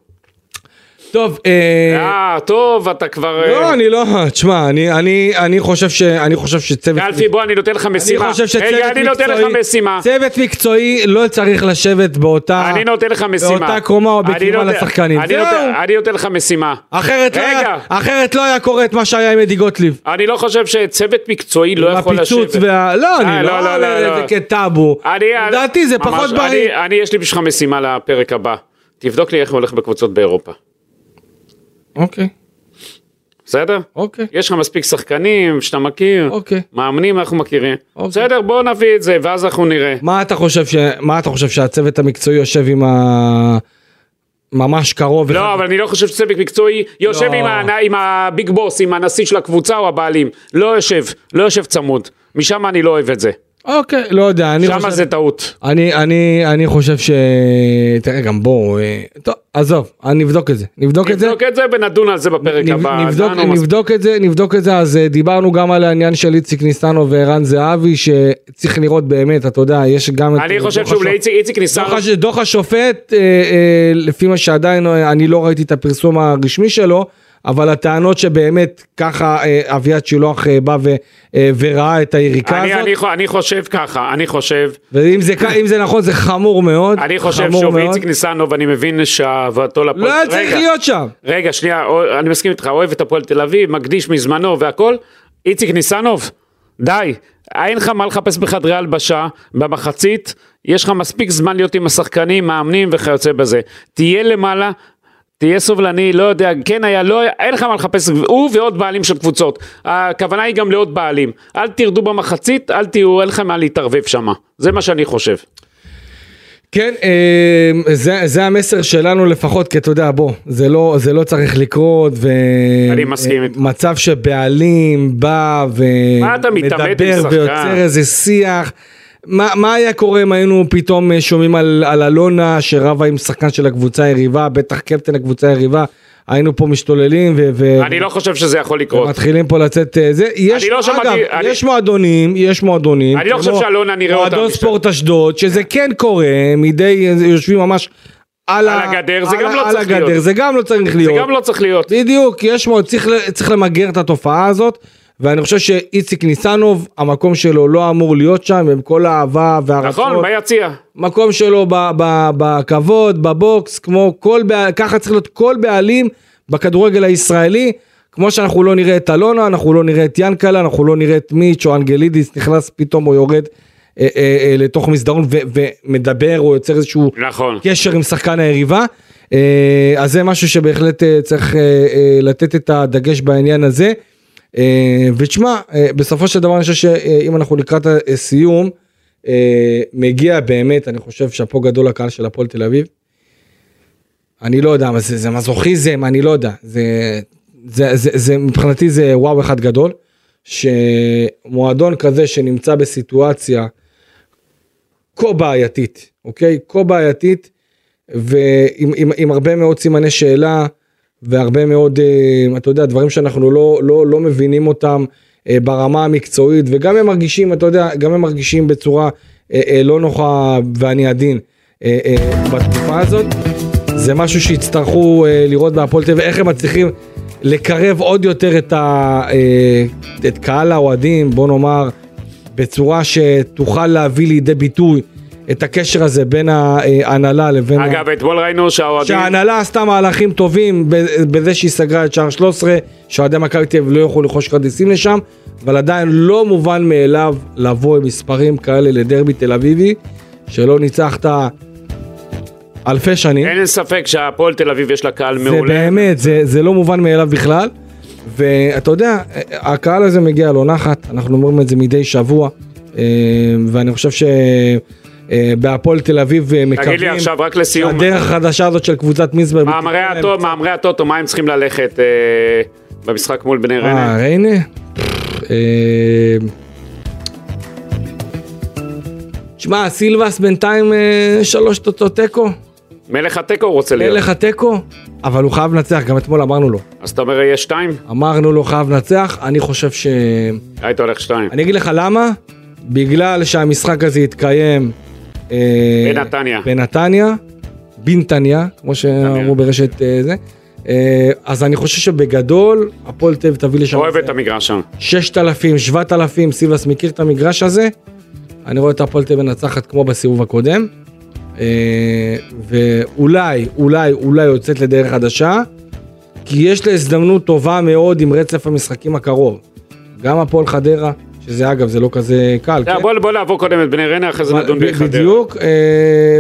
טוב, 1.14 1.40
אה, 1.46 1.52
אה, 2.00 2.38
טוב, 2.40 2.90
אתה 2.90 3.08
כבר... 3.08 3.44
אה, 3.44 3.50
לא, 3.52 3.74
אני 3.74 3.90
לא, 3.90 4.04
תשמע, 4.32 4.70
אני- 4.70 4.92
אני 4.92 5.34
אני 5.38 5.60
חושב 5.60 5.90
ש- 5.90 6.02
אני 6.02 6.36
חושב 6.36 6.60
שצוות... 6.60 7.00
קלפי, 7.04 7.28
בוא, 7.28 7.44
אני 7.44 7.56
נותן 7.56 7.72
לך 7.72 7.86
אני 7.86 7.96
משימה. 7.98 8.32
חושב 8.32 8.48
שצוות 8.48 8.64
רגע, 8.74 8.92
אני 8.92 9.04
נותן 9.04 9.30
לך 9.30 9.38
מקצועי- 9.40 9.60
משימה. 9.60 10.00
צוות 10.04 10.38
מקצועי 10.38 11.02
לא 11.08 11.28
צריך 11.28 11.64
לשבת 11.66 12.18
באותה... 12.18 12.70
אני 12.70 12.84
נותן 12.84 13.08
לך 13.10 13.24
משימה. 13.30 13.58
באותה 13.60 13.80
קומה 13.82 14.10
או 14.12 14.22
אני 14.36 14.52
נותן- 14.52 14.68
לשחקנים. 14.68 15.20
אני. 15.22 15.36
נותן- 15.38 15.72
אני 15.84 15.96
נותן 15.96 16.14
לך 16.14 16.26
משימה. 16.26 16.76
אחרת 16.92 17.38
לא 17.38 17.42
היה- 17.42 17.60
רגע. 17.60 17.78
אחרת 17.90 18.36
לא 18.36 18.44
היה 18.44 18.60
קורה 18.60 18.86
את 18.86 18.94
מה 18.94 19.06
שהיה 19.06 19.32
עם 19.32 19.40
אדי 19.40 19.56
גוטליב. 19.56 20.00
אני 20.08 20.28
לא 20.28 20.38
חושב 20.38 20.66
שצוות 20.66 21.22
מקצועי 21.30 21.76
לא 21.76 21.88
יכול 21.90 22.14
לשבת. 22.16 22.40
הפיצוץ 22.42 22.56
וה... 22.62 22.96
לא, 22.96 23.08
אה, 23.08 23.38
אני 23.40 23.46
לא, 23.48 23.60
לא 23.60 23.78
לא, 23.78 23.78
לא, 23.78 24.10
את 24.10 24.28
זה 24.28 24.36
לא. 24.36 24.40
כטאבו. 24.42 25.00
אני- 25.06 25.26
לדעתי 25.50 25.88
זה 25.88 26.00
פחות 26.00 26.30
אני- 26.30 26.38
בריא. 26.40 26.86
אני, 26.86 26.96
יש 26.96 27.12
לי 27.12 27.18
בשבילך 27.18 27.48
משימה 27.48 27.82
לפרק 27.82 28.34
הבא. 28.34 28.56
תבדוק 29.00 29.32
לי 29.32 29.42
איך 29.42 29.50
הוא 29.52 29.58
הולך 29.58 29.74
בקבוצות 29.74 30.14
באירופה. 30.14 30.52
אוקיי, 31.96 32.28
בסדר? 33.46 33.80
אוקיי. 33.96 34.28
יש 34.32 34.48
לך 34.52 34.58
מספיק 34.58 34.84
שחקנים 34.86 35.62
שאתה 35.62 35.80
מכיר, 35.80 36.30
אוקיי. 36.32 36.62
מאמנים 36.74 37.20
אנחנו 37.20 37.38
מכירים. 37.38 37.76
אוקיי. 37.96 38.10
בסדר, 38.10 38.42
בוא 38.42 38.64
נביא 38.64 38.96
את 38.96 39.04
זה, 39.04 39.18
ואז 39.22 39.46
אנחנו 39.46 39.66
נראה. 39.66 39.96
מה 40.02 40.22
אתה 40.22 40.36
חושב 40.36 40.66
ש... 40.66 40.76
מה 41.00 41.20
אתה 41.20 41.30
חושב 41.30 41.50
שהצוות 41.50 42.00
המקצועי 42.00 42.38
יושב 42.38 42.66
עם 42.68 42.84
ה... 42.84 43.58
ממש 44.52 44.94
קרוב? 44.94 45.32
אחד- 45.32 45.40
לא, 45.40 45.54
אבל 45.54 45.66
אני 45.66 45.78
לא 45.78 45.88
חושב 45.88 46.08
שצוות 46.08 46.38
מקצועי 46.38 46.84
יושב 47.00 47.26
לא. 47.26 47.34
עם, 47.34 47.46
ה, 47.46 47.78
עם 47.82 47.96
הביג 47.96 48.50
בוס, 48.50 48.82
עם 48.82 48.94
הנשיא 48.94 49.26
של 49.26 49.38
הקבוצה 49.38 49.78
או 49.78 49.88
הבעלים. 49.88 50.30
לא 50.54 50.76
יושב, 50.76 51.04
לא 51.34 51.44
יושב 51.44 51.64
צמוד. 51.64 52.08
משם 52.36 52.66
אני 52.66 52.82
לא 52.82 52.90
אוהב 52.90 53.10
את 53.10 53.20
זה. 53.20 53.32
אוקיי, 53.66 54.04
לא 54.10 54.24
יודע, 54.24 54.56
אני 54.56 54.68
חושב... 54.68 54.90
זה 54.90 55.06
טעות. 55.06 55.54
אני, 55.64 55.94
אני, 55.94 56.44
אני 56.46 56.68
חושב 56.68 56.98
ש... 56.98 57.12
תראה, 58.04 58.22
גם 58.22 58.44
בוא... 58.44 58.80
אה, 58.80 59.02
טוב, 59.24 59.34
עזוב, 59.54 59.92
אני 60.06 60.24
נבדוק 60.24 60.50
את 60.52 60.58
זה. 60.58 60.66
נבדוק 60.78 61.12
את 61.12 61.20
זה. 61.20 61.26
נבדוק 61.26 61.44
את 61.44 61.56
זה 61.56 61.62
ונדון 61.72 62.10
על 62.10 62.18
זה 62.18 62.30
בפרק 62.30 62.70
הבא. 62.70 63.06
נבדוק. 63.08 63.32
נבדוק 63.32 63.92
את 63.92 64.02
זה, 64.02 64.18
נבדוק 64.22 64.56
את 64.56 64.64
זה, 64.64 64.78
אז 64.78 64.98
אה, 64.98 65.08
דיברנו 65.08 65.52
גם 65.52 65.72
על 65.72 65.84
העניין 65.84 66.16
של 66.16 66.34
איציק 66.34 66.64
ניסנו 66.64 67.10
וערן 67.10 67.44
זהבי, 67.44 67.96
שצריך 67.98 68.80
לראות 68.80 69.08
באמת, 69.08 69.46
אתה 69.46 69.62
יודע, 69.62 69.82
יש 69.88 70.10
גם 70.10 70.36
את... 70.36 70.42
אני 70.46 70.58
אה, 70.58 70.62
חושב 70.62 70.86
שהוא 70.86 71.04
לאיציק. 71.04 71.34
דוח 71.76 71.94
הש- 71.94 72.08
דוח 72.08 72.38
השופט, 72.38 73.14
אה, 73.14 73.18
אה, 73.20 73.92
לפי 73.96 74.28
מה 74.28 74.38
שעדיין 74.38 74.88
אה, 74.88 75.12
אני 75.12 75.28
לא 75.28 75.46
ראיתי 75.46 75.62
את 75.64 75.72
הפרסום 75.72 76.18
הרשמי 76.18 76.70
שלו, 76.70 77.06
אבל 77.46 77.70
הטענות 77.70 78.18
שבאמת 78.18 78.84
ככה 78.98 79.44
אה, 79.44 79.62
אביעד 79.66 80.06
שילוח 80.06 80.48
אה, 80.48 80.62
בא 80.62 80.78
ו- 80.82 80.96
אה, 81.36 81.52
וראה 81.58 82.02
את 82.02 82.14
היריקה 82.14 82.62
אני, 82.62 82.74
הזאת, 82.74 82.88
אני, 83.04 83.14
אני 83.14 83.28
חושב 83.28 83.64
ככה, 83.70 84.14
אני 84.14 84.28
חושב, 84.28 84.72
ואם 84.92 85.22
זה, 85.22 85.34
זה 85.66 85.78
נכון 85.78 86.02
זה 86.02 86.14
חמור 86.14 86.64
מאוד, 86.64 87.00
אני 87.00 87.20
חושב 87.20 87.52
שוב. 87.52 87.78
איציק 87.78 88.06
ניסנוב, 88.06 88.54
אני 88.54 88.66
מבין 88.66 89.06
שאהבתו 89.06 89.84
לפועל... 89.84 90.04
לא 90.04 90.14
היה 90.14 90.28
צריך 90.28 90.54
להיות 90.54 90.82
שם. 90.82 91.08
רגע, 91.26 91.54
שנייה, 91.54 91.86
אני 92.20 92.30
מסכים 92.30 92.52
איתך, 92.52 92.68
אוהב 92.68 92.92
את 92.92 93.02
הפועל 93.02 93.22
תל 93.22 93.42
אביב, 93.42 93.72
מקדיש 93.72 94.10
מזמנו 94.10 94.60
והכל. 94.60 94.96
איציק 95.46 95.70
ניסנוב, 95.70 96.32
די, 96.80 97.14
אין 97.56 97.78
לך 97.78 97.90
מה 97.90 98.06
לחפש 98.06 98.38
בחדרי 98.38 98.74
הלבשה, 98.74 99.28
במחצית, 99.54 100.36
יש 100.66 100.84
לך 100.84 100.90
מספיק 100.90 101.30
זמן 101.30 101.58
להיות 101.58 101.76
עם 101.76 101.86
השחקנים, 101.86 102.48
מאמנים 102.48 102.90
וכיוצא 102.92 103.32
בזה. 103.32 103.62
תהיה 103.94 104.24
למעלה. 104.24 104.72
תהיה 105.44 105.60
סובלני, 105.60 106.14
לא 106.14 106.24
יודע, 106.24 106.52
כן 106.66 106.84
היה, 106.84 107.04
לא 107.04 107.20
היה, 107.22 107.32
אין 107.40 107.54
לך 107.54 107.64
מה 107.64 107.76
לחפש, 107.76 108.10
הוא 108.28 108.50
ועוד 108.54 108.78
בעלים 108.78 109.04
של 109.04 109.18
קבוצות. 109.18 109.60
הכוונה 109.86 110.44
היא 110.44 110.56
גם 110.56 110.72
לעוד 110.72 110.94
בעלים. 110.94 111.32
אל 111.56 111.68
תרדו 111.68 112.02
במחצית, 112.02 112.72
אל 112.72 112.86
תהיו, 112.86 113.22
אין 113.22 113.30
לכם 113.30 113.48
מה 113.48 113.58
להתערבב 113.58 114.04
שם. 114.06 114.28
זה 114.58 114.72
מה 114.72 114.82
שאני 114.82 115.06
חושב. 115.06 115.36
כן, 116.72 116.94
אה, 117.04 117.94
זה, 117.94 118.22
זה 118.26 118.46
המסר 118.46 118.82
שלנו 118.82 119.26
לפחות, 119.26 119.68
כי 119.68 119.78
אתה 119.78 119.92
יודע, 119.92 120.12
בוא, 120.12 120.32
זה 120.46 120.70
לא, 120.70 120.96
זה 121.00 121.14
לא 121.14 121.24
צריך 121.24 121.58
לקרות, 121.58 122.14
ו... 122.16 122.30
אני 122.92 123.04
מסכים 123.04 123.44
איתך. 123.44 123.58
מצב 123.58 123.96
שבעלים 123.96 125.12
בא 125.20 125.66
ומדבר? 125.76 126.86
ויוצר 127.30 127.74
איזה 127.76 128.04
שיח. 128.04 128.72
מה, 129.28 129.50
מה 129.56 129.74
היה 129.74 129.94
קורה 129.94 130.22
אם 130.24 130.32
היינו 130.32 130.64
פתאום 130.70 131.12
אה, 131.12 131.22
שומעים 131.22 131.56
על, 131.56 131.84
על 131.88 132.04
אלונה 132.04 132.62
שרבה 132.62 133.06
עם 133.06 133.18
שחקן 133.18 133.50
של 133.50 133.66
הקבוצה 133.66 134.04
היריבה, 134.04 134.50
בטח 134.50 134.80
קפטן 134.80 135.16
הקבוצה 135.16 135.48
היריבה, 135.50 135.86
היינו 136.28 136.56
פה 136.56 136.68
משתוללים 136.68 137.34
ו... 137.38 137.50
ו... 137.54 137.82
אני 137.86 138.00
לא 138.00 138.10
חושב 138.10 138.36
שזה 138.36 138.58
יכול 138.58 138.80
לקרות. 138.80 139.10
מתחילים 139.10 139.48
פה 139.48 139.58
לצאת 139.60 139.98
אה, 139.98 140.14
זה, 140.14 140.28
יש, 140.36 140.68
לא 140.70 140.82
שמעתי- 140.82 141.08
אגב, 141.08 141.18
אני- 141.32 141.48
יש 141.48 141.64
מועדונים, 141.64 142.34
יש 142.38 142.64
מועדונים, 142.64 143.18
אני 143.18 143.30
לא 143.30 143.38
חושב 143.38 143.56
שאלונה 143.60 143.96
נראה 143.96 144.16
אותם 144.16 144.36
מועדון. 144.36 144.52
ספורט 144.52 144.86
אשדוד, 144.86 145.38
שזה 145.38 145.64
כן 145.64 145.90
קורה, 145.98 146.26
מדי 146.58 146.90
יושבים 147.22 147.60
ממש 147.60 147.90
על, 148.48 148.70
על 148.70 148.80
הגדר, 148.90 149.26
זה 149.26 149.38
על 149.38 149.44
גם 149.44 149.56
לא 149.56 149.68
על 149.68 149.72
צריך 149.74 149.88
הגדר, 149.88 150.06
להיות. 150.06 150.24
זה 150.24 150.34
גם 150.34 150.56
לא 150.56 150.62
צריך 150.62 150.92
זה 150.92 150.98
להיות, 150.98 151.18
גם 151.20 151.30
לא 151.30 151.40
צריך 151.40 151.62
להיות. 151.62 151.92
בדיוק, 151.92 152.44
יש 152.44 152.68
מאוד, 152.68 152.86
צריך, 152.86 153.08
צריך 153.34 153.52
למגר 153.52 153.90
את 153.90 153.98
התופעה 153.98 154.46
הזאת, 154.48 154.78
ואני 155.20 155.42
חושב 155.42 155.58
שאיציק 155.58 156.24
ניסנוב, 156.24 156.88
המקום 156.98 157.36
שלו 157.36 157.68
לא 157.68 157.90
אמור 157.90 158.18
להיות 158.18 158.44
שם, 158.44 158.70
עם 158.72 158.82
כל 158.82 159.06
האהבה 159.06 159.60
והרצון, 159.66 160.12
נכון, 160.12 160.24
ביציע. 160.24 160.70
מקום 160.96 161.32
שלו 161.32 161.66
ב- 161.70 161.92
ב- 161.98 162.30
בכבוד, 162.38 163.24
בבוקס, 163.24 163.80
כמו 163.80 164.14
כל, 164.20 164.42
ככה 164.76 165.00
צריך 165.00 165.12
להיות 165.12 165.28
כל 165.28 165.56
בעלים 165.60 166.08
בכדורגל 166.50 167.04
הישראלי. 167.04 167.72
כמו 168.12 168.32
שאנחנו 168.32 168.64
לא 168.64 168.76
נראה 168.76 168.98
את 168.98 169.10
אלונה, 169.10 169.48
אנחנו 169.48 169.74
לא 169.74 169.84
נראה 169.84 170.06
את 170.06 170.20
ינקלה, 170.20 170.60
אנחנו 170.60 170.86
לא 170.86 170.96
נראה 170.96 171.18
את 171.18 171.34
מיץ' 171.34 171.66
או 171.66 171.76
אנגלידיס 171.76 172.32
נכנס 172.36 172.72
פתאום 172.76 173.08
או 173.08 173.14
יורד 173.14 173.46
אה, 174.00 174.08
אה, 174.16 174.38
אה, 174.42 174.56
לתוך 174.58 174.88
מסדרון 174.90 175.24
ו- 175.32 175.38
ומדבר 175.86 176.40
או 176.40 176.54
יוצר 176.54 176.76
איזשהו 176.76 177.12
נכון. 177.28 177.60
קשר 177.64 177.92
עם 177.92 178.04
שחקן 178.04 178.40
היריבה. 178.40 178.86
אה, 179.34 179.94
אז 179.98 180.12
זה 180.12 180.24
משהו 180.24 180.50
שבהחלט 180.50 181.04
אה, 181.04 181.20
צריך 181.24 181.56
אה, 181.56 181.62
אה, 181.62 182.20
לתת 182.22 182.56
את 182.56 182.70
הדגש 182.70 183.22
בעניין 183.22 183.64
הזה. 183.64 183.94
אה, 184.58 185.10
ותשמע, 185.18 185.62
אה, 185.74 185.94
בסופו 185.96 186.28
של 186.28 186.40
דבר 186.40 186.56
אני 186.56 186.62
חושב 186.62 186.74
שאם 186.74 187.36
אנחנו 187.36 187.56
לקראת 187.56 187.88
הסיום, 188.08 188.70
אה, 189.28 189.82
מגיע 189.94 190.40
באמת, 190.40 190.88
אני 190.88 191.00
חושב 191.00 191.30
שאפו 191.30 191.60
גדול 191.60 191.88
לקהל 191.88 192.10
של 192.10 192.26
הפועל 192.26 192.48
תל 192.48 192.64
אביב. 192.64 192.88
אני 194.42 194.62
לא 194.62 194.70
יודע, 194.70 195.00
זה, 195.00 195.18
זה 195.18 195.30
מזוכיזם, 195.30 196.06
אני 196.06 196.22
לא 196.22 196.32
יודע. 196.32 196.52
זה, 196.62 197.20
זה, 197.66 197.96
זה, 197.96 198.10
זה, 198.14 198.38
מבחינתי 198.38 198.90
זה 198.90 199.18
וואו 199.18 199.42
אחד 199.42 199.60
גדול. 199.62 199.92
שמועדון 200.44 201.96
כזה 201.96 202.28
שנמצא 202.28 202.76
בסיטואציה 202.76 203.68
כה 205.16 205.34
בעייתית, 205.34 206.12
אוקיי? 206.26 206.60
כה 206.70 206.84
בעייתית, 206.84 207.50
ועם 208.10 208.92
עם, 208.96 209.12
עם 209.18 209.32
הרבה 209.32 209.56
מאוד 209.56 209.80
סימני 209.80 210.10
שאלה, 210.10 210.66
והרבה 211.26 211.66
מאוד, 211.66 212.00
אה, 212.00 212.58
אתה 212.58 212.70
יודע, 212.70 212.86
דברים 212.86 213.10
שאנחנו 213.10 213.52
לא, 213.52 213.80
לא, 213.84 214.08
לא 214.08 214.20
מבינים 214.20 214.68
אותם 214.68 215.06
אה, 215.50 215.58
ברמה 215.64 216.06
המקצועית, 216.06 216.66
וגם 216.70 216.98
הם 216.98 217.06
מרגישים, 217.06 217.54
אתה 217.54 217.66
יודע, 217.66 217.96
גם 217.96 218.14
הם 218.14 218.22
מרגישים 218.22 218.68
בצורה 218.68 219.10
אה, 219.54 219.82
לא 219.84 220.00
נוחה, 220.00 220.60
ואני 220.78 221.08
עדין, 221.08 221.40
בתקופה 222.54 223.00
הזאת. 223.00 223.26
זה 223.96 224.14
משהו 224.14 224.42
שיצטרכו 224.42 225.26
לראות 225.48 225.74
בהפועל 225.74 226.04
תל 226.04 226.20
איך 226.20 226.40
הם 226.40 226.48
מצליחים 226.48 226.92
לקרב 227.42 228.02
עוד 228.02 228.26
יותר 228.26 228.58
את, 228.58 228.74
ה, 228.74 229.22
את 230.28 230.38
קהל 230.38 230.72
האוהדים, 230.72 231.30
בוא 231.30 231.48
נאמר, 231.48 231.90
בצורה 232.56 233.02
שתוכל 233.04 233.88
להביא 233.88 234.28
לידי 234.28 234.56
ביטוי 234.56 235.02
את 235.52 235.64
הקשר 235.64 236.04
הזה 236.04 236.26
בין 236.26 236.50
ההנהלה 236.50 237.52
לבין... 237.52 237.82
ה- 237.82 237.86
אגב, 237.86 238.10
אתמול 238.10 238.40
ראינו 238.40 238.72
שהאוהדים... 238.72 239.08
שההנהלה 239.08 239.60
עשתה 239.60 239.86
מהלכים 239.86 240.32
טובים 240.32 240.86
בזה 241.32 241.54
שהיא 241.54 241.72
סגרה 241.72 242.06
את 242.06 242.14
שער 242.14 242.30
13, 242.30 242.78
שאוהדי 243.08 243.38
מכבי 243.38 243.66
תל 243.66 243.78
אביב 243.78 243.92
לא 243.92 244.00
יכלו 244.06 244.22
לרכוש 244.22 244.48
כרטיסים 244.48 244.92
לשם, 244.92 245.20
אבל 245.66 245.78
עדיין 245.78 246.08
לא 246.12 246.46
מובן 246.46 246.84
מאליו 246.84 247.36
לבוא 247.56 247.98
עם 247.98 248.04
מספרים 248.04 248.58
כאלה 248.58 248.92
לדרבי 248.92 249.34
תל 249.34 249.54
אביבי, 249.54 249.94
שלא 250.48 250.80
ניצחת 250.80 251.26
אלפי 252.88 253.16
שנים. 253.16 253.48
אין 253.48 253.66
ספק 253.66 254.08
שהפועל 254.08 254.54
תל 254.54 254.70
אביב 254.70 254.92
יש 254.92 255.06
לה 255.06 255.12
קהל 255.12 255.38
זה 255.38 255.50
מעולה. 255.50 255.74
באמת, 255.74 256.18
זה, 256.18 256.42
זה 256.44 256.64
לא 256.64 256.74
מובן 256.74 257.00
מאליו 257.00 257.28
בכלל. 257.32 257.70
ואתה 258.38 258.92
יודע, 258.92 259.18
הקהל 259.52 260.04
הזה 260.04 260.22
מגיע 260.22 260.52
לו 260.52 260.64
נחת, 260.64 261.08
אנחנו 261.12 261.36
אומרים 261.36 261.62
את 261.62 261.68
זה 261.70 261.76
מדי 261.76 262.04
שבוע, 262.04 262.50
אה, 262.98 263.04
ואני 263.68 263.94
חושב 263.94 264.26
אה, 264.26 264.78
בהפועל 265.60 266.00
תל 266.00 266.20
אביב 266.20 266.54
אה, 266.54 266.66
מקווים. 266.66 266.90
תגיד 266.90 267.00
לי 267.00 267.08
עכשיו, 267.08 267.38
רק 267.40 267.56
לסיום, 267.56 267.92
שהדרך 267.92 268.22
החדשה 268.22 268.68
הזאת 268.68 268.86
של 268.86 268.96
קבוצת 268.96 269.34
מינסברג. 269.34 269.66
מאמרי 269.66 270.70
הטוטו, 270.70 271.06
מה 271.06 271.18
הם 271.18 271.26
צריכים 271.26 271.48
ללכת 271.48 272.00
אה, 272.00 272.62
במשחק 273.06 273.46
מול 273.46 273.58
בני 273.58 273.76
אה, 273.76 273.82
ריינה? 273.82 274.18
ריינה? 274.18 274.64
אה, 275.50 276.38
שמע, 279.58 279.90
סילבס 279.90 280.40
בינתיים 280.40 280.94
אה, 280.94 281.40
שלוש 281.44 281.80
תוצאות 281.80 282.16
תיקו. 282.16 282.50
מלך 283.10 283.38
התיקו 283.38 283.66
הוא 283.66 283.74
רוצה 283.74 283.96
להיות. 283.96 284.14
מלך 284.14 284.30
התיקו, 284.30 284.82
אבל 285.24 285.44
הוא 285.44 285.52
חייב 285.52 285.74
לנצח, 285.74 286.04
גם 286.08 286.18
אתמול 286.18 286.42
אמרנו 286.42 286.70
לו. 286.70 286.80
אז 287.02 287.10
אתה 287.10 287.22
אומר 287.22 287.42
יהיה 287.42 287.58
שתיים? 287.58 287.90
אמרנו 288.10 288.52
לו 288.52 288.64
חייב 288.64 288.90
לנצח, 288.90 289.38
אני 289.42 289.60
חושב 289.60 289.92
ש... 289.92 290.08
היית 290.82 291.00
הולך 291.00 291.20
שתיים. 291.20 291.50
אני 291.52 291.62
אגיד 291.64 291.76
לך 291.76 291.92
למה, 291.94 292.30
בגלל 292.90 293.44
שהמשחק 293.44 294.04
הזה 294.04 294.20
יתקיים... 294.20 294.92
אה, 295.54 296.14
בנתניה. 296.14 296.62
בנתניה, 296.66 297.34
בנתניה, 297.98 298.68
כמו 298.82 298.96
שאמרו 298.96 299.56
ברשת 299.56 300.02
אה, 300.02 300.20
זה. 300.24 300.36
אה, 300.88 301.32
אז 301.46 301.64
אני 301.64 301.76
חושב 301.76 301.98
שבגדול, 301.98 302.90
הפועל 303.06 303.36
תל 303.36 303.48
אביב 303.48 303.60
תביא 303.60 303.80
לשם... 303.80 303.98
אוהב 303.98 304.18
את 304.18 304.30
המגרש 304.30 304.68
שם. 304.68 304.82
6,000, 305.00 305.78
7,000, 305.78 306.52
סילבס 306.52 306.86
מכיר 306.86 307.10
את 307.10 307.20
המגרש 307.20 307.64
הזה. 307.64 307.88
אני 308.66 308.80
רואה 308.80 308.92
את 308.92 309.02
הפועל 309.02 309.24
תל 309.24 309.34
אביב 309.34 309.46
מנצחת 309.46 309.86
כמו 309.86 310.04
בסיבוב 310.04 310.42
הקודם. 310.42 310.88
ואולי, 312.68 313.66
אולי, 313.78 314.12
אולי 314.12 314.44
יוצאת 314.44 314.80
לדרך 314.80 315.12
חדשה, 315.12 315.62
כי 316.46 316.62
יש 316.62 316.88
לה 316.88 316.94
הזדמנות 316.94 317.46
טובה 317.46 317.82
מאוד 317.82 318.22
עם 318.22 318.34
רצף 318.34 318.68
המשחקים 318.68 319.16
הקרוב. 319.16 319.60
גם 320.22 320.40
הפועל 320.40 320.68
חדרה, 320.68 321.12
שזה 321.48 321.72
אגב, 321.72 321.88
זה 321.88 322.00
לא 322.00 322.10
כזה 322.12 322.36
קל. 322.62 322.72
יאללה, 322.72 322.96
כן? 322.96 323.02
בוא 323.02 323.14
בוא 323.22 323.32
נעבור 323.32 323.60
קודם 323.60 323.84
את 323.84 323.90
בני 323.90 324.06
ריינה, 324.06 324.30
אחרי 324.30 324.46
זה 324.46 324.54
נדון 324.54 324.80
בחדרה. 324.80 325.08
בדיוק, 325.08 325.58
אה, 325.62 325.68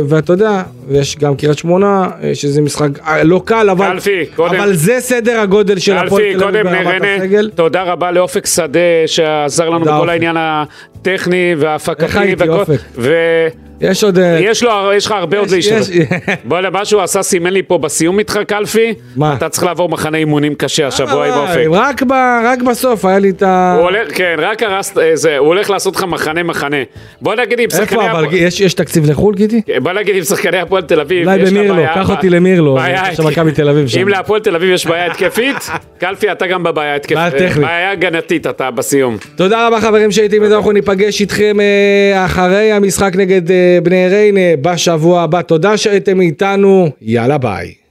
ואתה 0.08 0.34
יודע, 0.34 0.64
ויש 0.88 1.18
גם 1.18 1.36
קריית 1.36 1.58
שמונה, 1.58 2.10
אה, 2.24 2.36
שזה 2.36 2.62
משחק 2.62 2.89
אה, 3.08 3.24
לא 3.24 3.41
קל, 3.45 3.70
אבל, 3.70 3.91
קלפי, 3.93 4.26
קודם- 4.36 4.56
אבל 4.56 4.74
זה 4.74 4.95
סדר 4.99 5.39
הגודל 5.39 5.80
של 5.80 5.97
הפועל 5.97 6.24
אלפי, 6.24 6.39
תל 6.39 6.43
אביב 6.43 6.68
ברמת 6.68 7.01
הסגל. 7.20 7.49
תודה 7.56 7.84
רבה 7.84 8.12
לאופק 8.12 8.45
שדה 8.45 8.80
שעזר 9.06 9.70
לנו 9.70 9.86
בכל. 9.86 10.10
העניין 10.10 10.36
הטכני 10.39 11.51
איך 11.51 11.60
וההפקתי. 11.62 12.20
הייתי, 12.20 12.43
וכל- 12.43 12.49
אופק? 12.60 12.80
ו- 12.97 13.47
יש 13.84 14.03
עוד... 14.03 14.19
אה, 14.19 14.39
יש 14.39 14.63
לו, 14.63 14.71
יש 14.95 15.05
לך 15.05 15.11
הרבה 15.11 15.38
עוד 15.39 15.51
יש- 15.53 15.67
להשתתף. 15.71 15.95
יש- 15.95 16.07
בוא 16.43 16.59
למה 16.59 16.86
שהוא 16.86 17.01
עשה, 17.01 17.23
סימן 17.23 17.53
לי 17.53 17.63
פה 17.63 17.77
בסיום 17.77 18.19
איתך 18.19 18.39
קלפי, 18.47 18.93
מה? 19.15 19.34
אתה 19.38 19.49
צריך 19.49 19.63
לעבור 19.63 19.89
מחנה 19.89 20.17
אימונים 20.17 20.55
קשה 20.55 20.88
השבוע 20.88 21.25
עם 21.27 21.34
אופק. 21.34 21.57
אה, 21.57 21.63
רק 21.71 22.03
ב- 22.03 22.11
רק 22.45 22.61
בסוף 22.61 23.05
היה 23.05 23.19
לי 23.19 23.29
את 23.29 23.43
ה... 23.43 23.73
הוא 23.77 23.84
הולך, 23.84 24.17
כן, 24.17 24.36
רק 24.38 24.63
הרסת, 24.63 24.97
אה, 24.97 25.11
זה, 25.13 25.38
הוא 25.38 25.47
הולך 25.47 25.69
לעשות 25.69 25.95
לך 25.95 26.03
מחנה 26.03 26.43
מחנה. 26.43 26.77
בוא 27.21 27.36
נגיד 27.36 27.59
עם 27.59 27.69
שחקני 27.69 27.84
איפה 27.99 28.11
אבל? 28.11 28.23
הפועל- 28.25 28.36
יש 28.38 28.61
יש 28.61 28.73
תקציב 28.73 29.09
לחו"ל 29.09 29.36
גיטי? 29.36 29.61
בוא 29.81 29.91
נגיד 29.91 30.15
עם 30.15 30.23
שחקני 30.23 30.57
הפועל 30.59 30.81
תל 30.81 30.99
אביב, 30.99 31.27
אולי 31.29 31.45
במירלו, 31.45 31.84
קח 31.95 32.09
אותי 32.09 32.29
למירלו, 32.29 32.77
יש. 33.11 33.19
מכבי 33.19 33.51
תל 33.51 33.69
אביב 33.69 33.88
שם. 33.88 33.99
אם 33.99 34.07
להפועל 34.07 34.41
תל 34.41 34.55
אביב 34.55 34.69
יש 34.73 34.88
בעיה 34.88 35.05
התקפית, 35.05 35.55
קלפי 36.01 36.31
אתה 36.31 36.47
גם 36.47 36.63
בבעיה 36.63 36.95
התקפית. 36.95 37.57
בעיה 37.61 37.91
הגנתית 37.91 38.47
אתה 38.47 38.71
בסיום. 38.71 39.17
תודה 39.36 39.67
רבה 39.67 39.81
חברים 39.81 40.11
שהייתם 40.11 40.43
איתנו, 40.43 40.55
אנחנו 40.55 40.71
ניפגש 40.71 41.21
איתכם 41.21 41.57
אחרי 42.25 42.71
המשחק 42.71 43.11
נגד 43.15 43.41
בני 43.84 44.07
ריינה 44.07 44.57
בשבוע 44.61 45.21
הבא. 45.21 45.41
תודה 45.41 45.78
שהייתם 45.78 46.21
איתנו, 46.21 46.89
יאללה 47.01 47.38
ביי. 47.38 47.82